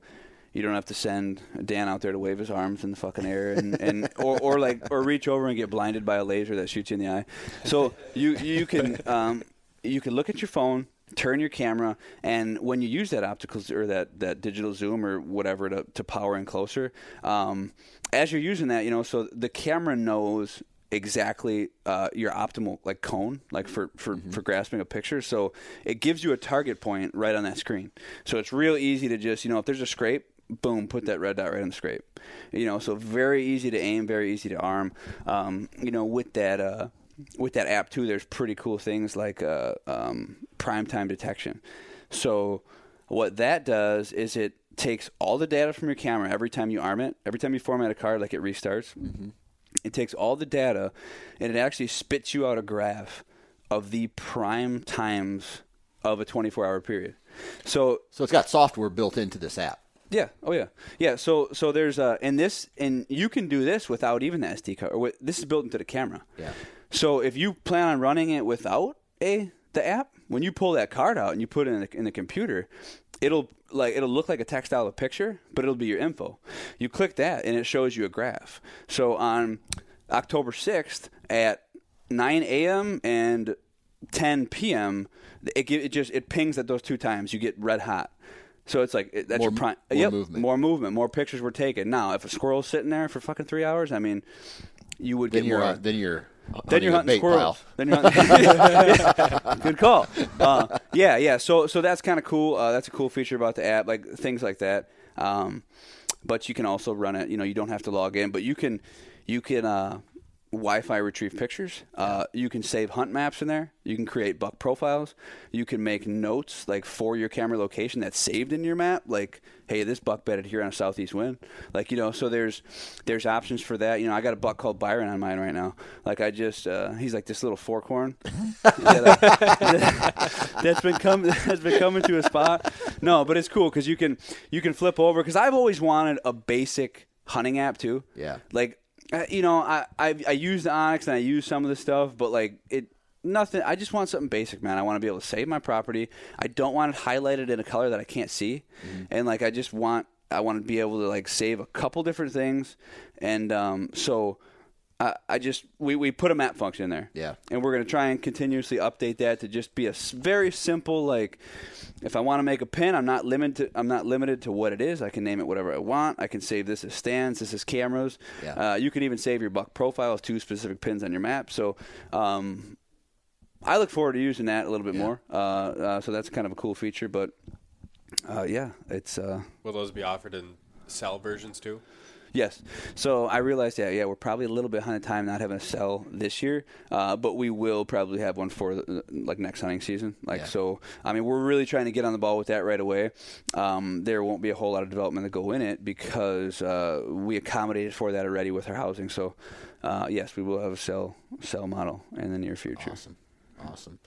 you 0.54 0.64
don't 0.64 0.74
have 0.74 0.86
to 0.86 0.96
send 0.96 1.42
Dan 1.66 1.88
out 1.88 2.02
there 2.02 2.12
to 2.12 2.18
wave 2.18 2.40
his 2.40 2.50
arms 2.50 2.84
in 2.84 2.90
the 2.90 2.98
fucking 2.98 3.28
air 3.28 3.54
and, 3.54 3.80
and 3.80 4.10
or, 4.18 4.40
or 4.40 4.60
like 4.60 4.90
or 4.90 5.04
reach 5.04 5.28
over 5.28 5.48
and 5.48 5.56
get 5.56 5.70
blinded 5.70 6.04
by 6.04 6.16
a 6.16 6.24
laser 6.24 6.56
that 6.56 6.68
shoots 6.68 6.90
you 6.90 6.96
in 6.96 7.00
the 7.00 7.08
eye. 7.10 7.26
So 7.66 7.94
you 8.16 8.32
you 8.38 8.66
can 8.66 8.98
um, 9.06 9.44
you 9.84 10.02
can 10.02 10.16
look 10.16 10.30
at 10.30 10.42
your 10.42 10.48
phone, 10.48 10.88
turn 11.16 11.40
your 11.40 11.50
camera, 11.50 11.98
and 12.24 12.60
when 12.60 12.82
you 12.82 12.88
use 12.88 13.10
that 13.12 13.24
optical 13.24 13.62
or 13.72 13.88
that, 13.88 14.20
that 14.20 14.42
digital 14.42 14.74
zoom 14.74 15.06
or 15.06 15.20
whatever 15.20 15.70
to, 15.70 15.86
to 15.94 16.04
power 16.04 16.38
in 16.38 16.46
closer, 16.46 16.92
um, 17.24 17.72
as 18.14 18.32
you're 18.32 18.42
using 18.42 18.68
that, 18.70 18.86
you 18.86 18.92
know, 18.92 19.04
so 19.04 19.28
the 19.32 19.50
camera 19.50 19.96
knows 19.96 20.64
exactly 20.92 21.70
uh, 21.86 22.10
your 22.14 22.32
optimal 22.32 22.80
like 22.84 23.02
cone, 23.02 23.42
like 23.52 23.68
for 23.68 23.92
for, 23.96 24.18
for 24.32 24.42
grasping 24.42 24.80
a 24.80 24.86
picture. 24.86 25.22
So 25.22 25.54
it 25.86 26.00
gives 26.00 26.24
you 26.24 26.32
a 26.32 26.38
target 26.38 26.82
point 26.82 27.14
right 27.14 27.36
on 27.36 27.44
that 27.44 27.58
screen. 27.58 27.92
So 28.26 28.40
it's 28.40 28.52
real 28.52 28.76
easy 28.76 29.08
to 29.08 29.18
just 29.18 29.46
you 29.46 29.52
know 29.52 29.60
if 29.60 29.66
there's 29.66 29.82
a 29.82 29.86
scrape 29.86 30.26
boom, 30.50 30.88
put 30.88 31.06
that 31.06 31.20
red 31.20 31.38
dot 31.38 31.54
right 31.54 31.62
on 31.62 31.70
the 31.70 31.76
scrape. 31.76 32.04
You 32.52 32.66
know, 32.66 32.80
so 32.80 32.96
very 32.96 33.46
easy 33.46 33.70
to 33.72 33.78
aim, 33.78 34.08
very 34.08 34.34
easy 34.34 34.50
to 34.50 34.58
arm. 34.58 34.94
Um, 35.26 35.70
you 35.80 35.92
know, 35.92 36.06
with 36.06 36.34
that 36.34 36.60
uh, 36.60 36.88
with 37.38 37.54
that 37.54 37.68
app 37.68 37.90
too, 37.90 38.06
there's 38.06 38.26
pretty 38.26 38.56
cool 38.56 38.78
things 38.78 39.16
like 39.16 39.42
uh, 39.44 39.74
um, 39.88 40.38
prime 40.58 40.86
time 40.86 41.08
detection. 41.08 41.62
So 42.10 42.62
what 43.08 43.38
that 43.38 43.66
does 43.66 44.12
is 44.12 44.36
it 44.36 44.54
takes 44.76 45.10
all 45.20 45.38
the 45.38 45.48
data 45.48 45.74
from 45.74 45.88
your 45.90 45.96
camera 45.96 46.30
every 46.30 46.50
time 46.50 46.70
you 46.70 46.80
arm 46.82 47.02
it, 47.02 47.16
every 47.26 47.40
time 47.40 47.54
you 47.54 47.60
format 47.60 47.92
a 47.92 47.96
card, 47.96 48.22
like 48.22 48.34
it 48.34 48.42
restarts. 48.42 48.98
Mm-hmm. 48.98 49.30
It 49.84 49.94
takes 49.94 50.14
all 50.14 50.36
the 50.36 50.46
data 50.46 50.92
and 51.40 51.56
it 51.56 51.60
actually 51.60 51.88
spits 51.88 52.34
you 52.34 52.46
out 52.48 52.58
a 52.58 52.62
graph 52.62 53.24
of 53.70 53.92
the 53.92 54.08
prime 54.08 54.82
times 54.82 55.62
of 56.04 56.20
a 56.20 56.26
24 56.26 56.66
hour 56.66 56.82
period. 56.82 57.16
So 57.66 58.00
So 58.10 58.24
it's 58.24 58.32
got 58.32 58.50
software 58.50 58.90
built 58.90 59.18
into 59.18 59.38
this 59.38 59.58
app. 59.58 59.80
yeah. 60.10 60.30
Oh 60.42 60.54
yeah. 60.54 60.68
Yeah. 60.98 61.16
So 61.18 61.50
so 61.54 61.72
there's 61.72 62.00
uh 62.00 62.18
and 62.22 62.40
this 62.40 62.70
and 62.78 63.06
you 63.10 63.30
can 63.30 63.48
do 63.48 63.64
this 63.64 63.88
without 63.90 64.24
even 64.24 64.42
the 64.42 64.48
SD 64.48 64.78
card. 64.78 64.92
Or 64.94 64.98
with, 65.00 65.16
this 65.22 65.38
is 65.40 65.46
built 65.46 65.66
into 65.66 65.78
the 65.78 65.86
camera. 65.86 66.24
Yeah. 66.38 66.52
So 66.92 67.20
if 67.20 67.38
you 67.38 67.54
plan 67.54 67.88
on 67.88 68.00
running 68.00 68.30
it 68.30 68.46
without 68.46 68.98
a 69.22 69.52
the 69.74 69.86
app, 69.86 70.10
when 70.28 70.42
you 70.44 70.52
pull 70.52 70.72
that 70.74 70.90
card 70.90 71.18
out 71.18 71.32
and 71.32 71.42
you 71.42 71.48
put 71.48 71.68
it 71.68 71.72
in 71.72 71.82
the, 71.82 71.98
in 71.98 72.04
the 72.06 72.12
computer, 72.12 72.68
it'll 73.22 73.50
like 73.72 73.96
it'll 73.96 74.10
look 74.10 74.28
like 74.30 74.40
a 74.40 74.46
text 74.46 74.74
out 74.74 74.82
of 74.82 74.88
a 74.88 74.92
picture, 74.92 75.40
but 75.54 75.64
it'll 75.64 75.76
be 75.76 75.86
your 75.86 76.00
info. 76.00 76.40
You 76.80 76.90
click 76.90 77.16
that 77.18 77.46
and 77.46 77.56
it 77.56 77.66
shows 77.66 77.96
you 77.96 78.06
a 78.06 78.10
graph. 78.10 78.62
So 78.88 79.16
on 79.16 79.60
October 80.10 80.52
sixth 80.52 81.10
at 81.30 81.64
9 82.10 82.42
a.m. 82.42 83.00
and 83.04 83.56
10 84.12 84.48
p.m. 84.48 85.08
It, 85.56 85.70
it 85.70 85.90
just 85.90 86.10
it 86.12 86.30
pings 86.30 86.58
at 86.58 86.66
those 86.68 86.82
two 86.82 86.98
times. 86.98 87.32
You 87.34 87.40
get 87.40 87.54
red 87.60 87.82
hot. 87.82 88.12
So 88.66 88.82
it's 88.82 88.96
like 88.96 89.12
it- 89.14 89.28
that's 89.28 89.40
More 89.40 89.50
your 89.52 89.58
prime. 89.58 89.76
more 89.92 90.00
yep, 90.00 90.12
movement. 90.12 90.42
more 90.42 90.58
movement, 90.58 90.94
more 90.96 91.10
pictures 91.10 91.42
were 91.42 91.52
taken. 91.52 91.90
Now, 91.92 92.14
if 92.14 92.26
a 92.26 92.30
squirrel's 92.30 92.66
sitting 92.68 92.90
there 92.90 93.08
for 93.08 93.20
fucking 93.20 93.46
three 93.46 93.64
hours, 93.64 93.92
I 93.92 94.00
mean, 94.00 94.24
you 94.98 95.18
would 95.18 95.32
Then 95.32 95.44
get 95.44 95.50
more. 95.54 95.62
uh, 95.64 95.78
then 95.80 95.96
you're 95.96 96.26
Then 96.68 96.84
you're 96.84 96.92
hunting 96.92 97.18
squirrels. 97.18 97.58
pile. 97.58 97.58
Then 97.78 97.88
you're 97.90 98.02
hunting. 98.02 99.62
Good 99.62 99.78
call. 99.78 100.08
Uh, 100.40 100.80
yeah, 100.94 101.18
yeah. 101.18 101.38
So, 101.38 101.68
so 101.68 101.82
that's 101.82 102.02
kind 102.02 102.18
of 102.20 102.26
cool. 102.26 102.56
Uh, 102.56 102.72
that's 102.72 102.88
a 102.88 102.92
cool 102.92 103.10
feature 103.10 103.36
about 103.36 103.56
the 103.56 103.66
app, 103.66 103.88
like 103.88 104.06
things 104.06 104.44
like 104.44 104.60
that. 104.60 104.90
Um, 105.18 105.64
but 106.26 106.50
you 106.50 106.56
can 106.56 106.66
also 106.66 106.94
run 106.94 107.16
it. 107.16 107.30
You 107.30 107.38
know, 107.38 107.44
you 107.44 107.54
don't 107.54 107.70
have 107.70 107.84
to 107.84 107.92
log 107.92 108.16
in, 108.18 108.32
but 108.32 108.44
you 108.44 108.56
can, 108.56 108.82
you 109.26 109.42
can 109.42 109.66
uh, 109.66 110.00
Wi-Fi 110.52 110.98
retrieve 110.98 111.38
pictures. 111.38 111.84
Uh, 111.94 112.24
you 112.34 112.50
can 112.50 112.64
save 112.64 112.92
hunt 112.92 113.12
maps 113.12 113.42
in 113.42 113.48
there. 113.48 113.72
You 113.84 113.96
can 113.96 114.08
create 114.08 114.40
buck 114.40 114.58
profiles. 114.58 115.14
You 115.52 115.64
can 115.64 115.84
make 115.84 116.08
notes 116.08 116.68
like 116.68 116.86
for 116.86 117.16
your 117.16 117.30
camera 117.30 117.58
location 117.58 118.02
that's 118.02 118.18
saved 118.18 118.52
in 118.52 118.64
your 118.64 118.76
map. 118.76 119.04
Like, 119.06 119.42
hey, 119.68 119.84
this 119.84 120.00
buck 120.00 120.26
bedded 120.26 120.48
here 120.48 120.64
on 120.64 120.70
a 120.70 120.72
southeast 120.72 121.14
wind. 121.14 121.38
Like, 121.72 121.92
you 121.92 121.98
know, 121.98 122.12
so 122.12 122.30
there's 122.30 122.64
there's 123.06 123.28
options 123.28 123.62
for 123.62 123.78
that. 123.78 124.02
You 124.02 124.08
know, 124.08 124.14
I 124.14 124.22
got 124.22 124.34
a 124.34 124.38
buck 124.38 124.58
called 124.58 124.80
Byron 124.80 125.08
on 125.10 125.20
mine 125.20 125.40
right 125.40 125.54
now. 125.54 125.76
Like, 126.04 126.20
I 126.20 126.32
just 126.32 126.66
uh, 126.66 126.94
he's 126.94 127.14
like 127.14 127.28
this 127.28 127.44
little 127.44 127.58
forkhorn 127.58 128.16
that, 128.64 129.20
that's 130.64 130.82
been 130.82 130.96
coming 130.96 131.32
that's 131.46 131.62
been 131.62 131.78
coming 131.78 132.02
to 132.04 132.18
a 132.18 132.24
spot. 132.24 132.74
No, 133.04 133.24
but 133.24 133.38
it's 133.38 133.48
cool 133.48 133.70
because 133.70 133.88
you 133.88 133.96
can 133.96 134.18
you 134.50 134.62
can 134.62 134.74
flip 134.74 135.00
over 135.00 135.22
because 135.22 135.36
I've 135.36 135.54
always 135.54 135.80
wanted 135.80 136.18
a 136.26 136.34
basic 136.34 137.08
hunting 137.28 137.60
app 137.60 137.78
too. 137.78 138.04
Yeah. 138.16 138.38
Like, 138.52 138.80
uh, 139.12 139.24
you 139.30 139.42
know, 139.42 139.60
I, 139.60 139.86
I 139.98 140.16
I 140.28 140.32
use 140.32 140.64
the 140.64 140.70
onX 140.70 141.08
and 141.08 141.16
I 141.16 141.20
use 141.20 141.46
some 141.46 141.64
of 141.64 141.70
the 141.70 141.76
stuff, 141.76 142.16
but 142.16 142.32
like 142.32 142.60
it 142.70 142.88
nothing. 143.24 143.62
I 143.64 143.76
just 143.76 143.94
want 143.94 144.10
something 144.10 144.30
basic, 144.30 144.62
man. 144.62 144.78
I 144.78 144.82
want 144.82 144.98
to 144.98 145.00
be 145.00 145.08
able 145.08 145.20
to 145.20 145.28
save 145.28 145.48
my 145.48 145.60
property. 145.60 146.10
I 146.38 146.48
don't 146.48 146.74
want 146.74 146.96
it 146.96 147.02
highlighted 147.02 147.50
in 147.50 147.60
a 147.60 147.64
color 147.64 147.90
that 147.90 148.00
I 148.00 148.04
can't 148.04 148.30
see, 148.30 148.64
and 149.10 149.26
like 149.26 149.42
I 149.42 149.50
just 149.50 149.74
want 149.74 150.08
I 150.30 150.42
want 150.42 150.62
to 150.62 150.68
be 150.68 150.80
able 150.80 151.00
to 151.00 151.08
like 151.08 151.28
save 151.28 151.60
a 151.60 151.66
couple 151.66 152.04
different 152.04 152.34
things, 152.34 152.78
and 153.20 153.52
um, 153.52 153.90
so. 153.94 154.38
I, 155.02 155.16
I 155.30 155.40
just 155.40 155.64
we, 155.78 155.96
we 155.96 156.12
put 156.12 156.30
a 156.32 156.36
map 156.36 156.58
function 156.58 156.84
in 156.84 156.90
there, 156.90 157.10
Yeah. 157.14 157.36
and 157.52 157.64
we're 157.64 157.72
gonna 157.72 157.86
try 157.86 158.08
and 158.08 158.22
continuously 158.22 158.78
update 158.78 159.18
that 159.18 159.40
to 159.40 159.48
just 159.48 159.74
be 159.74 159.86
a 159.86 159.94
very 159.94 160.52
simple 160.52 161.06
like. 161.06 161.40
If 162.02 162.16
I 162.16 162.20
want 162.22 162.40
to 162.40 162.44
make 162.44 162.62
a 162.62 162.66
pin, 162.66 162.96
I'm 162.96 163.06
not 163.06 163.26
limited. 163.26 163.72
I'm 163.76 163.88
not 163.88 164.06
limited 164.06 164.42
to 164.44 164.52
what 164.52 164.72
it 164.74 164.80
is. 164.82 165.02
I 165.02 165.10
can 165.10 165.24
name 165.24 165.40
it 165.40 165.48
whatever 165.48 165.74
I 165.74 165.78
want. 165.78 166.20
I 166.20 166.28
can 166.28 166.40
save 166.42 166.66
this 166.66 166.84
as 166.86 166.94
stands. 166.94 167.40
This 167.40 167.54
is 167.54 167.64
cameras. 167.66 168.18
Yeah. 168.44 168.54
Uh, 168.72 168.76
you 168.76 168.90
can 168.92 169.04
even 169.04 169.18
save 169.18 169.42
your 169.42 169.50
buck 169.50 169.74
profile 169.74 170.14
as 170.14 170.22
two 170.22 170.40
specific 170.40 170.80
pins 170.80 171.04
on 171.04 171.12
your 171.12 171.20
map. 171.22 171.50
So, 171.52 171.76
um, 172.14 172.78
I 173.64 173.78
look 173.78 173.90
forward 173.90 174.14
to 174.14 174.20
using 174.20 174.46
that 174.46 174.66
a 174.66 174.70
little 174.70 174.86
bit 174.86 174.96
Yeah. 174.96 175.02
more. 175.02 175.22
Uh, 175.30 175.36
uh, 175.36 176.02
so 176.02 176.12
that's 176.14 176.30
kind 176.30 176.46
of 176.46 176.54
a 176.54 176.56
cool 176.56 176.74
feature. 176.76 177.10
But 177.10 177.32
uh, 178.30 178.44
yeah, 178.44 178.70
it's 178.90 179.18
uh, 179.18 179.42
Will 179.64 179.74
those 179.74 179.92
be 179.92 180.04
offered 180.04 180.34
in 180.34 180.54
cell 180.88 181.20
versions 181.20 181.60
too? 181.60 181.82
Yes. 182.34 182.62
So 182.96 183.26
I 183.26 183.38
realized 183.38 183.78
that, 183.78 183.94
yeah, 183.94 184.06
we're 184.06 184.16
probably 184.16 184.46
a 184.46 184.50
little 184.50 184.70
bit 184.70 184.80
behind 184.82 185.02
the 185.04 185.08
time 185.08 185.26
not 185.26 185.42
having 185.42 185.58
a 185.58 185.60
cell 185.60 186.06
this 186.12 186.42
year, 186.44 186.66
uh, 186.92 187.16
but 187.16 187.34
we 187.34 187.50
will 187.50 187.86
probably 187.86 188.20
have 188.20 188.38
one 188.38 188.50
for 188.50 188.76
the, 188.76 189.04
like 189.10 189.40
next 189.40 189.62
hunting 189.62 189.82
season. 189.82 190.16
Like 190.26 190.42
Yeah. 190.42 190.46
so, 190.48 190.80
I 191.04 191.14
mean, 191.14 191.26
we're 191.26 191.44
really 191.44 191.66
trying 191.66 191.86
to 191.86 191.92
get 191.92 192.06
on 192.06 192.14
the 192.14 192.20
ball 192.20 192.38
with 192.38 192.48
that 192.48 192.64
right 192.64 192.80
away. 192.80 193.12
Um, 193.54 194.04
there 194.04 194.24
won't 194.24 194.42
be 194.42 194.50
a 194.52 194.56
whole 194.56 194.72
lot 194.74 194.84
of 194.84 194.90
development 194.90 195.26
to 195.26 195.30
go 195.30 195.52
in 195.52 195.62
it 195.62 195.84
because 195.84 196.62
uh, 196.62 197.04
we 197.08 197.36
accommodated 197.38 197.94
for 197.94 198.12
that 198.12 198.26
already 198.26 198.52
with 198.52 198.70
our 198.70 198.76
housing. 198.76 199.10
So, 199.10 199.34
uh, 199.84 200.08
yes, 200.10 200.36
we 200.36 200.44
will 200.44 200.62
have 200.62 200.72
a 200.72 200.78
sell, 200.78 201.16
cell 201.42 201.68
model 201.68 202.04
in 202.18 202.32
the 202.32 202.38
near 202.38 202.56
future. 202.56 202.92
Awesome. 202.92 203.18
Awesome. 203.68 204.00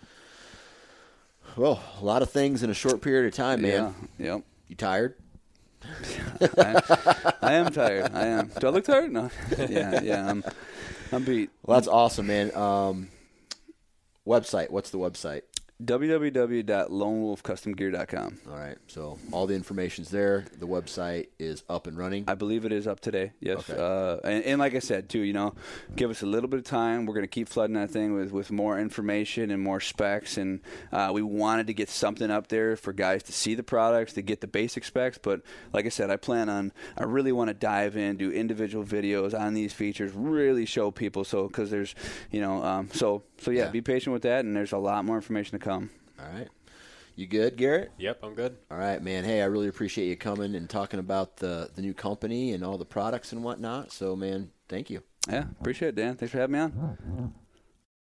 Well, 1.56 1.82
a 2.00 2.04
lot 2.04 2.22
of 2.22 2.30
things 2.30 2.62
in 2.62 2.70
a 2.70 2.74
short 2.74 3.02
period 3.02 3.26
of 3.26 3.34
time, 3.36 3.62
man. 3.62 3.94
Yeah. 4.18 4.34
Yep. 4.34 4.44
You 4.68 4.76
tired? 4.76 5.14
I, 6.58 7.32
I 7.42 7.52
am 7.54 7.72
tired. 7.72 8.10
I 8.14 8.26
am. 8.26 8.50
Do 8.58 8.66
I 8.66 8.70
look 8.70 8.84
tired? 8.84 9.12
No. 9.12 9.30
Yeah. 9.68 10.00
Yeah. 10.02 10.28
I'm. 10.28 10.44
I'm 11.12 11.24
beat. 11.24 11.50
Well, 11.64 11.76
that's 11.76 11.88
awesome, 11.88 12.26
man. 12.26 12.54
Um, 12.56 13.08
website. 14.26 14.70
What's 14.70 14.90
the 14.90 14.98
website? 14.98 15.42
www.lonewolfcustomgear.com. 15.84 18.38
All 18.48 18.56
right. 18.56 18.78
So 18.86 19.18
all 19.30 19.46
the 19.46 19.54
information's 19.54 20.10
there. 20.10 20.46
The 20.58 20.66
website 20.66 21.28
is 21.38 21.62
up 21.68 21.86
and 21.86 21.98
running. 21.98 22.24
I 22.28 22.34
believe 22.34 22.64
it 22.64 22.72
is 22.72 22.86
up 22.86 23.00
today. 23.00 23.32
Yes. 23.40 23.70
Okay. 23.70 23.80
Uh, 23.80 24.26
and, 24.26 24.44
and 24.44 24.60
like 24.60 24.74
I 24.74 24.78
said, 24.78 25.08
too, 25.08 25.20
you 25.20 25.32
know, 25.32 25.54
give 25.96 26.10
us 26.10 26.22
a 26.22 26.26
little 26.26 26.48
bit 26.48 26.58
of 26.58 26.64
time. 26.64 27.06
We're 27.06 27.14
going 27.14 27.24
to 27.24 27.28
keep 27.28 27.48
flooding 27.48 27.74
that 27.74 27.90
thing 27.90 28.14
with, 28.14 28.32
with 28.32 28.50
more 28.50 28.78
information 28.78 29.50
and 29.50 29.62
more 29.62 29.80
specs. 29.80 30.36
And 30.36 30.60
uh, 30.92 31.10
we 31.12 31.22
wanted 31.22 31.66
to 31.68 31.74
get 31.74 31.88
something 31.88 32.30
up 32.30 32.48
there 32.48 32.76
for 32.76 32.92
guys 32.92 33.22
to 33.24 33.32
see 33.32 33.54
the 33.54 33.62
products, 33.62 34.12
to 34.14 34.22
get 34.22 34.40
the 34.40 34.46
basic 34.46 34.84
specs. 34.84 35.18
But 35.18 35.42
like 35.72 35.86
I 35.86 35.90
said, 35.90 36.10
I 36.10 36.16
plan 36.16 36.48
on, 36.48 36.72
I 36.96 37.04
really 37.04 37.32
want 37.32 37.48
to 37.48 37.54
dive 37.54 37.96
in, 37.96 38.16
do 38.16 38.30
individual 38.30 38.84
videos 38.84 39.38
on 39.38 39.54
these 39.54 39.72
features, 39.72 40.12
really 40.12 40.66
show 40.66 40.90
people. 40.90 41.24
So, 41.24 41.46
because 41.46 41.70
there's, 41.70 41.94
you 42.30 42.40
know, 42.40 42.62
um, 42.62 42.88
so, 42.92 43.22
so 43.42 43.50
yeah, 43.50 43.64
Yeah. 43.64 43.70
be 43.70 43.80
patient 43.80 44.12
with 44.12 44.22
that. 44.22 44.44
And 44.44 44.54
there's 44.56 44.72
a 44.72 44.78
lot 44.78 45.04
more 45.04 45.16
information 45.16 45.58
to 45.58 45.64
come. 45.64 45.90
All 46.18 46.26
right. 46.32 46.48
You 47.14 47.26
good, 47.26 47.56
Garrett? 47.56 47.92
Yep, 47.98 48.20
I'm 48.22 48.34
good. 48.34 48.56
All 48.70 48.78
right, 48.78 49.02
man. 49.02 49.24
Hey, 49.24 49.42
I 49.42 49.44
really 49.44 49.68
appreciate 49.68 50.06
you 50.08 50.16
coming 50.16 50.54
and 50.54 50.68
talking 50.70 50.98
about 50.98 51.36
the 51.36 51.70
the 51.74 51.82
new 51.82 51.92
company 51.92 52.52
and 52.54 52.64
all 52.64 52.78
the 52.78 52.86
products 52.86 53.32
and 53.32 53.44
whatnot. 53.44 53.92
So, 53.92 54.16
man, 54.16 54.50
thank 54.68 54.88
you. 54.88 55.02
Yeah. 55.28 55.44
Appreciate 55.60 55.90
it, 55.90 55.94
Dan. 55.96 56.16
Thanks 56.16 56.32
for 56.32 56.38
having 56.38 56.54
me 56.54 56.58
on. 56.60 57.34